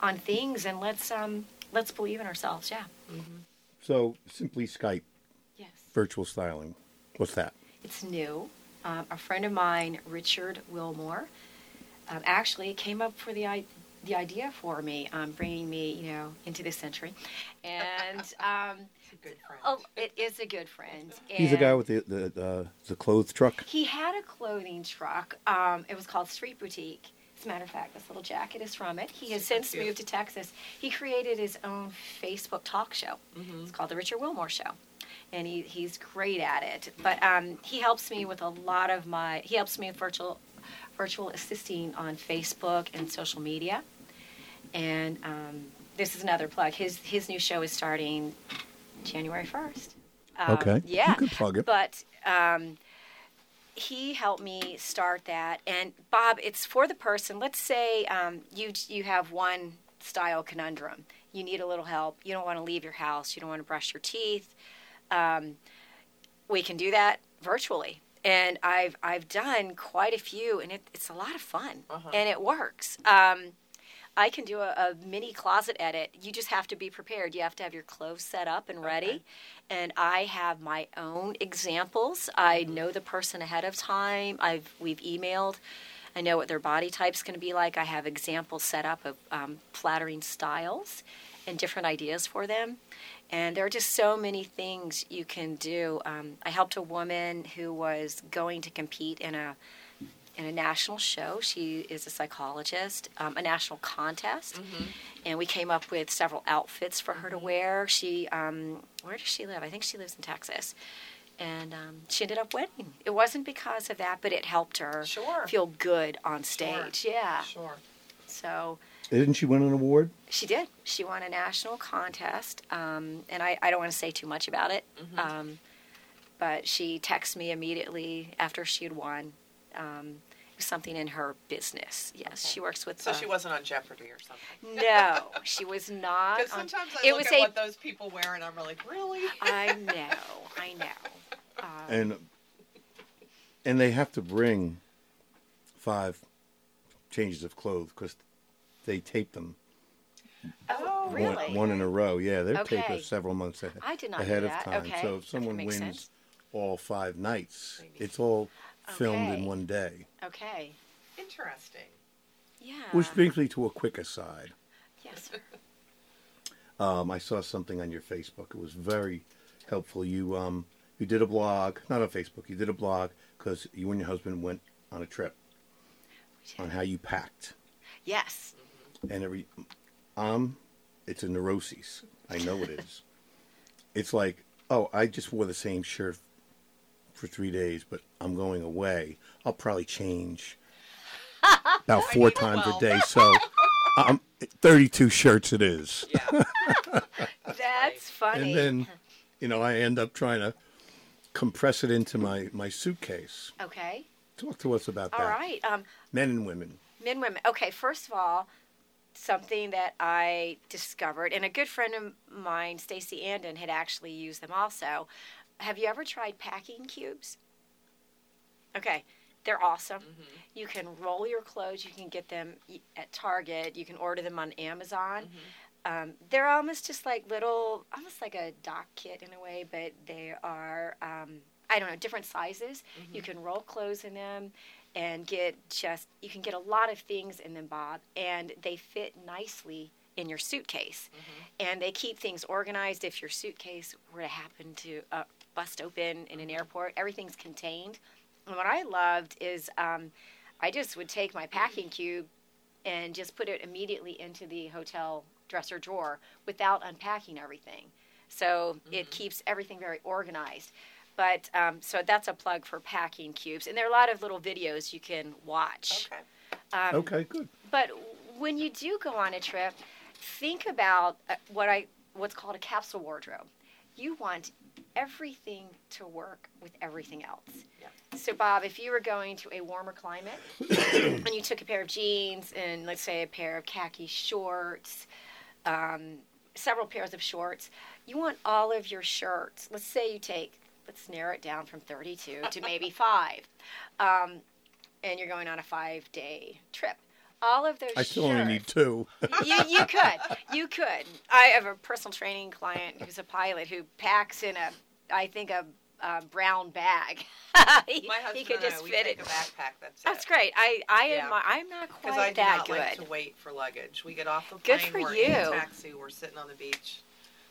on 0.01 0.17
things 0.17 0.67
and 0.67 0.81
let's 0.81 1.11
um 1.11 1.45
let's 1.73 1.91
believe 1.91 2.21
in 2.21 2.27
ourselves. 2.27 2.71
Yeah. 2.71 2.85
So 3.83 4.15
simply 4.29 4.67
Skype 4.67 5.03
Yes. 5.03 5.12
Virtual 5.93 6.25
styling. 6.25 6.75
What's 7.17 7.35
that? 7.35 7.53
It's 7.85 8.03
new. 8.03 8.49
Um, 8.85 9.07
a 9.11 9.17
friend 9.17 9.45
of 9.45 9.53
mine, 9.53 9.99
Richard 10.07 10.61
Wilmore, 10.71 11.29
um, 12.09 12.21
actually 12.25 12.75
came 12.75 13.01
up 13.01 13.17
for 13.19 13.33
the 13.33 13.47
i- 13.47 13.65
the 14.05 14.17
idea 14.17 14.51
for 14.61 14.83
me, 14.83 15.09
um, 15.13 15.31
bringing 15.31 15.71
me, 15.71 15.93
you 15.93 16.11
know, 16.13 16.35
into 16.45 16.65
this 16.65 16.75
century, 16.77 17.15
and 17.63 18.19
um, 18.41 18.79
It's 19.05 19.13
a 19.13 19.17
good 19.23 19.37
friend. 19.47 19.61
oh, 19.65 19.81
it 19.97 20.11
is 20.17 20.41
a 20.41 20.47
good 20.47 20.69
friend. 20.69 21.13
He's 21.29 21.53
the 21.53 21.57
guy 21.57 21.73
with 21.75 21.87
the 21.87 22.01
the 22.33 22.45
uh, 22.45 22.65
the 22.89 22.97
clothes 22.97 23.33
truck. 23.33 23.65
He 23.65 23.85
had 23.85 24.19
a 24.19 24.23
clothing 24.23 24.83
truck. 24.83 25.37
Um, 25.47 25.85
it 25.89 25.95
was 25.95 26.07
called 26.09 26.29
Street 26.29 26.59
Boutique. 26.59 27.13
As 27.39 27.45
a 27.47 27.49
matter 27.49 27.65
of 27.65 27.71
fact, 27.71 27.95
this 27.95 28.03
little 28.09 28.23
jacket 28.23 28.61
is 28.63 28.75
from 28.75 28.99
it. 28.99 29.11
He 29.11 29.31
has 29.33 29.45
Super 29.45 29.55
since 29.63 29.71
cute. 29.73 29.85
moved 29.87 29.99
to 29.99 30.05
Texas. 30.05 30.53
He 30.81 30.91
created 30.91 31.39
his 31.39 31.57
own 31.65 31.93
Facebook 32.21 32.61
talk 32.65 32.95
show. 32.95 33.15
It's 33.63 33.71
called 33.73 33.89
The 33.91 33.97
Richard 33.97 34.19
Wilmore 34.21 34.49
Show. 34.49 34.71
And 35.33 35.47
he, 35.47 35.63
he's 35.63 35.99
great 35.99 36.41
at 36.41 36.63
it. 36.63 36.93
But 37.03 37.23
um, 37.23 37.59
he 37.63 37.81
helps 37.81 38.11
me 38.11 38.25
with 38.25 38.43
a 38.43 38.49
lot 38.49 38.91
of 38.91 39.07
my, 39.07 39.41
he 39.45 39.57
helps 39.57 39.79
me 39.79 39.89
with 39.89 39.97
virtual, 39.97 40.39
virtual 40.97 41.31
assisting 41.31 41.95
on 41.95 42.17
Facebook 42.17 42.89
and 42.93 43.11
social 43.11 43.41
media. 43.41 43.83
And 44.75 45.19
um, 45.25 45.65
this 45.97 46.15
is 46.15 46.23
another 46.23 46.49
plug. 46.49 46.75
His, 46.75 46.99
his 46.99 47.29
new 47.29 47.39
show 47.39 47.63
is 47.63 47.73
starting 47.73 48.35
January 49.05 49.47
1st. 49.47 49.89
Um, 50.39 50.51
Okay. 50.59 50.83
Yeah. 50.85 51.11
You 51.11 51.17
can 51.17 51.29
plug 51.29 51.59
it. 51.59 51.67
But 51.67 52.05
um, 52.27 52.77
he 53.75 54.15
helped 54.15 54.43
me 54.43 54.77
start 54.79 55.25
that. 55.25 55.61
And 55.67 55.93
Bob, 56.11 56.39
it's 56.43 56.65
for 56.67 56.87
the 56.87 56.95
person. 56.95 57.39
Let's 57.39 57.59
say 57.59 58.05
um, 58.07 58.41
you 58.55 58.73
you 58.89 59.03
have 59.05 59.33
one 59.33 59.75
style 60.01 60.43
conundrum. 60.43 61.05
You 61.33 61.43
need 61.43 61.61
a 61.61 61.67
little 61.67 61.87
help. 61.87 62.19
You 62.25 62.35
don't 62.35 62.45
want 62.45 62.59
to 62.59 62.63
leave 62.63 62.85
your 62.85 62.93
house. 62.93 63.35
You 63.35 63.41
don't 63.41 63.49
want 63.49 63.61
to 63.61 63.67
brush 63.67 63.95
your 63.95 64.01
teeth. 64.03 64.55
Um, 65.13 65.57
we 66.49 66.63
can 66.63 66.77
do 66.77 66.91
that 66.91 67.19
virtually. 67.43 68.01
And 68.25 68.59
I've 68.63 68.95
I've 69.03 69.29
done 69.29 69.75
quite 69.75 70.15
a 70.15 70.19
few, 70.19 70.61
and 70.61 70.71
it, 70.71 70.83
it's 70.95 71.09
a 71.09 71.13
lot 71.15 71.35
of 71.35 71.41
fun, 71.41 71.83
Uh-huh. 71.91 72.11
and 72.15 72.29
it 72.29 72.41
works. 72.41 72.97
Um, 73.05 73.53
I 74.17 74.29
can 74.31 74.45
do 74.45 74.59
a, 74.59 74.69
a 74.77 74.95
mini 75.07 75.33
closet 75.33 75.77
edit. 75.81 76.11
You 76.21 76.31
just 76.33 76.49
have 76.49 76.67
to 76.69 76.77
be 76.77 76.89
prepared. 76.91 77.35
You 77.35 77.41
have 77.43 77.57
to 77.57 77.63
have 77.65 77.73
your 77.75 77.83
clothes 77.83 78.23
set 78.23 78.47
up 78.47 78.69
and 78.69 78.85
ready. 78.85 79.07
Okay. 79.07 79.23
And 79.71 79.93
I 79.97 80.25
have 80.25 80.61
my 80.61 80.87
own 80.97 81.35
examples. 81.41 82.29
I 82.37 82.65
know 82.65 82.93
the 82.93 83.01
person 83.01 83.41
ahead 83.43 83.65
of 83.65 83.75
time. 83.75 84.37
I've 84.39 84.73
we've 84.79 85.01
emailed. 85.01 85.57
I 86.15 86.21
know 86.21 86.37
what 86.37 86.47
their 86.47 86.59
body 86.61 86.91
type's 86.91 87.23
going 87.25 87.35
to 87.35 87.41
be 87.41 87.55
like. 87.55 87.77
I 87.79 87.85
have 87.85 88.07
examples 88.07 88.63
set 88.63 88.85
up 88.85 89.05
of 89.05 89.17
um, 89.33 89.59
flattering 89.73 90.21
styles 90.21 91.03
and 91.47 91.59
different 91.59 91.87
ideas 91.87 92.27
for 92.27 92.47
them. 92.47 92.77
And 93.33 93.57
there 93.57 93.65
are 93.65 93.71
just 93.71 93.91
so 93.95 94.17
many 94.17 94.45
things 94.45 95.07
you 95.09 95.25
can 95.25 95.55
do. 95.57 96.01
Um, 96.05 96.35
I 96.43 96.51
helped 96.51 96.77
a 96.77 96.83
woman 96.83 97.45
who 97.57 97.73
was 97.73 98.23
going 98.31 98.61
to 98.61 98.71
compete 98.71 99.21
in 99.21 99.35
a 99.35 99.57
in 100.35 100.47
a 100.47 100.53
national 100.53 100.97
show. 100.97 101.41
She 101.43 101.81
is 101.91 102.07
a 102.07 102.11
psychologist, 102.11 103.11
um, 103.19 103.37
a 103.37 103.43
national 103.43 103.79
contest, 103.81 104.59
and 105.27 105.37
we 105.39 105.45
came 105.45 105.71
up 105.71 105.91
with 105.91 106.11
several 106.11 106.43
outfits 106.47 107.01
for 107.01 107.13
her 107.15 107.29
to 107.29 107.37
wear. 107.37 107.87
She, 107.87 108.29
um, 108.29 108.83
where 109.03 109.19
does 109.19 109.27
she 109.27 109.47
live? 109.47 109.63
I 109.63 109.69
think 109.69 109.83
she 109.83 109.99
lives 109.99 110.15
in 110.15 110.23
Texas, 110.23 110.75
and 111.39 111.75
um, 111.75 112.01
she 112.09 112.25
ended 112.25 112.39
up 112.39 112.55
winning. 112.55 112.95
It 113.05 113.11
wasn't 113.11 113.45
because 113.45 113.91
of 113.91 113.99
that, 113.99 114.19
but 114.23 114.33
it 114.33 114.47
helped 114.47 114.79
her 114.79 115.05
Sure. 115.05 115.47
feel 115.47 115.67
good 115.67 116.17
on 116.25 116.45
stage. 116.45 117.05
Yeah. 117.07 117.43
Sure. 117.43 117.75
So 118.27 118.79
Didn't 119.19 119.35
she 119.35 119.47
win 119.47 119.63
an 119.63 119.73
award? 119.73 120.11
she 120.31 120.47
did. 120.47 120.69
She 120.85 121.05
won 121.05 121.23
a 121.23 121.29
national 121.29 121.77
contest, 121.77 122.63
um, 122.71 123.21
and 123.29 123.43
I, 123.43 123.59
I 123.63 123.71
don't 123.71 123.79
want 123.81 123.93
to 123.93 123.97
say 123.99 124.11
too 124.11 124.27
much 124.27 124.49
about 124.49 124.71
it. 124.71 124.85
Um, 125.19 125.59
but 126.39 126.67
she 126.67 126.99
texted 126.99 127.37
me 127.37 127.51
immediately 127.51 128.31
after 128.39 128.65
she 128.65 128.85
had 128.85 128.95
won. 128.97 129.33
Um, 129.77 130.17
something 130.59 130.95
in 130.97 131.09
her 131.09 131.35
business. 131.49 132.13
Yes, 132.15 132.47
she 132.49 132.61
works 132.61 132.87
with. 132.87 133.03
So 133.03 133.11
uh, 133.11 133.15
she 133.15 133.27
wasn't 133.27 133.53
on 133.55 133.65
Jeopardy 133.65 134.05
or 134.05 134.19
something. 134.21 134.77
No, 134.81 135.27
she 135.43 135.65
was 135.65 135.91
not. 135.91 136.37
Because 136.39 136.53
on- 136.53 136.69
sometimes 136.69 136.93
I 137.03 137.09
it 137.09 137.11
look 137.11 137.19
was 137.19 137.27
at 137.27 137.33
a. 137.33 137.39
what 137.41 137.55
those 137.57 137.77
people 137.77 138.11
wear 138.11 138.35
and 138.37 138.45
I'm 138.45 138.55
like, 138.57 138.89
really? 138.89 139.23
I 139.41 139.73
know. 139.75 140.17
I 140.57 140.75
know. 140.75 141.65
Um, 141.65 141.69
And 141.89 142.17
and 143.65 143.81
they 143.81 143.91
have 143.91 144.13
to 144.13 144.23
bring 144.23 144.77
five 145.79 146.19
changes 147.11 147.43
of 147.43 147.57
clothes 147.57 147.89
because 147.89 148.15
they 148.85 149.01
tape 149.01 149.33
them 149.33 149.57
oh, 150.71 151.07
one- 151.07 151.15
really? 151.15 151.55
one, 151.57 151.71
in 151.71 151.81
a 151.81 151.89
row. 151.89 152.19
Yeah, 152.19 152.43
they're 152.43 152.65
taped 152.65 153.05
several 153.05 153.35
months 153.35 153.63
ahead, 153.63 153.81
I 153.83 153.97
did 153.97 154.11
not 154.11 154.21
know 154.21 154.25
ahead 154.25 154.43
that. 154.45 154.67
of 154.67 154.73
time. 154.73 154.83
Okay. 154.83 155.03
So 155.03 155.17
if 155.17 155.29
someone 155.29 155.57
wins 155.57 155.77
sense. 155.77 156.11
all 156.53 156.77
five 156.77 157.17
nights, 157.17 157.79
Maybe. 157.81 158.05
it's 158.05 158.19
all 158.19 158.49
filmed 158.89 159.31
Okay. 159.31 159.39
in 159.39 159.45
one 159.47 159.67
day. 159.67 160.07
Okay. 160.25 160.73
Interesting. 161.19 161.81
Yeah. 162.61 162.75
Which 162.93 163.13
brings 163.15 163.37
me 163.37 163.49
to 163.49 163.67
a 163.67 163.71
quick 163.71 163.99
aside. 163.99 164.53
yes. 165.05 165.31
Um, 166.81 167.13
I 167.13 167.19
saw 167.19 167.41
something 167.43 167.81
on 167.81 167.93
your 167.93 168.01
Facebook. 168.01 168.51
It 168.51 168.59
was 168.59 168.73
very 168.73 169.23
helpful. 169.69 170.05
You 170.05 170.37
um, 170.37 170.65
you 170.99 171.07
did 171.07 171.23
a 171.23 171.27
blog, 171.27 171.79
not 171.89 172.03
on 172.03 172.09
Facebook. 172.09 172.49
You 172.49 172.57
did 172.57 172.69
a 172.69 172.73
blog 172.73 173.11
because 173.39 173.69
you 173.73 173.89
and 173.93 174.01
your 174.01 174.09
husband 174.09 174.43
went 174.43 174.61
on 174.91 175.01
a 175.01 175.07
trip 175.07 175.37
on 176.59 176.71
how 176.71 176.81
you 176.81 176.99
packed 176.99 177.53
Yes. 178.05 178.55
And 179.11 179.25
every 179.25 179.47
um, 180.17 180.57
it's 181.07 181.23
a 181.23 181.29
neuroses. 181.29 182.03
I 182.31 182.39
know 182.39 182.63
it 182.63 182.71
is. 182.71 183.03
it's 183.95 184.13
like, 184.13 184.45
oh, 184.71 184.89
I 184.93 185.07
just 185.07 185.33
wore 185.33 185.45
the 185.45 185.55
same 185.55 185.83
shirt 185.83 186.17
for 187.13 187.27
three 187.27 187.51
days, 187.51 187.85
but 187.89 188.01
I'm 188.21 188.35
going 188.35 188.63
away. 188.63 189.19
I'll 189.45 189.53
probably 189.53 189.85
change 189.85 190.59
about 191.85 192.05
four 192.05 192.31
times 192.31 192.63
a 192.67 192.79
day. 192.81 193.01
So, 193.07 193.33
um, 193.99 194.21
32 194.61 195.09
shirts 195.09 195.53
it 195.53 195.63
is. 195.63 196.07
Yeah. 196.15 196.43
That's 197.47 198.11
funny. 198.11 198.43
and 198.43 198.57
then 198.57 198.87
you 199.41 199.49
know 199.49 199.61
i 199.61 199.75
end 199.75 199.99
up 199.99 200.15
trying 200.15 200.41
to 200.41 200.55
compress 201.35 201.85
it 201.85 201.91
into 201.91 202.17
my 202.17 202.49
my 202.53 202.69
suitcase 202.69 203.53
okay. 203.61 204.07
talk 204.37 204.59
to 204.59 204.73
us 204.73 204.89
about 204.89 205.13
All 205.13 205.19
that 205.19 205.39
right. 205.39 205.61
Um, 205.65 205.83
men 206.13 206.31
and 206.31 206.47
women 206.47 206.79
men 207.05 207.21
women 207.21 207.41
okay 207.47 207.71
first 207.71 208.07
of 208.07 208.15
all 208.15 208.49
something 209.15 209.71
that 209.71 209.95
i 210.01 210.57
discovered 210.69 211.33
and 211.33 211.45
a 211.45 211.49
good 211.49 211.69
friend 211.69 211.95
of 211.95 212.13
mine 212.31 212.79
stacy 212.79 213.23
andon 213.23 213.57
had 213.57 213.69
actually 213.71 214.13
used 214.13 214.41
them 214.41 214.51
also. 214.55 215.07
Have 215.59 215.79
you 215.79 215.87
ever 215.87 216.03
tried 216.05 216.39
packing 216.39 216.87
cubes? 216.87 217.39
Okay 218.77 219.05
they're 219.45 219.63
awesome. 219.63 220.03
You 220.55 220.69
can 220.69 220.87
roll 221.01 221.27
your 221.27 221.43
clothes 221.43 221.85
you 221.85 221.91
can 221.91 222.09
get 222.09 222.29
them 222.29 222.55
at 222.97 223.13
target 223.13 223.77
you 223.77 223.85
can 223.85 223.97
order 223.97 224.23
them 224.23 224.39
on 224.39 224.53
amazon. 224.53 225.25
Um, 225.85 226.13
they're 226.31 226.47
almost 226.49 226.87
just 226.87 227.05
like 227.05 227.29
little 227.29 227.85
almost 227.97 228.23
like 228.23 228.35
a 228.37 228.53
Dopp 228.63 228.87
kit 228.95 229.23
in 229.23 229.33
a 229.35 229.41
way 229.41 229.65
but 229.71 229.93
they 230.07 230.33
are 230.45 230.97
um, 231.03 231.39
i 231.71 231.79
don't 231.79 231.91
know 231.91 231.97
different 231.97 232.25
sizes. 232.25 232.83
You 233.13 233.21
can 233.23 233.41
roll 233.43 233.61
clothes 233.61 234.05
in 234.05 234.15
them 234.15 234.53
and 234.95 235.27
get 235.27 235.57
just 235.71 236.09
you 236.21 236.29
can 236.29 236.43
get 236.43 236.55
a 236.55 236.59
lot 236.59 236.93
of 236.93 236.99
things 236.99 237.41
in 237.41 237.55
them 237.55 237.67
bob 237.67 238.01
and 238.17 238.53
they 238.63 238.77
fit 238.77 239.15
nicely 239.27 239.91
in 240.17 240.29
your 240.29 240.39
suitcase. 240.39 241.09
And 241.59 241.81
they 241.81 241.91
keep 241.91 242.19
things 242.19 242.45
organized. 242.45 243.03
If 243.03 243.23
your 243.23 243.31
suitcase 243.31 243.95
were 244.13 244.21
to 244.21 244.27
happen 244.27 244.75
to 244.77 245.01
uh, 245.11 245.25
bust 245.55 245.81
open 245.81 246.27
in 246.27 246.41
an 246.41 246.51
airport 246.51 246.93
everything's 246.97 247.37
contained. 247.37 247.99
And 248.47 248.57
what 248.57 248.67
i 248.67 248.83
loved 248.83 249.37
is 249.41 249.71
um, 249.79 250.11
i 250.61 250.71
just 250.71 250.97
would 250.97 251.09
take 251.09 251.35
my 251.35 251.47
packing 251.47 251.89
cube 251.89 252.27
and 252.85 253.15
just 253.15 253.37
put 253.37 253.49
it 253.49 253.63
immediately 253.63 254.21
into 254.21 254.47
the 254.47 254.67
hotel 254.69 255.25
dresser 255.49 255.79
drawer 255.79 256.19
without 256.47 256.83
unpacking 256.85 257.39
everything. 257.39 257.85
So 258.29 258.79
it 258.91 259.11
keeps 259.11 259.43
everything 259.47 259.79
very 259.79 260.01
organized 260.05 260.73
but 261.17 261.51
um, 261.55 261.77
so 261.81 262.03
that's 262.07 262.29
a 262.29 262.33
plug 262.33 262.65
for 262.65 262.81
packing 262.81 263.33
cubes 263.33 263.67
and 263.67 263.77
there 263.77 263.85
are 263.85 263.89
a 263.89 263.93
lot 263.93 264.13
of 264.13 264.23
little 264.23 264.41
videos 264.41 264.93
you 264.93 265.01
can 265.01 265.35
watch 265.45 266.09
Okay. 266.13 266.23
um, 266.73 266.95
okay 266.97 267.25
good 267.25 267.49
but 267.71 267.91
when 268.39 268.59
you 268.59 268.71
do 268.71 268.99
go 269.01 269.15
on 269.15 269.35
a 269.35 269.41
trip, 269.41 269.73
think 270.15 270.67
about 270.69 271.17
uh, 271.29 271.35
what 271.53 271.69
I 271.69 271.87
what's 272.15 272.35
called 272.35 272.57
a 272.57 272.59
capsule 272.59 273.01
wardrobe. 273.01 273.47
You 273.97 274.17
want 274.17 274.53
everything 274.97 275.67
to 275.91 276.07
work 276.07 276.49
with 276.61 276.73
everything 276.83 277.25
else. 277.25 277.43
Yeah. 277.81 277.89
So, 278.17 278.35
Bob, 278.35 278.65
if 278.65 278.79
you 278.79 278.91
were 278.91 279.01
going 279.01 279.37
to 279.37 279.49
a 279.53 279.61
warmer 279.61 279.93
climate 279.93 280.39
and 280.71 281.29
you 281.29 281.41
took 281.41 281.63
a 281.63 281.65
pair 281.65 281.83
of 281.83 281.89
jeans 281.89 282.53
and 282.53 282.85
let's 282.85 283.01
say 283.01 283.23
a 283.23 283.27
pair 283.27 283.57
of 283.57 283.65
khaki 283.65 284.07
shorts, 284.07 285.07
um, 285.65 286.17
several 286.55 286.87
pairs 286.87 287.15
of 287.15 287.23
shorts, 287.23 287.71
you 288.07 288.19
want 288.19 288.37
all 288.45 288.73
of 288.73 288.91
your 288.91 289.03
shirts. 289.03 289.69
Let's 289.71 289.85
say 289.85 290.13
you 290.13 290.19
take, 290.19 290.59
let's 290.87 291.09
narrow 291.09 291.35
it 291.35 291.43
down 291.43 291.67
from 291.67 291.81
32 291.81 292.43
to 292.51 292.61
maybe 292.61 292.91
five, 293.07 293.41
um, 294.01 294.41
and 295.05 295.19
you're 295.19 295.29
going 295.29 295.49
on 295.49 295.59
a 295.59 295.63
five 295.63 296.11
day 296.13 296.61
trip. 296.73 296.97
All 297.45 297.67
of 297.67 297.81
those 297.81 297.91
I 297.97 298.03
still 298.05 298.27
only 298.27 298.45
need 298.45 298.67
two. 298.69 299.07
you, 299.45 299.55
you 299.69 299.85
could. 299.87 300.21
You 300.53 300.69
could. 300.69 301.05
I 301.29 301.47
have 301.55 301.67
a 301.67 301.75
personal 301.75 302.13
training 302.13 302.53
client 302.53 303.03
who's 303.03 303.19
a 303.19 303.25
pilot 303.25 303.67
who 303.67 303.83
packs 303.99 304.45
in 304.45 304.57
a, 304.57 304.71
I 305.13 305.27
think, 305.27 305.51
a, 305.51 305.65
a 306.01 306.23
brown 306.23 306.71
bag. 306.71 307.25
he, 307.89 308.07
My 308.07 308.15
husband 308.23 308.37
he 308.39 308.45
could 308.45 308.57
and 308.59 308.67
I, 308.67 308.71
just 308.71 308.85
we 308.85 308.91
fit 308.91 309.07
take 309.07 309.19
it. 309.19 309.27
a 309.27 309.29
backpack. 309.29 309.73
That's 309.81 310.03
That's 310.05 310.25
it. 310.25 310.29
great. 310.29 310.53
I, 310.57 310.83
I 310.89 311.09
Yeah. 311.09 311.27
am. 311.27 311.33
I'm 311.45 311.69
not 311.69 311.89
Because 311.89 312.15
quite 312.15 312.21
I 312.21 312.29
do 312.31 312.35
that 312.37 312.57
not 312.59 312.67
good. 312.69 312.79
like 312.79 312.95
to 312.99 313.05
wait 313.11 313.35
for 313.39 313.51
luggage. 313.51 314.05
We 314.05 314.15
get 314.15 314.29
off 314.29 314.49
the 314.49 314.57
plane. 314.59 314.79
Good 314.79 314.87
for 314.93 315.01
we're 315.01 315.13
in 315.15 315.33
a 315.33 315.51
taxi, 315.51 315.95
we're 315.95 316.11
sitting 316.11 316.39
on 316.39 316.47
the 316.47 316.55
beach. 316.55 317.01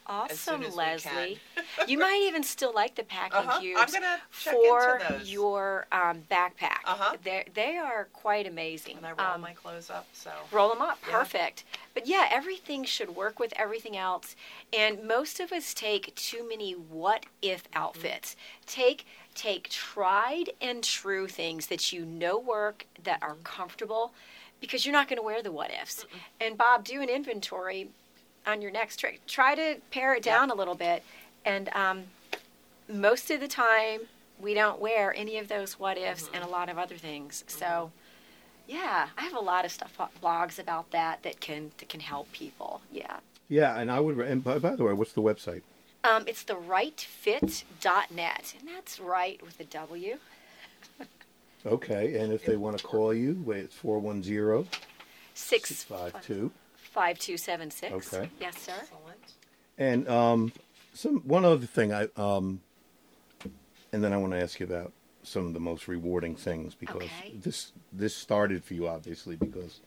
Awesome, 0.07 0.63
Leslie. 0.75 1.39
you 1.87 1.97
might 1.97 2.21
even 2.27 2.43
still 2.43 2.73
like 2.73 2.95
the 2.95 3.03
packing 3.03 3.37
Uh-huh. 3.47 3.57
I'm 3.57 3.61
cubes 3.61 3.95
for 4.31 4.97
into 4.99 5.13
those. 5.19 5.29
your 5.31 5.87
um, 5.91 6.23
backpack. 6.29 6.79
Uh-huh. 6.85 7.15
They're, 7.23 7.45
they 7.53 7.77
are 7.77 8.07
quite 8.13 8.47
amazing. 8.47 8.97
and 8.97 9.05
I 9.05 9.11
roll 9.11 9.35
Um, 9.35 9.41
my 9.41 9.53
clothes 9.53 9.89
up, 9.89 10.07
so 10.13 10.31
roll 10.51 10.69
them 10.69 10.81
up 10.81 10.99
Yeah. 11.07 11.17
perfect 11.19 11.63
but 11.93 12.07
yeah 12.07 12.27
everything 12.31 12.83
should 12.85 13.15
work 13.15 13.37
with 13.39 13.53
everything 13.57 13.97
else 13.97 14.35
and 14.71 15.03
most 15.05 15.39
of 15.39 15.51
us 15.51 15.73
take 15.73 16.15
too 16.15 16.47
many 16.47 16.71
what 16.73 17.25
if 17.41 17.63
outfits 17.73 18.35
take 18.65 19.05
take 19.35 19.69
tried 19.69 20.49
and 20.61 20.83
true 20.83 21.27
things 21.27 21.67
that 21.67 21.91
you 21.91 22.05
know 22.05 22.37
work 22.39 22.85
that 23.03 23.19
are 23.21 23.35
comfortable 23.43 24.13
because 24.61 24.85
you're 24.85 24.93
not 24.93 25.07
going 25.09 25.17
to 25.17 25.23
wear 25.23 25.41
the 25.43 25.51
what 25.51 25.71
ifs 25.81 26.05
and 26.39 26.57
bob 26.57 26.83
do 26.85 27.01
an 27.01 27.09
inventory 27.09 27.89
on 28.45 28.61
your 28.61 28.71
next 28.71 28.97
trip 28.97 29.19
try 29.27 29.55
to 29.55 29.77
pare 29.91 30.13
it 30.13 30.23
down 30.23 30.49
a 30.49 30.55
little 30.55 30.75
bit 30.75 31.03
and 31.45 31.69
um, 31.69 32.03
most 32.87 33.31
of 33.31 33.39
the 33.39 33.47
time 33.47 34.01
we 34.39 34.53
don't 34.53 34.79
wear 34.79 35.13
any 35.15 35.37
of 35.37 35.47
those 35.47 35.79
what 35.79 35.97
ifs 35.97 36.29
and 36.33 36.43
a 36.43 36.47
lot 36.47 36.69
of 36.69 36.77
other 36.77 36.95
things 36.95 37.43
so 37.47 37.91
yeah, 38.71 39.09
I 39.17 39.23
have 39.23 39.35
a 39.35 39.39
lot 39.39 39.65
of 39.65 39.71
stuff 39.71 39.99
blogs 40.23 40.57
about 40.57 40.91
that 40.91 41.23
that 41.23 41.41
can 41.41 41.71
that 41.77 41.89
can 41.89 41.99
help 41.99 42.31
people. 42.31 42.81
Yeah. 42.91 43.17
Yeah, 43.49 43.77
and 43.77 43.91
I 43.91 43.99
would. 43.99 44.17
And 44.19 44.43
by, 44.43 44.59
by 44.59 44.77
the 44.77 44.85
way, 44.85 44.93
what's 44.93 45.11
the 45.11 45.21
website? 45.21 45.61
Um, 46.03 46.23
it's 46.25 46.43
the 46.43 46.55
wrightfit.net, 46.55 48.55
and 48.57 48.67
that's 48.67 48.99
right 48.99 49.43
with 49.43 49.59
a 49.59 49.65
W. 49.65 50.17
Okay, 51.63 52.17
and 52.17 52.33
if 52.33 52.43
they 52.43 52.55
want 52.55 52.79
to 52.79 52.83
call 52.83 53.13
you, 53.13 53.39
wait, 53.45 53.65
it's 53.65 53.75
410 53.75 54.67
Six 55.35 55.69
652. 55.69 56.49
Five 56.91 57.17
two 57.17 57.37
seven 57.37 57.71
six. 57.71 58.13
Okay. 58.13 58.29
Yes, 58.39 58.57
sir. 58.59 58.73
excellent. 58.79 59.33
And 59.77 60.07
um, 60.07 60.51
some 60.93 61.17
one 61.19 61.45
other 61.45 61.65
thing, 61.65 61.93
I 61.93 62.07
um, 62.17 62.61
and 63.91 64.03
then 64.03 64.13
I 64.13 64.17
want 64.17 64.33
to 64.33 64.41
ask 64.41 64.59
you 64.59 64.65
about 64.65 64.91
some 65.23 65.45
of 65.47 65.53
the 65.53 65.59
most 65.59 65.87
rewarding 65.87 66.35
things 66.35 66.75
because 66.75 67.03
Okay. 67.03 67.33
this 67.35 67.71
this 67.93 68.15
started 68.15 68.63
for 68.63 68.73
you 68.73 68.87
obviously 68.87 69.35
because 69.35 69.79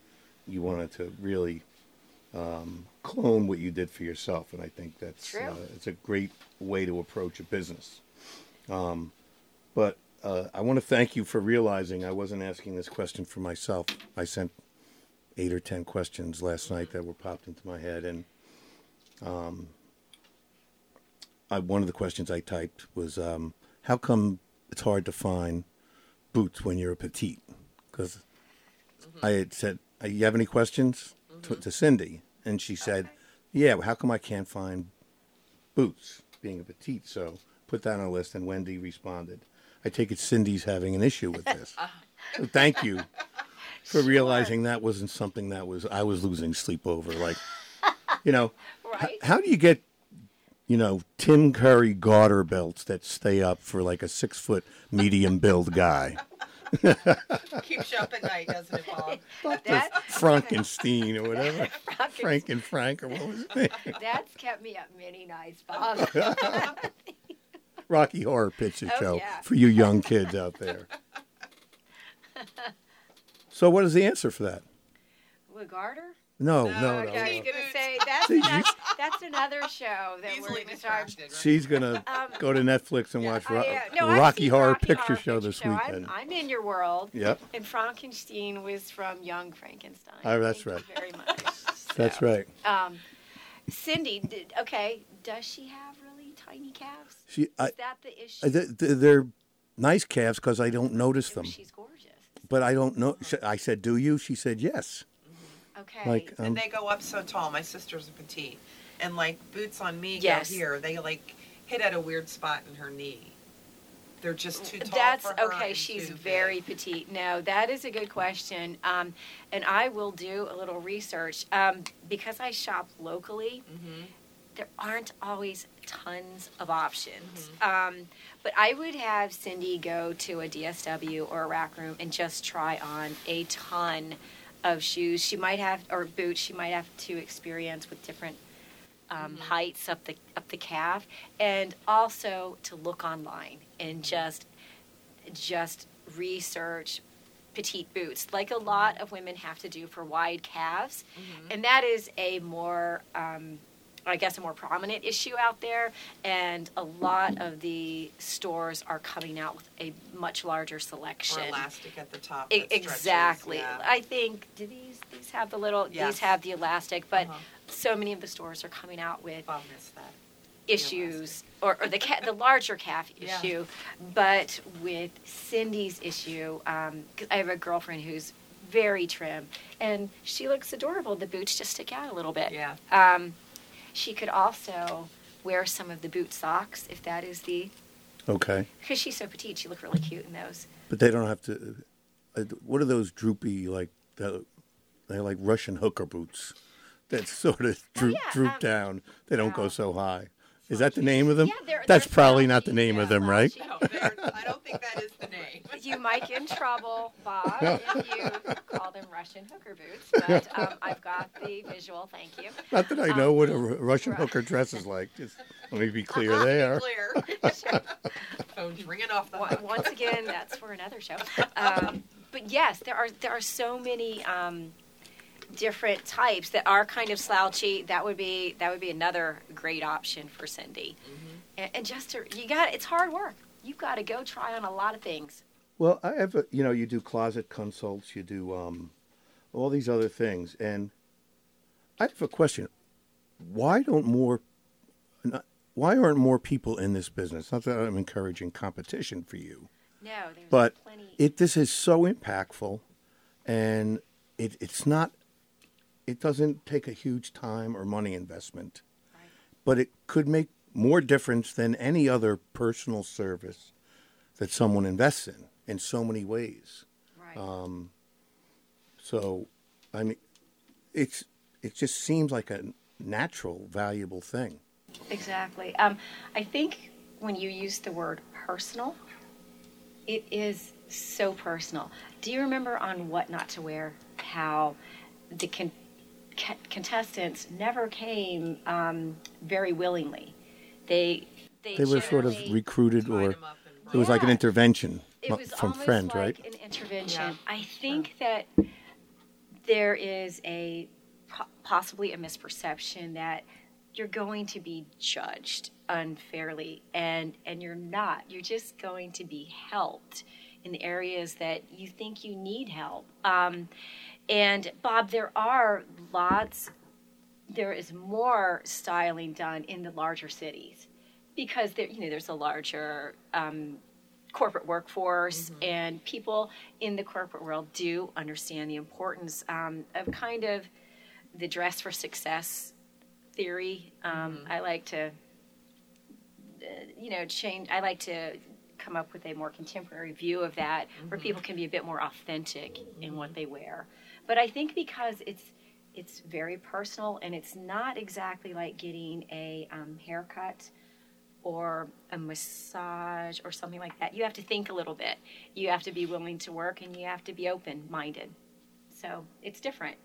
you 0.46 0.62
wanted 0.62 0.92
to 0.92 1.12
really 1.20 1.62
um, 2.34 2.86
clone 3.02 3.46
what 3.46 3.58
you 3.58 3.70
did 3.70 3.90
for 3.90 4.02
yourself, 4.04 4.52
and 4.52 4.62
I 4.62 4.68
think 4.68 4.98
that's 4.98 5.30
True. 5.30 5.40
Uh, 5.42 5.56
it's 5.74 5.86
a 5.86 5.92
great 5.92 6.30
way 6.58 6.84
to 6.84 6.98
approach 6.98 7.38
a 7.40 7.44
business. 7.44 8.00
Um, 8.68 9.12
but 9.74 9.96
uh, 10.22 10.44
I 10.54 10.60
want 10.62 10.78
to 10.78 10.80
thank 10.80 11.16
you 11.16 11.24
for 11.24 11.38
realizing 11.40 12.04
I 12.04 12.10
wasn't 12.10 12.42
asking 12.42 12.76
this 12.76 12.88
question 12.88 13.24
for 13.24 13.40
myself. 13.40 13.86
I 14.16 14.24
sent 14.24 14.50
eight 15.36 15.52
or 15.52 15.60
ten 15.60 15.84
questions 15.84 16.42
last 16.42 16.70
night 16.70 16.92
that 16.92 17.04
were 17.04 17.14
popped 17.14 17.48
into 17.48 17.66
my 17.66 17.78
head, 17.78 18.04
and 18.04 18.24
I, 21.50 21.58
one 21.60 21.82
of 21.82 21.86
the 21.86 21.92
questions 21.92 22.30
I 22.30 22.40
typed 22.40 22.86
was, 22.94 23.18
um, 23.18 23.54
"How 23.82 23.96
come 23.96 24.40
it's 24.70 24.82
hard 24.82 25.04
to 25.06 25.12
find 25.12 25.64
boots 26.32 26.64
when 26.64 26.78
you're 26.78 26.92
a 26.92 26.96
petite?" 26.96 27.42
Because 27.90 28.20
I 29.22 29.30
had 29.30 29.52
said, 29.52 29.78
"Uh, 30.02 30.08
"You 30.08 30.24
have 30.24 30.34
any 30.34 30.46
questions?" 30.46 31.14
to, 31.42 31.56
to 31.56 31.70
Cindy, 31.70 32.22
and 32.44 32.60
she 32.60 32.76
said, 32.76 33.08
"Yeah. 33.52 33.74
Well, 33.74 33.82
how 33.86 33.94
come 33.94 34.10
I 34.10 34.18
can't 34.18 34.48
find 34.48 34.90
boots 35.74 36.22
being 36.42 36.60
a 36.60 36.64
petite?" 36.64 37.06
So 37.06 37.38
put 37.66 37.82
that 37.82 38.00
on 38.00 38.06
a 38.06 38.10
list, 38.10 38.34
and 38.34 38.46
Wendy 38.46 38.78
responded, 38.78 39.40
"I 39.84 39.90
take 39.90 40.12
it 40.12 40.18
Cindy's 40.18 40.64
having 40.64 40.94
an 40.94 41.02
issue 41.02 41.30
with 41.30 41.44
this." 41.44 41.76
so 42.36 42.46
thank 42.46 42.82
you 42.82 43.00
for 43.84 44.00
realizing 44.02 44.64
that 44.64 44.82
wasn't 44.82 45.10
something 45.10 45.50
that 45.50 45.66
was 45.66 45.86
I 45.86 46.02
was 46.02 46.24
losing 46.24 46.54
sleep 46.54 46.86
over. 46.86 47.12
Like, 47.12 47.36
you 48.24 48.32
know, 48.32 48.52
h- 49.02 49.18
how 49.22 49.40
do 49.40 49.48
you 49.48 49.56
get 49.56 49.82
you 50.66 50.78
know, 50.78 51.02
Tim 51.18 51.52
Curry 51.52 51.92
garter 51.92 52.42
belts 52.42 52.84
that 52.84 53.04
stay 53.04 53.42
up 53.42 53.60
for 53.60 53.82
like 53.82 54.02
a 54.02 54.08
six 54.08 54.38
foot 54.40 54.64
medium 54.90 55.38
build 55.38 55.72
guy. 55.74 56.16
Keeps 57.62 57.92
you 57.92 57.98
up 57.98 58.12
at 58.14 58.22
night, 58.22 58.48
doesn't 58.48 58.74
it, 58.80 58.86
Bob? 58.86 59.20
Frankenstein 60.08 61.18
or 61.18 61.28
whatever. 61.28 61.68
Franken- 61.86 62.10
Frank 62.10 62.48
and 62.48 62.64
Frank 62.64 63.02
or 63.02 63.08
what 63.08 63.28
was 63.28 63.44
name? 63.54 63.68
that's 64.00 64.34
kept 64.36 64.62
me 64.62 64.74
up 64.76 64.86
many 64.98 65.26
nights, 65.26 65.62
Bob. 65.68 66.08
Rocky 67.88 68.22
Horror 68.22 68.50
Picture 68.50 68.88
Oh, 68.96 69.00
Show 69.00 69.16
yeah. 69.16 69.40
for 69.42 69.54
you 69.54 69.68
young 69.68 70.00
kids 70.00 70.34
out 70.34 70.54
there. 70.58 70.88
So 73.64 73.70
what 73.70 73.82
is 73.84 73.94
the 73.94 74.04
answer 74.04 74.30
for 74.30 74.42
that? 74.42 74.60
With 75.54 75.68
garter? 75.70 76.02
No, 76.38 76.64
No, 76.66 76.72
no, 76.72 76.80
no. 77.04 77.08
Okay, 77.08 77.18
I 77.18 77.40
was 77.40 77.50
gonna 77.50 77.72
say 77.72 77.98
that's 78.04 78.26
See, 78.26 78.34
you- 78.34 78.42
that's, 78.42 78.72
that's 78.98 79.22
another 79.22 79.62
show 79.70 80.16
that 80.20 80.32
we're 80.38 80.44
Easily 80.48 80.64
gonna 80.64 80.76
start. 80.76 81.14
right? 81.18 81.32
She's 81.32 81.64
gonna 81.66 82.04
Um, 82.06 82.26
go 82.38 82.52
to 82.52 82.60
Netflix 82.60 83.14
and 83.14 83.24
watch 83.24 83.48
Ro- 83.48 83.62
I, 83.62 83.76
uh, 83.76 83.80
no, 83.98 84.08
I've 84.08 84.18
Rocky 84.18 84.42
seen 84.42 84.50
Horror 84.50 84.68
Rocky 84.72 84.86
Picture 84.86 85.02
Horror 85.14 85.18
Show 85.18 85.40
this 85.40 85.56
Show. 85.60 85.70
I'm- 85.70 85.80
weekend. 85.86 86.06
I'm, 86.10 86.30
in 86.30 86.50
your 86.50 86.60
world. 86.62 87.08
Yep, 87.14 87.40
And 87.54 87.66
Frankenstein 87.66 88.62
was 88.62 88.90
from 88.90 89.22
Young 89.22 89.50
Frankenstein. 89.52 90.16
Oh, 90.26 90.40
that's 90.40 90.62
Thank 90.64 90.76
right. 90.76 90.84
You 90.90 90.94
very 90.96 91.12
much. 91.12 91.64
that's 91.96 92.20
right. 92.20 92.46
Um, 92.66 92.98
Cindy, 93.70 94.20
did, 94.20 94.52
okay, 94.60 95.00
does 95.22 95.42
she 95.46 95.68
have 95.68 95.96
really 96.12 96.32
tiny 96.36 96.70
calves? 96.72 97.16
She, 97.28 97.44
Is 97.44 97.48
that 97.56 97.96
the 98.02 98.22
issue? 98.22 98.46
I- 98.46 98.50
th- 98.50 98.76
th- 98.76 98.98
they're 98.98 99.26
nice 99.78 100.04
calves 100.04 100.38
because 100.38 100.60
I 100.60 100.68
don't 100.68 100.92
notice 100.92 101.30
them. 101.30 101.46
She's 101.46 101.70
gorgeous. 101.70 101.93
But 102.54 102.62
I 102.62 102.72
don't 102.72 102.96
know. 102.96 103.16
I 103.42 103.56
said, 103.56 103.82
"Do 103.82 103.96
you?" 103.96 104.16
She 104.16 104.36
said, 104.36 104.60
"Yes." 104.60 105.02
Okay. 105.76 106.08
Like, 106.08 106.34
um, 106.38 106.44
and 106.44 106.56
they 106.56 106.68
go 106.68 106.86
up 106.86 107.02
so 107.02 107.20
tall. 107.20 107.50
My 107.50 107.62
sister's 107.62 108.06
a 108.06 108.12
petite, 108.12 108.60
and 109.00 109.16
like 109.16 109.40
boots 109.50 109.80
on 109.80 110.00
me 110.00 110.18
Yes. 110.18 110.50
go 110.50 110.56
here. 110.56 110.78
They 110.78 110.98
like 110.98 111.34
hit 111.66 111.80
at 111.80 111.94
a 111.94 111.98
weird 111.98 112.28
spot 112.28 112.62
in 112.70 112.76
her 112.76 112.90
knee. 112.90 113.32
They're 114.20 114.34
just 114.34 114.64
too 114.66 114.78
tall. 114.78 114.96
That's 114.96 115.26
for 115.28 115.34
her 115.36 115.52
okay. 115.52 115.74
She's 115.74 116.08
very 116.10 116.60
big. 116.60 116.78
petite. 116.78 117.10
No, 117.10 117.40
that 117.40 117.70
is 117.70 117.84
a 117.84 117.90
good 117.90 118.08
question. 118.08 118.78
Um, 118.84 119.14
and 119.50 119.64
I 119.64 119.88
will 119.88 120.12
do 120.12 120.46
a 120.48 120.54
little 120.54 120.80
research 120.80 121.46
um, 121.50 121.82
because 122.08 122.38
I 122.38 122.52
shop 122.52 122.88
locally. 123.00 123.64
Mm-hmm. 123.68 124.02
There 124.54 124.68
aren't 124.78 125.12
always 125.20 125.66
tons 125.86 126.50
of 126.60 126.70
options. 126.70 127.50
Mm-hmm. 127.60 127.98
Um, 127.98 128.08
but 128.42 128.52
I 128.56 128.74
would 128.74 128.94
have 128.94 129.32
Cindy 129.32 129.78
go 129.78 130.12
to 130.12 130.40
a 130.40 130.48
DSW 130.48 131.30
or 131.30 131.42
a 131.42 131.46
rack 131.46 131.76
room 131.76 131.96
and 131.98 132.12
just 132.12 132.44
try 132.44 132.78
on 132.78 133.16
a 133.26 133.44
ton 133.44 134.14
of 134.62 134.82
shoes. 134.82 135.22
She 135.22 135.36
might 135.36 135.58
have 135.58 135.84
or 135.90 136.04
boots. 136.06 136.40
She 136.40 136.52
might 136.52 136.72
have 136.72 136.88
to 136.98 137.16
experience 137.16 137.90
with 137.90 138.04
different 138.06 138.36
um, 139.10 139.36
heights 139.36 139.88
up 139.88 140.02
the 140.04 140.16
up 140.36 140.48
the 140.48 140.56
calf, 140.56 141.06
and 141.38 141.74
also 141.86 142.56
to 142.64 142.76
look 142.76 143.04
online 143.04 143.58
and 143.78 144.02
just 144.02 144.46
just 145.32 145.86
research 146.16 147.00
petite 147.54 147.92
boots, 147.94 148.26
like 148.32 148.50
a 148.50 148.56
lot 148.56 149.00
of 149.00 149.12
women 149.12 149.36
have 149.36 149.58
to 149.60 149.68
do 149.68 149.86
for 149.86 150.04
wide 150.04 150.42
calves, 150.42 151.04
and 151.50 151.62
that 151.64 151.84
is 151.84 152.10
a 152.18 152.40
more 152.40 153.02
um, 153.14 153.58
I 154.06 154.16
guess 154.16 154.36
a 154.38 154.40
more 154.40 154.52
prominent 154.52 155.04
issue 155.04 155.32
out 155.38 155.60
there, 155.60 155.92
and 156.24 156.68
a 156.76 156.82
lot 156.82 157.40
of 157.40 157.60
the 157.60 158.10
stores 158.18 158.84
are 158.86 158.98
coming 158.98 159.38
out 159.38 159.56
with 159.56 159.68
a 159.80 159.92
much 160.16 160.44
larger 160.44 160.78
selection. 160.78 161.42
Or 161.42 161.48
elastic 161.48 161.96
at 161.98 162.10
the 162.12 162.18
top. 162.18 162.52
E- 162.52 162.66
exactly. 162.70 163.58
yeah. 163.58 163.78
I 163.84 164.00
think 164.00 164.46
do 164.56 164.66
these 164.66 165.00
these 165.10 165.30
have 165.30 165.50
the 165.50 165.56
little 165.58 165.88
Yes. 165.90 166.06
these 166.14 166.18
have 166.20 166.42
the 166.42 166.50
elastic, 166.52 167.08
but 167.08 167.28
Uh-huh. 167.28 167.38
so 167.68 167.96
many 167.96 168.12
of 168.12 168.20
the 168.20 168.26
stores 168.26 168.62
are 168.64 168.68
coming 168.68 169.00
out 169.00 169.22
with 169.22 169.46
Bob 169.46 169.62
missed 169.72 169.94
that. 169.94 170.12
issues 170.66 171.44
or, 171.62 171.76
or 171.80 171.88
the 171.88 171.98
ca- 171.98 172.20
the 172.24 172.32
larger 172.32 172.76
calf 172.76 173.10
Yeah. 173.16 173.38
issue, 173.38 173.66
but 174.14 174.60
with 174.82 175.10
Cindy's 175.24 175.98
issue, 176.02 176.60
um 176.66 177.04
'cause 177.16 177.28
I 177.30 177.36
have 177.36 177.48
a 177.48 177.56
girlfriend 177.56 178.02
who's 178.02 178.32
very 178.70 179.06
trim, 179.06 179.48
and 179.80 180.08
she 180.24 180.48
looks 180.48 180.72
adorable. 180.72 181.14
The 181.16 181.26
boots 181.26 181.56
just 181.56 181.72
stick 181.72 181.92
out 181.92 182.10
a 182.10 182.14
little 182.14 182.32
bit. 182.32 182.50
Yeah. 182.52 182.76
Um, 182.90 183.34
she 183.94 184.12
could 184.12 184.28
also 184.28 185.08
wear 185.42 185.64
some 185.64 185.90
of 185.90 186.02
the 186.02 186.08
boot 186.08 186.32
socks 186.34 186.86
if 186.90 187.02
that 187.02 187.24
is 187.24 187.42
the 187.42 187.70
Okay, 188.28 188.66
because 188.80 188.98
she's 188.98 189.16
so 189.16 189.26
petite. 189.26 189.58
She 189.58 189.68
look 189.68 189.82
really 189.82 189.98
cute 189.98 190.24
in 190.26 190.32
those. 190.32 190.66
but 190.88 190.98
they 190.98 191.10
don't 191.10 191.26
have 191.26 191.42
to. 191.42 191.76
Uh, 192.36 192.44
what 192.64 192.80
are 192.80 192.86
those 192.86 193.12
droopy 193.12 193.68
like? 193.68 193.90
The, 194.16 194.44
they're 195.08 195.22
like 195.22 195.36
Russian 195.40 195.76
hooker 195.76 196.06
boots 196.06 196.54
that 197.10 197.28
sort 197.42 197.60
of 197.60 197.82
droop 197.94 198.14
yeah, 198.14 198.32
droop 198.32 198.52
um, 198.52 198.58
down. 198.60 199.02
They 199.28 199.36
don't 199.36 199.54
go 199.54 199.68
so 199.68 199.92
high. 199.92 200.28
Is 200.68 200.78
that 200.78 200.94
the 200.94 201.02
name 201.02 201.28
of 201.28 201.36
them? 201.36 201.48
Yeah, 201.48 201.54
they're- 201.66 201.84
That's 201.86 202.06
they're 202.06 202.14
probably 202.14 202.46
not 202.46 202.64
the 202.64 202.72
name 202.72 202.98
of 202.98 203.08
them, 203.08 203.28
right? 203.28 203.52
No, 203.64 203.78
I 204.32 204.42
don't 204.44 204.62
think 204.64 204.80
that 204.80 205.02
is 205.02 205.12
the 205.20 205.26
name. 205.28 205.40
You 205.82 205.98
might 205.98 206.26
get 206.26 206.40
in 206.40 206.46
trouble, 206.46 207.12
Bob, 207.24 207.58
if 207.60 208.16
you 208.16 208.54
call 208.78 208.90
them 208.90 209.04
Russian 209.12 209.44
hooker 209.52 209.74
boots. 209.74 210.10
But 210.26 210.58
um, 210.58 210.78
I've 210.80 211.00
got 211.02 211.28
the 211.44 211.62
visual. 211.68 212.08
Thank 212.10 212.38
you. 212.42 212.48
Not 212.72 212.88
that 212.88 212.98
I 212.98 213.08
know 213.14 213.34
what 213.34 213.50
a 213.50 213.54
Um, 213.54 213.78
Russian 213.80 214.12
right. 214.12 214.20
hooker 214.20 214.40
dress 214.40 214.72
is 214.72 214.86
like. 214.86 215.14
Just 215.14 215.36
let 215.70 215.82
me 215.82 215.90
be 215.90 216.02
clear 216.14 216.38
there. 216.42 216.80
Clear. 216.80 217.14
Phone's 218.56 218.84
ringing 218.86 219.10
off 219.10 219.30
the 219.30 219.36
hook. 219.38 219.62
Once 219.62 219.86
again, 219.88 220.24
that's 220.24 220.56
for 220.56 220.72
another 220.72 221.00
show. 221.02 221.16
Um, 221.56 222.02
but 222.32 222.50
yes, 222.50 222.78
there 222.78 222.94
are 222.96 223.10
there 223.20 223.32
are 223.32 223.40
so 223.42 223.78
many 223.78 224.24
um, 224.24 224.72
different 225.54 226.04
types 226.04 226.50
that 226.50 226.66
are 226.66 226.84
kind 226.84 227.10
of 227.10 227.18
slouchy. 227.18 227.82
That 227.82 228.04
would 228.04 228.16
be 228.16 228.54
that 228.58 228.70
would 228.70 228.80
be 228.80 228.90
another 228.90 229.38
great 229.54 229.82
option 229.82 230.28
for 230.28 230.46
Cindy. 230.46 230.96
And, 231.56 231.70
and 231.74 231.86
just 231.86 232.10
to, 232.10 232.24
you 232.36 232.46
got 232.48 232.74
it's 232.74 232.84
hard 232.84 233.12
work. 233.12 233.34
You've 233.62 233.78
got 233.78 233.94
to 233.96 234.02
go 234.02 234.22
try 234.24 234.54
on 234.56 234.64
a 234.64 234.70
lot 234.70 234.94
of 234.94 235.00
things. 235.00 235.42
Well, 235.78 235.98
I 236.02 236.12
have 236.12 236.34
a, 236.34 236.44
you 236.50 236.62
know, 236.62 236.70
you 236.70 236.86
do 236.86 237.00
closet 237.00 237.48
consults, 237.48 238.14
you 238.14 238.22
do 238.22 238.54
um, 238.54 238.90
all 239.52 239.70
these 239.70 239.88
other 239.88 240.08
things, 240.08 240.56
and 240.60 240.90
I 241.98 242.04
have 242.04 242.22
a 242.22 242.28
question. 242.28 242.68
Why 243.38 243.82
don't 243.82 244.04
more, 244.06 244.40
not, 245.24 245.44
why 245.74 245.96
aren't 245.96 246.18
more 246.18 246.38
people 246.38 246.76
in 246.78 246.92
this 246.92 247.08
business? 247.08 247.50
Not 247.50 247.64
that 247.64 247.78
I'm 247.78 247.96
encouraging 247.96 248.52
competition 248.52 249.24
for 249.24 249.36
you, 249.36 249.68
No, 250.00 250.10
there's 250.34 250.46
but 250.48 250.74
plenty. 250.84 251.08
it 251.18 251.38
this 251.38 251.56
is 251.56 251.72
so 251.72 252.02
impactful, 252.02 252.78
and 253.44 253.98
it 254.38 254.56
it's 254.60 254.86
not, 254.86 255.10
it 256.06 256.20
doesn't 256.20 256.66
take 256.66 256.86
a 256.88 256.92
huge 256.92 257.32
time 257.32 257.76
or 257.76 257.84
money 257.84 258.14
investment, 258.14 258.82
Right. 259.14 259.28
but 259.64 259.78
it 259.78 259.90
could 260.06 260.28
make 260.28 260.48
more 260.72 261.00
difference 261.00 261.52
than 261.52 261.74
any 261.76 262.08
other 262.08 262.36
personal 262.36 263.02
service 263.02 263.72
that 264.36 264.50
someone 264.50 264.84
invests 264.84 265.28
in 265.28 265.46
in 265.66 265.78
so 265.78 266.04
many 266.04 266.24
ways. 266.24 266.84
right. 267.18 267.36
Um, 267.38 267.90
so, 268.98 269.48
I 269.92 270.02
mean, 270.02 270.16
it's 270.92 271.24
it 271.62 271.74
just 271.74 271.96
seems 272.00 272.30
like 272.32 272.50
a 272.50 272.62
natural, 272.98 273.66
valuable 273.70 274.20
thing. 274.20 274.60
Exactly. 275.10 275.74
Um, 275.76 275.96
I 276.36 276.42
think 276.44 276.90
when 277.20 277.34
you 277.36 277.48
use 277.48 277.78
the 277.78 277.92
word 277.92 278.20
personal, 278.34 278.94
it 280.06 280.24
is 280.30 280.72
so 280.88 281.32
personal. 281.32 281.90
Do 282.20 282.30
you 282.32 282.40
remember 282.42 282.76
on 282.78 283.08
What 283.08 283.30
Not 283.30 283.48
to 283.50 283.62
Wear 283.62 283.94
how 284.18 284.76
the 285.30 285.46
con- 285.46 285.72
ca- 286.36 286.56
contestants 286.70 287.48
never 287.50 287.88
came 287.88 288.58
um, 288.66 289.16
very 289.42 289.72
willingly? 289.72 290.34
They 290.86 291.26
they, 291.62 291.76
They 291.76 291.84
were 291.84 292.00
sort 292.00 292.26
of 292.26 292.36
recruited, 292.50 293.06
Tied 293.06 293.12
or 293.12 293.22
'em 293.32 293.44
up 293.44 293.56
and 293.86 293.94
it 293.94 293.98
was 293.98 294.08
like 294.08 294.22
an 294.22 294.30
intervention 294.30 295.00
it 295.22 295.36
was 295.36 295.52
from 295.52 295.70
almost 295.72 295.84
friends, 295.84 296.08
like 296.08 296.16
right? 296.16 296.46
an 296.46 296.52
intervention. 296.62 297.22
Yeah. 297.22 297.34
I 297.46 297.62
think 297.62 298.16
that 298.18 298.46
there 299.66 299.94
is 299.94 300.40
a 300.44 300.88
possibly 301.62 302.12
a 302.12 302.18
misperception 302.18 303.14
that 303.14 303.44
you're 303.94 304.06
going 304.08 304.44
to 304.46 304.60
be 304.60 304.84
judged 304.98 305.70
unfairly, 305.88 306.82
and 306.92 307.34
and 307.46 307.62
you're 307.62 307.74
not. 307.74 308.24
You're 308.28 308.42
just 308.42 308.76
going 308.78 309.12
to 309.12 309.24
be 309.24 309.44
helped 309.70 310.24
in 310.64 310.72
the 310.72 310.82
areas 310.82 311.34
that 311.34 311.62
you 311.70 311.88
think 311.88 312.24
you 312.24 312.34
need 312.36 312.68
help. 312.68 313.06
Um, 313.24 313.68
and 314.28 314.70
Bob, 314.82 315.10
there 315.10 315.30
are 315.36 315.84
lots. 316.12 316.70
There 317.48 317.72
is 317.72 317.92
more 317.92 318.62
styling 318.64 319.32
done 319.32 319.64
in 319.64 319.82
the 319.82 319.90
larger 319.90 320.28
cities 320.28 320.88
because 321.36 321.72
there, 321.72 321.86
you 321.86 322.00
know, 322.00 322.10
there's 322.10 322.28
a 322.28 322.34
larger 322.34 323.14
um, 323.34 323.78
corporate 324.32 324.66
workforce, 324.66 325.50
and 325.62 326.04
people 326.04 326.50
in 326.80 326.96
the 326.96 327.04
corporate 327.04 327.42
world 327.42 327.72
do 327.72 328.10
understand 328.16 328.70
the 328.70 328.76
importance 328.76 329.44
um, 329.48 329.84
of 329.94 330.10
kind 330.12 330.44
of 330.44 330.64
the 331.38 331.48
dress 331.48 331.80
for 331.80 331.92
success 331.92 332.72
theory. 333.34 333.92
Um, 334.02 334.40
I 334.48 334.60
like 334.60 334.84
to, 334.86 335.06
uh, 335.06 335.10
you 336.98 337.10
know, 337.10 337.24
change. 337.26 337.68
I 337.70 337.80
like 337.80 338.00
to 338.00 338.36
come 338.78 338.96
up 338.96 339.12
with 339.12 339.24
a 339.26 339.32
more 339.34 339.50
contemporary 339.50 340.12
view 340.12 340.40
of 340.40 340.54
that, 340.56 340.88
where 341.08 341.18
people 341.18 341.40
can 341.40 341.56
be 341.56 341.64
a 341.64 341.68
bit 341.68 341.84
more 341.84 342.02
authentic 342.02 342.78
in 343.00 343.16
what 343.16 343.34
they 343.34 343.46
wear. 343.46 343.86
But 344.26 344.38
I 344.38 344.48
think 344.48 344.74
because 344.74 345.16
it's 345.26 345.42
it's 345.94 346.20
very 346.20 346.56
personal 346.56 347.20
and 347.22 347.34
it's 347.34 347.54
not 347.54 347.96
exactly 347.96 348.52
like 348.52 348.76
getting 348.76 349.24
a 349.30 349.68
um, 349.70 349.96
haircut 350.04 350.68
or 351.44 351.86
a 352.10 352.18
massage 352.18 353.38
or 353.44 353.52
something 353.52 353.78
like 353.78 353.96
that. 354.00 354.14
You 354.14 354.24
have 354.24 354.32
to 354.32 354.42
think 354.42 354.70
a 354.70 354.74
little 354.74 354.94
bit. 354.94 355.18
You 355.54 355.68
have 355.68 355.82
to 355.84 355.92
be 355.92 356.06
willing 356.06 356.38
to 356.38 356.52
work 356.52 356.82
and 356.82 356.96
you 356.96 357.06
have 357.06 357.22
to 357.24 357.32
be 357.32 357.48
open 357.48 357.84
minded. 357.88 358.30
So 358.90 359.24
it's 359.42 359.60
different. 359.60 359.96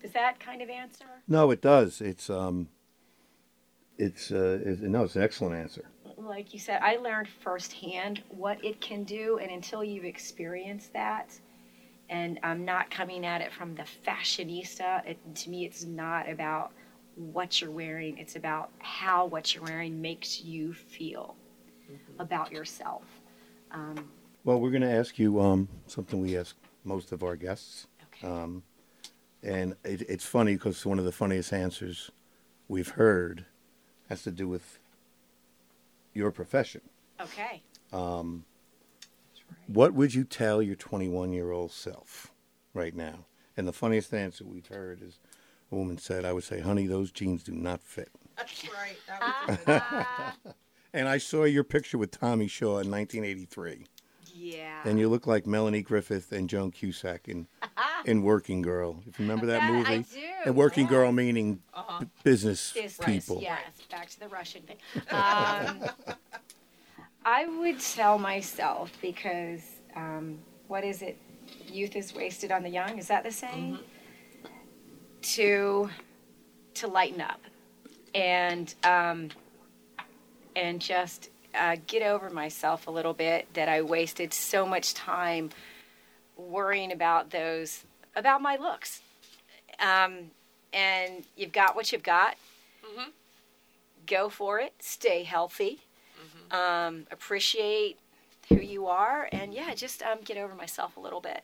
Does 0.00 0.12
that 0.12 0.38
kind 0.40 0.62
of 0.62 0.68
answer? 0.70 1.06
No, 1.26 1.50
it 1.50 1.60
does. 1.60 2.00
It's 2.00 2.30
um, 2.30 2.68
it's 3.98 4.30
uh, 4.30 4.60
it's, 4.64 4.80
no, 4.80 5.04
it's 5.04 5.16
an 5.16 5.22
excellent 5.22 5.56
answer. 5.56 5.84
Like 6.16 6.52
you 6.52 6.58
said, 6.60 6.80
I 6.82 6.96
learned 6.96 7.28
firsthand 7.42 8.22
what 8.28 8.62
it 8.64 8.80
can 8.80 9.04
do, 9.04 9.38
and 9.42 9.50
until 9.50 9.82
you've 9.82 10.04
experienced 10.04 10.92
that, 10.92 11.32
and 12.10 12.40
I'm 12.42 12.64
not 12.64 12.90
coming 12.90 13.24
at 13.24 13.40
it 13.40 13.52
from 13.52 13.74
the 13.76 13.84
fashionista. 14.06 15.06
It, 15.06 15.34
to 15.36 15.50
me, 15.50 15.64
it's 15.64 15.84
not 15.84 16.28
about 16.28 16.72
what 17.14 17.60
you're 17.60 17.70
wearing. 17.70 18.18
It's 18.18 18.36
about 18.36 18.70
how 18.80 19.26
what 19.26 19.54
you're 19.54 19.64
wearing 19.64 20.00
makes 20.02 20.42
you 20.42 20.74
feel 20.74 21.36
about 22.18 22.52
yourself. 22.52 23.04
Um, 23.70 24.10
Well, 24.44 24.60
we're 24.60 24.70
going 24.70 24.82
to 24.82 24.90
ask 24.90 25.18
you 25.18 25.40
um, 25.40 25.68
something 25.86 26.20
we 26.20 26.36
ask 26.36 26.56
most 26.84 27.12
of 27.12 27.22
our 27.22 27.36
guests, 27.36 27.86
okay. 28.12 28.26
um, 28.26 28.62
and 29.42 29.76
it, 29.84 30.02
it's 30.08 30.24
funny 30.26 30.54
because 30.54 30.84
one 30.84 30.98
of 30.98 31.04
the 31.04 31.12
funniest 31.12 31.52
answers 31.52 32.10
we've 32.68 32.88
heard 32.90 33.44
has 34.08 34.22
to 34.22 34.30
do 34.30 34.48
with 34.48 34.78
your 36.14 36.30
profession. 36.30 36.80
okay. 37.20 37.62
Um, 37.92 38.00
That's 38.00 38.08
right. 38.08 38.49
What 39.66 39.94
would 39.94 40.14
you 40.14 40.24
tell 40.24 40.60
your 40.62 40.76
21 40.76 41.32
year 41.32 41.50
old 41.50 41.72
self 41.72 42.32
right 42.74 42.94
now? 42.94 43.26
And 43.56 43.66
the 43.68 43.72
funniest 43.72 44.12
answer 44.14 44.44
we've 44.44 44.66
heard 44.66 45.02
is 45.02 45.18
a 45.70 45.76
woman 45.76 45.98
said, 45.98 46.24
I 46.24 46.32
would 46.32 46.44
say, 46.44 46.60
honey, 46.60 46.86
those 46.86 47.10
jeans 47.12 47.42
do 47.42 47.52
not 47.52 47.82
fit. 47.82 48.10
That's 48.36 48.64
right. 48.64 48.96
That 49.06 49.48
was 49.48 49.56
good 49.64 49.82
one. 50.44 50.54
And 50.92 51.08
I 51.08 51.18
saw 51.18 51.44
your 51.44 51.62
picture 51.64 51.98
with 51.98 52.10
Tommy 52.10 52.48
Shaw 52.48 52.78
in 52.78 52.90
1983. 52.90 53.86
Yeah. 54.34 54.80
And 54.84 54.98
you 54.98 55.08
look 55.08 55.26
like 55.26 55.46
Melanie 55.46 55.82
Griffith 55.82 56.32
and 56.32 56.48
Joan 56.48 56.70
Cusack 56.72 57.28
in, 57.28 57.46
in 58.06 58.22
Working 58.22 58.62
Girl. 58.62 59.02
If 59.06 59.18
you 59.18 59.24
remember 59.24 59.46
that, 59.46 59.60
That 59.60 59.72
movie? 59.72 59.94
I 59.94 59.98
do, 59.98 60.20
And 60.46 60.56
Working 60.56 60.84
yeah. 60.84 60.90
Girl 60.90 61.12
meaning 61.12 61.62
Uh-huh. 61.74 62.00
b- 62.00 62.06
business 62.24 62.72
Business, 62.72 62.98
people. 63.04 63.40
Yes, 63.42 63.58
back 63.90 64.08
to 64.10 64.18
the 64.20 64.28
Russian 64.28 64.62
thing. 64.62 64.78
Um, 65.10 65.82
I 67.24 67.46
would 67.46 67.80
tell 67.80 68.18
myself 68.18 68.92
because 69.02 69.62
um, 69.94 70.38
what 70.68 70.84
is 70.84 71.02
it? 71.02 71.18
Youth 71.66 71.96
is 71.96 72.14
wasted 72.14 72.50
on 72.52 72.62
the 72.62 72.68
young. 72.68 72.98
Is 72.98 73.08
that 73.08 73.24
the 73.24 73.30
saying? 73.30 73.78
To 75.22 75.90
to 76.74 76.86
lighten 76.86 77.20
up 77.20 77.40
and 78.14 78.74
um, 78.84 79.28
and 80.56 80.80
just 80.80 81.30
uh, 81.54 81.76
get 81.86 82.02
over 82.02 82.30
myself 82.30 82.86
a 82.86 82.90
little 82.90 83.12
bit 83.12 83.52
that 83.54 83.68
I 83.68 83.82
wasted 83.82 84.32
so 84.32 84.64
much 84.64 84.94
time 84.94 85.50
worrying 86.36 86.92
about 86.92 87.30
those 87.30 87.84
about 88.16 88.40
my 88.40 88.56
looks. 88.56 89.02
Um, 89.78 90.30
and 90.72 91.24
you've 91.36 91.52
got 91.52 91.74
what 91.74 91.92
you've 91.92 92.02
got. 92.02 92.36
Go 94.06 94.28
for 94.28 94.58
it. 94.58 94.74
Stay 94.80 95.22
healthy. 95.24 95.80
Um, 96.50 97.06
appreciate 97.10 97.98
who 98.48 98.56
you 98.56 98.86
are, 98.88 99.28
and 99.30 99.54
yeah, 99.54 99.74
just 99.74 100.02
um, 100.02 100.18
get 100.24 100.36
over 100.36 100.54
myself 100.56 100.96
a 100.96 101.00
little 101.00 101.20
bit. 101.20 101.42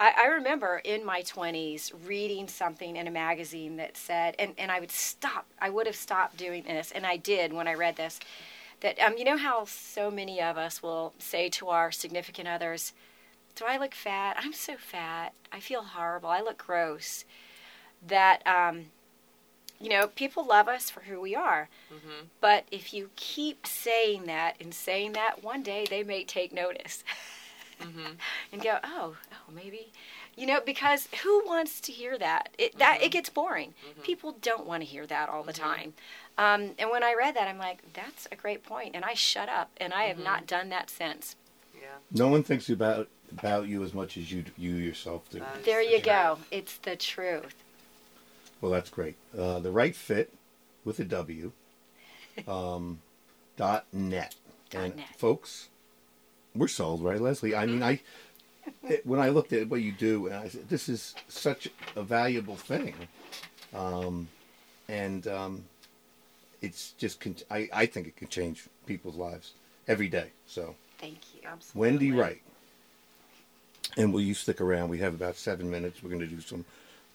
I, 0.00 0.14
I 0.16 0.26
remember 0.28 0.80
in 0.84 1.04
my 1.04 1.20
twenties 1.20 1.92
reading 2.06 2.48
something 2.48 2.96
in 2.96 3.06
a 3.06 3.10
magazine 3.10 3.76
that 3.76 3.96
said, 3.96 4.34
and, 4.38 4.54
and 4.56 4.72
I 4.72 4.80
would 4.80 4.90
stop. 4.90 5.46
I 5.60 5.68
would 5.68 5.86
have 5.86 5.96
stopped 5.96 6.38
doing 6.38 6.62
this, 6.62 6.92
and 6.92 7.04
I 7.04 7.18
did 7.18 7.52
when 7.52 7.68
I 7.68 7.74
read 7.74 7.96
this. 7.96 8.18
That 8.80 8.98
um, 8.98 9.16
you 9.18 9.24
know 9.24 9.36
how 9.36 9.64
so 9.66 10.10
many 10.10 10.40
of 10.40 10.56
us 10.56 10.82
will 10.82 11.12
say 11.18 11.48
to 11.50 11.68
our 11.68 11.92
significant 11.92 12.48
others, 12.48 12.92
do 13.54 13.64
I 13.66 13.78
look 13.78 13.94
fat? 13.94 14.36
I'm 14.38 14.52
so 14.52 14.76
fat. 14.78 15.32
I 15.52 15.60
feel 15.60 15.82
horrible. 15.82 16.28
I 16.28 16.40
look 16.40 16.58
gross. 16.58 17.24
That, 18.06 18.46
um, 18.46 18.86
you 19.80 19.88
know, 19.88 20.06
people 20.08 20.44
love 20.46 20.68
us 20.68 20.88
for 20.90 21.00
who 21.00 21.20
we 21.20 21.34
are. 21.34 21.68
Mhm. 21.92 22.28
But 22.40 22.64
if 22.70 22.92
you 22.94 23.10
keep 23.16 23.66
saying 23.66 24.24
that 24.26 24.56
and 24.60 24.74
saying 24.74 25.12
that, 25.12 25.42
one 25.42 25.62
day 25.62 25.84
they 25.88 26.02
may 26.02 26.24
take 26.24 26.52
notice 26.52 27.04
Mhm. 27.80 28.16
and 28.52 28.62
go, 28.62 28.78
oh, 28.82 29.16
oh, 29.32 29.52
maybe. 29.52 29.92
You 30.34 30.46
know, 30.46 30.60
because 30.60 31.08
who 31.22 31.46
wants 31.46 31.80
to 31.82 31.92
hear 31.92 32.18
that? 32.18 32.50
It 32.58 32.76
that 32.78 33.02
it 33.02 33.10
gets 33.10 33.30
boring. 33.30 33.74
People 34.02 34.32
don't 34.32 34.66
want 34.66 34.82
to 34.82 34.86
hear 34.86 35.06
that 35.06 35.28
all 35.30 35.42
the 35.42 35.52
time. 35.52 35.94
Um, 36.36 36.74
and 36.78 36.90
when 36.90 37.02
I 37.02 37.14
read 37.14 37.34
that, 37.36 37.48
I'm 37.48 37.56
like, 37.58 37.80
that's 37.94 38.28
a 38.30 38.36
great 38.36 38.62
point, 38.62 38.94
and 38.94 39.02
I 39.04 39.14
shut 39.14 39.48
up, 39.48 39.70
and 39.78 39.94
I 39.94 40.04
have 40.04 40.18
not 40.18 40.46
done 40.46 40.68
that 40.68 40.90
since. 40.90 41.36
Yeah. 41.74 41.88
No 42.10 42.28
one 42.28 42.42
thinks 42.42 42.68
about 42.68 43.08
about 43.32 43.66
you 43.66 43.82
as 43.82 43.92
much 43.94 44.16
as 44.18 44.30
you 44.30 44.44
you 44.58 44.74
yourself 44.74 45.28
do. 45.30 45.38
That 45.40 45.56
is 45.58 45.64
There 45.64 45.78
the 45.82 45.84
you 45.90 45.96
truth. 45.96 46.04
go. 46.04 46.38
It's 46.50 46.76
the 46.78 46.96
truth. 46.96 47.54
Well, 48.60 48.72
that's 48.72 48.90
great. 48.90 49.16
Uh, 49.36 49.60
the 49.60 49.70
Wright 49.70 49.94
fit 49.94 50.32
with 50.84 50.98
a 51.00 51.04
W. 51.04 51.52
Um, 52.46 53.00
dot 53.56 53.86
net. 53.94 54.34
Dot 54.68 54.82
and 54.84 54.96
net. 54.96 55.06
folks, 55.16 55.68
we're 56.54 56.68
sold, 56.68 57.02
right, 57.02 57.18
Leslie? 57.18 57.54
I 57.54 57.64
mean, 57.64 57.82
I 57.82 58.00
it, 58.82 59.06
when 59.06 59.20
I 59.20 59.30
looked 59.30 59.54
at 59.54 59.68
what 59.70 59.80
you 59.80 59.90
do, 59.92 60.26
and 60.26 60.36
I 60.36 60.48
said, 60.48 60.68
this 60.68 60.86
is 60.90 61.14
such 61.28 61.68
a 61.94 62.02
valuable 62.02 62.56
thing, 62.56 62.94
um, 63.74 64.28
and 64.86 65.26
um, 65.28 65.64
it's 66.60 66.90
just 66.98 67.20
con- 67.20 67.36
I 67.50 67.70
I 67.72 67.86
think 67.86 68.06
it 68.06 68.16
can 68.16 68.28
change 68.28 68.66
people's 68.84 69.16
lives 69.16 69.52
every 69.88 70.08
day. 70.08 70.32
So 70.46 70.74
Thank 70.98 71.18
you. 71.34 71.40
Absolutely. 71.46 71.80
Wendy 71.80 72.12
Wright. 72.12 72.42
And 73.96 74.12
will 74.12 74.20
you 74.20 74.34
stick 74.34 74.60
around? 74.60 74.90
We 74.90 74.98
have 74.98 75.14
about 75.14 75.36
seven 75.36 75.70
minutes. 75.70 76.02
We're 76.02 76.10
going 76.10 76.20
to 76.20 76.26
do 76.26 76.40
some 76.42 76.66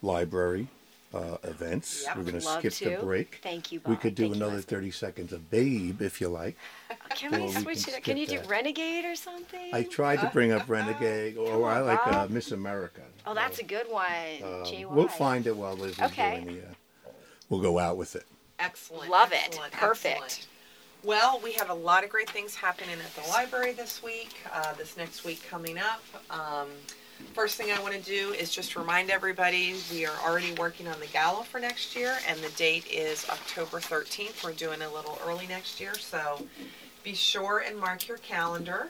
library 0.02 0.68
uh, 1.14 1.38
events. 1.44 2.04
Yep. 2.06 2.18
We're 2.18 2.24
going 2.24 2.40
to 2.40 2.46
Love 2.46 2.60
skip 2.74 3.00
the 3.00 3.04
break. 3.06 3.40
Thank 3.42 3.72
you, 3.72 3.82
We 3.86 3.96
could 3.96 4.16
do 4.16 4.24
Thank 4.24 4.36
another 4.38 4.56
Leslie. 4.56 4.76
30 4.78 4.92
seconds 4.92 5.34
of 5.34 5.50
Babe 5.50 6.02
if 6.02 6.22
you 6.22 6.30
like. 6.30 6.58
Can 7.16 7.36
or 7.36 7.40
we 7.40 7.46
we 7.48 7.52
switch 7.52 7.86
can 7.86 7.94
it? 7.96 8.04
Can 8.04 8.18
you 8.18 8.26
do 8.26 8.38
that. 8.38 8.48
Renegade 8.48 9.04
or 9.06 9.16
something? 9.16 9.74
I 9.74 9.84
tried 9.84 10.22
to 10.22 10.28
bring 10.34 10.52
up 10.54 10.70
Renegade, 10.70 11.38
or 11.38 11.70
I 11.70 11.80
like 11.82 12.06
uh, 12.08 12.28
Miss 12.30 12.52
America. 12.52 13.02
oh, 13.28 13.34
that's 13.34 13.60
a 13.60 13.64
good 13.64 13.88
one. 13.90 14.06
Um, 14.44 14.94
We'll 14.96 15.08
find 15.10 15.46
it 15.48 15.56
while 15.56 15.76
Liz 15.76 15.94
is 15.94 16.00
Okay. 16.02 16.42
doing 16.44 16.56
the. 16.58 16.62
Uh, 16.64 17.12
we'll 17.50 17.62
go 17.62 17.80
out 17.80 17.98
with 17.98 18.16
it. 18.16 18.24
Excellent. 18.60 19.10
Love 19.10 19.34
it. 19.34 19.60
Perfect. 19.74 20.16
excellent. 20.16 20.48
Well, 21.04 21.40
we 21.44 21.52
have 21.54 21.70
a 21.70 21.74
lot 21.74 22.04
of 22.04 22.10
great 22.12 22.30
things 22.30 22.56
happening 22.56 22.96
at 23.04 23.24
the 23.24 23.28
library 23.30 23.74
this 23.74 24.04
week, 24.04 24.36
uh, 24.54 24.74
this 24.74 24.96
next 24.98 25.24
week 25.26 25.42
coming 25.50 25.78
up. 25.80 26.02
Um, 26.30 26.68
first 27.34 27.56
thing 27.58 27.72
I 27.72 27.82
want 27.82 27.94
to 27.94 28.02
do 28.02 28.34
is 28.34 28.52
just 28.52 28.76
remind 28.76 29.10
everybody 29.10 29.76
we 29.92 30.06
are 30.06 30.16
already 30.26 30.54
working 30.54 30.88
on 30.88 31.00
the 31.00 31.08
gala 31.08 31.44
for 31.44 31.60
next 31.60 31.96
year, 31.96 32.18
and 32.28 32.40
the 32.40 32.50
date 32.52 32.86
is 32.92 33.28
October 33.30 33.80
13th. 33.80 34.44
We're 34.44 34.54
doing 34.54 34.82
a 34.82 34.92
little 34.92 35.20
early 35.26 35.48
next 35.48 35.80
year, 35.80 35.96
so 35.96 36.46
be 37.04 37.14
sure 37.14 37.64
and 37.66 37.78
mark 37.80 38.08
your 38.08 38.18
calendar. 38.18 38.90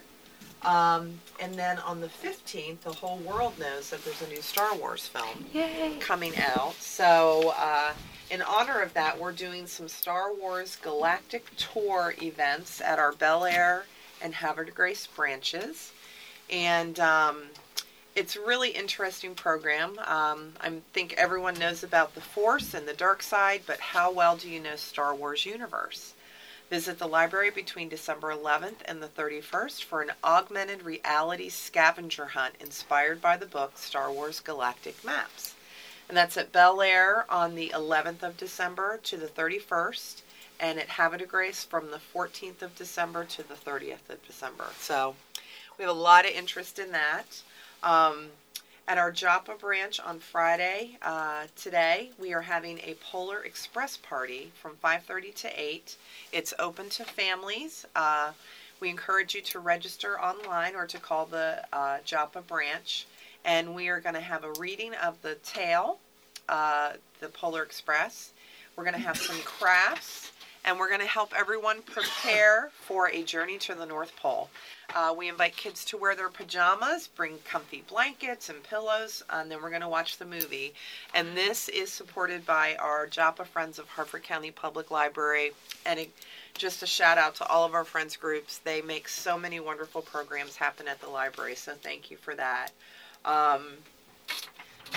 Um, 0.63 1.19
and 1.39 1.55
then 1.55 1.79
on 1.79 2.01
the 2.01 2.07
15th, 2.07 2.81
the 2.81 2.91
whole 2.91 3.17
world 3.17 3.57
knows 3.59 3.89
that 3.89 4.03
there's 4.05 4.21
a 4.21 4.27
new 4.27 4.41
Star 4.41 4.75
Wars 4.75 5.07
film 5.07 5.45
Yay. 5.53 5.97
coming 5.99 6.33
out. 6.37 6.75
So, 6.75 7.53
uh, 7.57 7.93
in 8.29 8.41
honor 8.43 8.81
of 8.81 8.93
that, 8.93 9.19
we're 9.19 9.31
doing 9.31 9.65
some 9.65 9.87
Star 9.87 10.33
Wars 10.33 10.77
Galactic 10.81 11.45
Tour 11.57 12.13
events 12.21 12.79
at 12.79 12.99
our 12.99 13.11
Bel 13.11 13.45
Air 13.45 13.85
and 14.21 14.35
Havre 14.35 14.65
Grace 14.65 15.07
branches. 15.07 15.91
And 16.49 16.99
um, 16.99 17.43
it's 18.15 18.35
a 18.35 18.41
really 18.41 18.71
interesting 18.71 19.35
program. 19.35 19.97
Um, 19.99 20.53
I 20.59 20.71
think 20.93 21.13
everyone 21.13 21.53
knows 21.55 21.83
about 21.83 22.13
the 22.13 22.21
Force 22.21 22.73
and 22.73 22.87
the 22.87 22.93
dark 22.93 23.23
side, 23.23 23.61
but 23.65 23.79
how 23.79 24.11
well 24.11 24.35
do 24.35 24.49
you 24.49 24.59
know 24.59 24.75
Star 24.75 25.15
Wars 25.15 25.45
universe? 25.45 26.13
Visit 26.69 26.99
the 26.99 27.07
library 27.07 27.51
between 27.51 27.89
December 27.89 28.33
11th 28.33 28.77
and 28.85 29.01
the 29.01 29.07
31st 29.07 29.83
for 29.83 30.01
an 30.01 30.11
augmented 30.23 30.83
reality 30.83 31.49
scavenger 31.49 32.27
hunt 32.27 32.55
inspired 32.59 33.21
by 33.21 33.37
the 33.37 33.45
book 33.45 33.77
Star 33.77 34.11
Wars 34.11 34.39
Galactic 34.39 35.03
Maps. 35.03 35.55
And 36.07 36.17
that's 36.17 36.37
at 36.37 36.51
Bel 36.51 36.81
Air 36.81 37.25
on 37.29 37.55
the 37.55 37.71
11th 37.75 38.23
of 38.23 38.37
December 38.37 38.99
to 39.03 39.17
the 39.17 39.27
31st, 39.27 40.21
and 40.59 40.79
at 40.79 40.89
Havre 40.89 41.25
Grace 41.25 41.63
from 41.63 41.91
the 41.91 41.99
14th 42.13 42.61
of 42.61 42.75
December 42.75 43.23
to 43.25 43.43
the 43.47 43.55
30th 43.55 44.09
of 44.09 44.25
December. 44.25 44.67
So 44.77 45.15
we 45.77 45.83
have 45.83 45.95
a 45.95 45.99
lot 45.99 46.25
of 46.25 46.31
interest 46.31 46.79
in 46.79 46.91
that. 46.91 47.41
Um, 47.83 48.27
at 48.87 48.97
our 48.97 49.11
Joppa 49.11 49.55
branch 49.55 49.99
on 49.99 50.19
Friday, 50.19 50.97
uh, 51.01 51.47
today, 51.55 52.11
we 52.19 52.33
are 52.33 52.41
having 52.41 52.79
a 52.79 52.95
Polar 53.01 53.43
Express 53.43 53.97
party 53.97 54.51
from 54.61 54.75
5.30 54.83 55.33
to 55.35 55.49
8. 55.59 55.95
It's 56.31 56.53
open 56.59 56.89
to 56.89 57.05
families. 57.05 57.85
Uh, 57.95 58.33
we 58.79 58.89
encourage 58.89 59.33
you 59.33 59.41
to 59.41 59.59
register 59.59 60.19
online 60.19 60.75
or 60.75 60.85
to 60.87 60.99
call 60.99 61.25
the 61.25 61.65
uh, 61.71 61.99
Joppa 62.03 62.41
branch. 62.41 63.05
And 63.45 63.73
we 63.73 63.87
are 63.87 63.99
going 63.99 64.15
to 64.15 64.21
have 64.21 64.43
a 64.43 64.51
reading 64.59 64.93
of 64.95 65.21
the 65.21 65.35
tale, 65.35 65.99
uh, 66.49 66.93
the 67.19 67.29
Polar 67.29 67.63
Express. 67.63 68.33
We're 68.75 68.83
going 68.83 68.95
to 68.95 69.01
have 69.01 69.17
some 69.17 69.39
crafts, 69.39 70.31
and 70.65 70.77
we're 70.77 70.89
going 70.89 71.01
to 71.01 71.07
help 71.07 71.33
everyone 71.35 71.81
prepare 71.81 72.69
for 72.73 73.09
a 73.09 73.23
journey 73.23 73.57
to 73.59 73.75
the 73.75 73.85
North 73.85 74.15
Pole. 74.15 74.49
Uh, 74.93 75.13
we 75.17 75.29
invite 75.29 75.55
kids 75.55 75.85
to 75.85 75.97
wear 75.97 76.15
their 76.15 76.29
pajamas, 76.29 77.07
bring 77.07 77.37
comfy 77.45 77.83
blankets 77.87 78.49
and 78.49 78.61
pillows, 78.63 79.23
and 79.29 79.49
then 79.49 79.61
we're 79.61 79.69
going 79.69 79.81
to 79.81 79.87
watch 79.89 80.17
the 80.17 80.25
movie. 80.25 80.73
And 81.13 81.35
this 81.35 81.69
is 81.69 81.91
supported 81.91 82.45
by 82.45 82.75
our 82.75 83.07
Joppa 83.07 83.45
Friends 83.45 83.79
of 83.79 83.87
Harford 83.87 84.23
County 84.23 84.51
Public 84.51 84.91
Library. 84.91 85.51
And 85.85 85.99
it, 85.99 86.11
just 86.57 86.83
a 86.83 86.87
shout 86.87 87.17
out 87.17 87.35
to 87.35 87.47
all 87.47 87.65
of 87.65 87.73
our 87.73 87.85
friends 87.85 88.17
groups. 88.17 88.57
They 88.57 88.81
make 88.81 89.07
so 89.07 89.37
many 89.37 89.59
wonderful 89.59 90.01
programs 90.01 90.57
happen 90.57 90.87
at 90.87 90.99
the 90.99 91.09
library, 91.09 91.55
so 91.55 91.73
thank 91.73 92.11
you 92.11 92.17
for 92.17 92.35
that. 92.35 92.71
Um, 93.23 93.61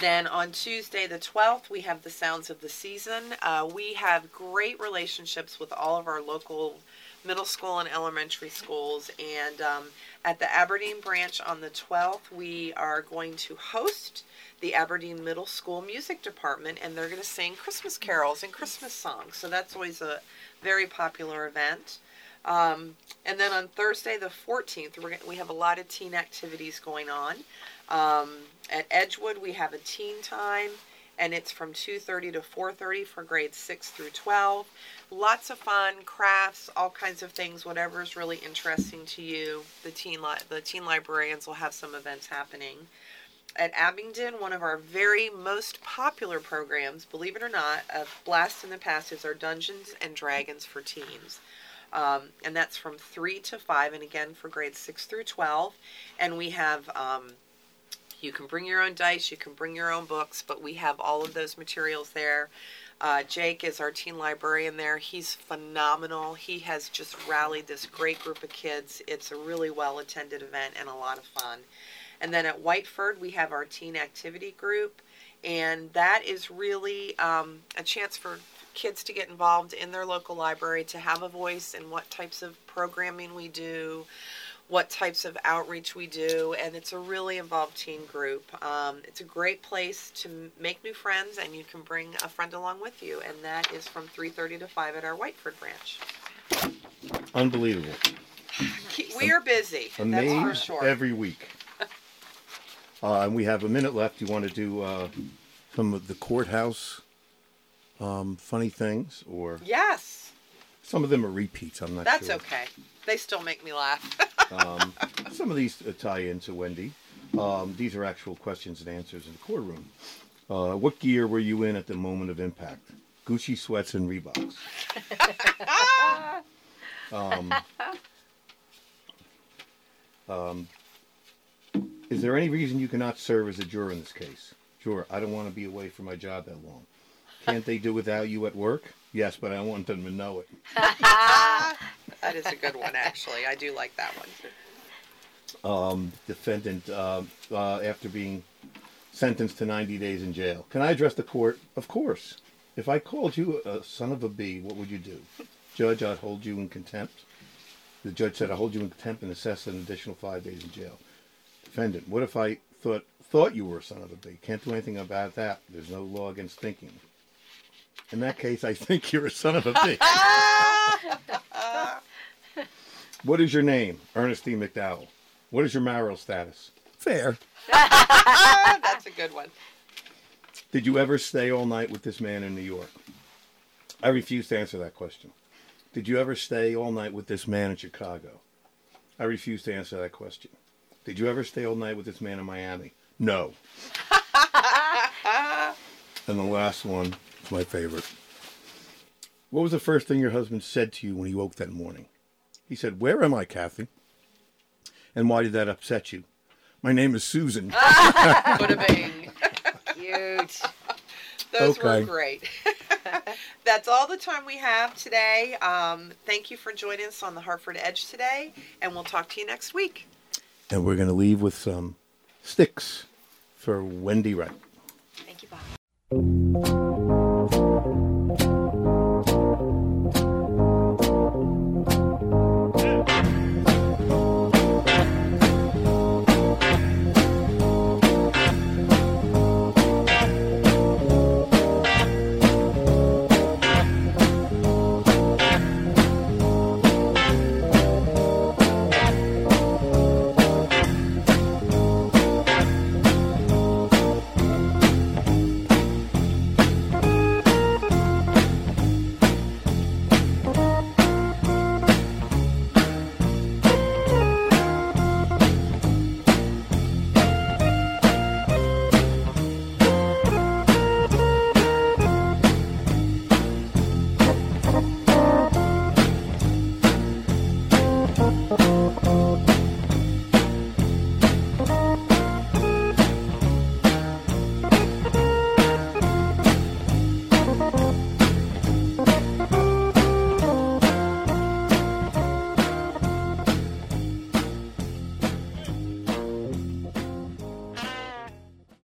then 0.00 0.26
on 0.26 0.52
Tuesday, 0.52 1.06
the 1.06 1.18
12th, 1.18 1.70
we 1.70 1.82
have 1.82 2.02
the 2.02 2.10
Sounds 2.10 2.50
of 2.50 2.60
the 2.60 2.68
Season. 2.68 3.22
Uh, 3.42 3.68
we 3.72 3.94
have 3.94 4.32
great 4.32 4.80
relationships 4.80 5.60
with 5.60 5.72
all 5.72 5.98
of 5.98 6.06
our 6.06 6.20
local 6.20 6.78
middle 7.24 7.44
school 7.44 7.78
and 7.78 7.88
elementary 7.88 8.48
schools. 8.48 9.10
And 9.18 9.60
um, 9.60 9.84
at 10.24 10.38
the 10.38 10.52
Aberdeen 10.52 11.00
branch 11.00 11.40
on 11.40 11.60
the 11.60 11.70
12th, 11.70 12.30
we 12.30 12.72
are 12.74 13.02
going 13.02 13.36
to 13.36 13.54
host 13.56 14.24
the 14.60 14.74
Aberdeen 14.74 15.22
Middle 15.24 15.46
School 15.46 15.82
Music 15.82 16.22
Department, 16.22 16.78
and 16.82 16.94
they're 16.94 17.08
going 17.08 17.20
to 17.20 17.26
sing 17.26 17.54
Christmas 17.54 17.98
carols 17.98 18.42
and 18.42 18.52
Christmas 18.52 18.92
songs. 18.92 19.36
So 19.36 19.48
that's 19.48 19.74
always 19.74 20.00
a 20.00 20.20
very 20.62 20.86
popular 20.86 21.46
event. 21.46 21.98
Um, 22.44 22.96
and 23.24 23.40
then 23.40 23.52
on 23.52 23.68
Thursday, 23.68 24.18
the 24.18 24.30
14th, 24.46 25.02
we're, 25.02 25.16
we 25.26 25.36
have 25.36 25.48
a 25.48 25.54
lot 25.54 25.78
of 25.78 25.88
teen 25.88 26.14
activities 26.14 26.78
going 26.78 27.08
on. 27.08 27.36
Um, 27.88 28.30
at 28.70 28.86
Edgewood, 28.90 29.38
we 29.38 29.52
have 29.52 29.72
a 29.72 29.78
teen 29.78 30.22
time, 30.22 30.70
and 31.18 31.34
it's 31.34 31.50
from 31.50 31.72
2:30 31.72 32.32
to 32.32 32.42
4:30 32.42 33.04
for 33.04 33.22
grades 33.22 33.56
6 33.58 33.90
through 33.90 34.10
12. 34.10 34.66
Lots 35.10 35.50
of 35.50 35.58
fun, 35.58 36.02
crafts, 36.04 36.70
all 36.76 36.90
kinds 36.90 37.22
of 37.22 37.32
things, 37.32 37.64
whatever 37.64 38.02
is 38.02 38.16
really 38.16 38.38
interesting 38.38 39.04
to 39.06 39.22
you. 39.22 39.64
The 39.82 39.90
teen 39.90 40.22
li- 40.22 40.38
the 40.48 40.60
teen 40.60 40.84
librarians 40.84 41.46
will 41.46 41.54
have 41.54 41.74
some 41.74 41.94
events 41.94 42.26
happening. 42.26 42.88
At 43.56 43.72
Abingdon, 43.74 44.40
one 44.40 44.52
of 44.52 44.62
our 44.62 44.76
very 44.76 45.30
most 45.30 45.80
popular 45.80 46.40
programs, 46.40 47.04
believe 47.04 47.36
it 47.36 47.42
or 47.42 47.48
not, 47.48 47.84
of 47.88 48.20
Blast 48.24 48.64
in 48.64 48.70
the 48.70 48.78
Past 48.78 49.12
is 49.12 49.24
our 49.24 49.34
Dungeons 49.34 49.94
and 50.00 50.16
Dragons 50.16 50.64
for 50.64 50.82
teens. 50.82 51.38
Um, 51.92 52.30
and 52.44 52.56
that's 52.56 52.76
from 52.76 52.98
3 52.98 53.38
to 53.40 53.58
5, 53.60 53.92
and 53.92 54.02
again 54.02 54.34
for 54.34 54.48
grades 54.48 54.80
6 54.80 55.06
through 55.06 55.22
12. 55.24 55.72
And 56.18 56.36
we 56.36 56.50
have 56.50 56.88
um, 56.96 57.34
you 58.24 58.32
can 58.32 58.46
bring 58.46 58.66
your 58.66 58.82
own 58.82 58.94
dice, 58.94 59.30
you 59.30 59.36
can 59.36 59.52
bring 59.52 59.76
your 59.76 59.92
own 59.92 60.06
books, 60.06 60.42
but 60.44 60.62
we 60.62 60.74
have 60.74 60.98
all 60.98 61.22
of 61.22 61.34
those 61.34 61.58
materials 61.58 62.10
there. 62.10 62.48
Uh, 63.00 63.22
Jake 63.24 63.62
is 63.64 63.80
our 63.80 63.90
teen 63.90 64.16
librarian 64.16 64.76
there. 64.76 64.98
He's 64.98 65.34
phenomenal. 65.34 66.34
He 66.34 66.60
has 66.60 66.88
just 66.88 67.16
rallied 67.28 67.66
this 67.66 67.86
great 67.86 68.18
group 68.20 68.42
of 68.42 68.50
kids. 68.50 69.02
It's 69.06 69.30
a 69.30 69.36
really 69.36 69.70
well 69.70 69.98
attended 69.98 70.42
event 70.42 70.74
and 70.78 70.88
a 70.88 70.94
lot 70.94 71.18
of 71.18 71.24
fun. 71.24 71.58
And 72.20 72.32
then 72.32 72.46
at 72.46 72.62
Whiteford, 72.62 73.18
we 73.18 73.30
have 73.32 73.52
our 73.52 73.64
teen 73.64 73.96
activity 73.96 74.52
group, 74.52 75.02
and 75.42 75.92
that 75.92 76.22
is 76.24 76.50
really 76.50 77.18
um, 77.18 77.58
a 77.76 77.82
chance 77.82 78.16
for 78.16 78.38
kids 78.72 79.04
to 79.04 79.12
get 79.12 79.28
involved 79.28 79.72
in 79.72 79.92
their 79.92 80.06
local 80.06 80.34
library, 80.34 80.84
to 80.84 80.98
have 80.98 81.22
a 81.22 81.28
voice 81.28 81.74
in 81.74 81.90
what 81.90 82.10
types 82.10 82.42
of 82.42 82.64
programming 82.66 83.34
we 83.34 83.48
do, 83.48 84.06
what 84.68 84.88
types 84.90 85.24
of 85.24 85.36
outreach 85.44 85.94
we 85.94 86.06
do, 86.06 86.54
and 86.54 86.74
it's 86.74 86.92
a 86.92 86.98
really 86.98 87.38
involved 87.38 87.76
teen 87.76 88.04
group. 88.06 88.44
Um, 88.64 88.98
it's 89.04 89.20
a 89.20 89.24
great 89.24 89.62
place 89.62 90.10
to 90.16 90.50
make 90.58 90.82
new 90.82 90.94
friends, 90.94 91.38
and 91.38 91.54
you 91.54 91.64
can 91.64 91.82
bring 91.82 92.14
a 92.24 92.28
friend 92.28 92.54
along 92.54 92.80
with 92.80 93.02
you, 93.02 93.20
and 93.20 93.36
that 93.42 93.70
is 93.72 93.86
from 93.86 94.08
3:30 94.08 94.58
to 94.60 94.68
5 94.68 94.96
at 94.96 95.04
our 95.04 95.16
Whiteford 95.16 95.54
branch. 95.60 96.00
Unbelievable. 97.34 97.92
We 99.16 99.32
are 99.32 99.40
busy, 99.40 99.84
that's 99.84 99.96
for 99.96 100.02
Amazed 100.02 100.64
sure. 100.64 100.84
every 100.84 101.12
week. 101.12 101.48
Uh, 103.02 103.20
and 103.20 103.34
we 103.34 103.44
have 103.44 103.64
a 103.64 103.68
minute 103.68 103.94
left. 103.94 104.22
You 104.22 104.26
want 104.28 104.48
to 104.48 104.54
do 104.54 104.80
uh, 104.80 105.08
some 105.76 105.92
of 105.92 106.06
the 106.08 106.14
courthouse 106.14 107.02
um, 108.00 108.36
funny 108.36 108.70
things, 108.70 109.22
or 109.30 109.60
Yes, 109.62 110.32
some 110.82 111.04
of 111.04 111.10
them 111.10 111.26
are 111.26 111.30
repeats. 111.30 111.82
I'm 111.82 111.94
not 111.94 112.06
that's 112.06 112.28
sure. 112.28 112.36
okay. 112.36 112.64
They 113.06 113.16
still 113.16 113.42
make 113.42 113.64
me 113.64 113.72
laugh. 113.72 114.52
Um, 114.52 114.92
some 115.32 115.50
of 115.50 115.56
these 115.56 115.82
uh, 115.86 115.92
tie 115.98 116.20
into 116.20 116.54
Wendy. 116.54 116.92
Um, 117.38 117.74
these 117.76 117.96
are 117.96 118.04
actual 118.04 118.36
questions 118.36 118.80
and 118.80 118.88
answers 118.88 119.26
in 119.26 119.32
the 119.32 119.38
courtroom. 119.38 119.86
Uh, 120.48 120.74
what 120.74 120.98
gear 120.98 121.26
were 121.26 121.38
you 121.38 121.64
in 121.64 121.76
at 121.76 121.86
the 121.86 121.94
moment 121.94 122.30
of 122.30 122.38
impact? 122.38 122.90
Gucci 123.26 123.56
sweats 123.56 123.94
and 123.94 124.08
Reeboks. 124.08 124.54
um, 127.12 127.54
um, 130.28 130.68
is 132.10 132.20
there 132.20 132.36
any 132.36 132.50
reason 132.50 132.78
you 132.78 132.88
cannot 132.88 133.18
serve 133.18 133.48
as 133.48 133.58
a 133.58 133.64
juror 133.64 133.90
in 133.90 134.00
this 134.00 134.12
case? 134.12 134.54
Juror, 134.82 135.06
I 135.10 135.20
don't 135.20 135.32
want 135.32 135.48
to 135.48 135.54
be 135.54 135.64
away 135.64 135.88
from 135.88 136.04
my 136.04 136.16
job 136.16 136.44
that 136.44 136.64
long. 136.64 136.84
Can't 137.46 137.64
they 137.64 137.78
do 137.78 137.92
without 137.92 138.28
you 138.28 138.46
at 138.46 138.54
work? 138.54 138.94
Yes, 139.14 139.36
but 139.40 139.52
I 139.52 139.60
want 139.62 139.86
them 139.86 140.02
to 140.04 140.10
know 140.10 140.40
it. 140.40 140.48
that 140.74 142.34
is 142.34 142.44
a 142.46 142.56
good 142.56 142.74
one, 142.74 142.92
actually. 142.96 143.46
I 143.46 143.54
do 143.54 143.72
like 143.74 143.94
that 143.96 144.12
one. 144.18 144.28
um, 145.72 146.12
defendant 146.26 146.88
uh, 146.90 147.22
uh, 147.52 147.78
after 147.78 148.08
being 148.08 148.42
sentenced 149.12 149.58
to 149.58 149.66
90 149.66 149.98
days 149.98 150.22
in 150.24 150.32
jail. 150.32 150.66
Can 150.68 150.82
I 150.82 150.90
address 150.90 151.14
the 151.14 151.22
court? 151.22 151.60
Of 151.76 151.86
course. 151.86 152.38
If 152.76 152.88
I 152.88 152.98
called 152.98 153.36
you 153.36 153.62
a 153.64 153.84
son 153.84 154.10
of 154.10 154.24
a 154.24 154.28
bee, 154.28 154.60
what 154.60 154.74
would 154.76 154.90
you 154.90 154.98
do? 154.98 155.20
Judge, 155.76 156.02
I'd 156.02 156.18
hold 156.18 156.44
you 156.44 156.58
in 156.58 156.68
contempt. 156.68 157.20
The 158.04 158.10
judge 158.10 158.34
said, 158.36 158.50
I'll 158.50 158.56
hold 158.56 158.74
you 158.74 158.80
in 158.80 158.90
contempt 158.90 159.22
and 159.22 159.30
assess 159.30 159.68
an 159.68 159.76
additional 159.76 160.16
five 160.16 160.42
days 160.42 160.62
in 160.64 160.72
jail. 160.72 160.98
Defendant, 161.64 162.08
what 162.08 162.24
if 162.24 162.36
I 162.36 162.58
thought 162.82 163.04
thought 163.30 163.54
you 163.54 163.64
were 163.64 163.78
a 163.78 163.82
son 163.82 164.02
of 164.02 164.12
a 164.12 164.16
bee? 164.16 164.38
Can't 164.42 164.62
do 164.64 164.72
anything 164.72 164.98
about 164.98 165.36
that. 165.36 165.60
There's 165.70 165.90
no 165.90 166.02
law 166.02 166.30
against 166.30 166.58
thinking. 166.60 166.90
In 168.12 168.20
that 168.20 168.38
case, 168.38 168.64
I 168.64 168.74
think 168.74 169.12
you're 169.12 169.26
a 169.26 169.30
son 169.30 169.56
of 169.56 169.66
a 169.66 169.72
bitch. 169.72 169.98
what 173.24 173.40
is 173.40 173.52
your 173.52 173.62
name? 173.62 174.00
Ernestine 174.14 174.60
McDowell. 174.60 175.08
What 175.50 175.64
is 175.64 175.74
your 175.74 175.82
marital 175.82 176.16
status? 176.16 176.70
Fair. 176.98 177.36
That's 177.72 179.06
a 179.06 179.10
good 179.10 179.32
one. 179.32 179.48
Did 180.72 180.86
you 180.86 180.98
ever 180.98 181.18
stay 181.18 181.50
all 181.50 181.66
night 181.66 181.90
with 181.90 182.02
this 182.02 182.20
man 182.20 182.42
in 182.42 182.54
New 182.54 182.60
York? 182.60 182.90
I 184.02 184.08
refuse 184.08 184.48
to 184.48 184.58
answer 184.58 184.78
that 184.78 184.94
question. 184.94 185.30
Did 185.92 186.08
you 186.08 186.18
ever 186.18 186.34
stay 186.34 186.74
all 186.74 186.90
night 186.90 187.12
with 187.12 187.26
this 187.26 187.46
man 187.46 187.70
in 187.70 187.76
Chicago? 187.76 188.40
I 189.18 189.24
refuse 189.24 189.62
to 189.62 189.74
answer 189.74 189.96
that 190.00 190.12
question. 190.12 190.50
Did 191.04 191.18
you 191.18 191.28
ever 191.28 191.44
stay 191.44 191.64
all 191.64 191.76
night 191.76 191.96
with 191.96 192.06
this 192.06 192.20
man 192.20 192.38
in 192.38 192.44
Miami? 192.44 192.92
No. 193.18 193.52
and 196.26 196.38
the 196.38 196.42
last 196.42 196.84
one 196.84 197.14
is 197.44 197.50
my 197.52 197.64
favorite. 197.64 198.04
What 199.50 199.62
was 199.62 199.72
the 199.72 199.78
first 199.78 200.06
thing 200.08 200.18
your 200.18 200.30
husband 200.30 200.62
said 200.62 200.92
to 200.94 201.06
you 201.06 201.14
when 201.14 201.28
he 201.28 201.34
woke 201.34 201.56
that 201.56 201.70
morning? 201.70 202.06
He 202.68 202.74
said, 202.74 203.00
Where 203.00 203.22
am 203.22 203.34
I, 203.34 203.44
Kathy? 203.44 203.88
And 205.14 205.28
why 205.28 205.42
did 205.42 205.52
that 205.52 205.68
upset 205.68 206.12
you? 206.12 206.24
My 206.82 206.92
name 206.92 207.14
is 207.14 207.22
Susan. 207.24 207.68
Buddha 208.58 208.84
bing. 208.88 209.30
Cute. 209.94 210.60
Those 211.52 211.78
were 211.78 212.02
great. 212.02 212.48
That's 213.64 213.86
all 213.86 214.08
the 214.08 214.16
time 214.16 214.44
we 214.44 214.58
have 214.58 214.94
today. 214.94 215.56
Um, 215.62 216.10
thank 216.26 216.50
you 216.50 216.56
for 216.56 216.72
joining 216.72 217.06
us 217.06 217.22
on 217.22 217.34
the 217.34 217.40
Harford 217.40 217.78
Edge 217.80 218.08
today, 218.08 218.52
and 218.82 218.92
we'll 218.92 219.04
talk 219.04 219.28
to 219.30 219.40
you 219.40 219.46
next 219.46 219.72
week. 219.72 220.08
and 220.70 220.84
we're 220.84 220.96
going 220.96 221.08
to 221.08 221.14
leave 221.14 221.40
with 221.40 221.54
some 221.54 221.94
Styx 222.42 223.04
for 223.56 223.84
Wendy 223.84 224.34
Wright. 224.34 224.50
Thank 225.24 225.42
you, 225.42 225.48
Bob. 225.48 225.60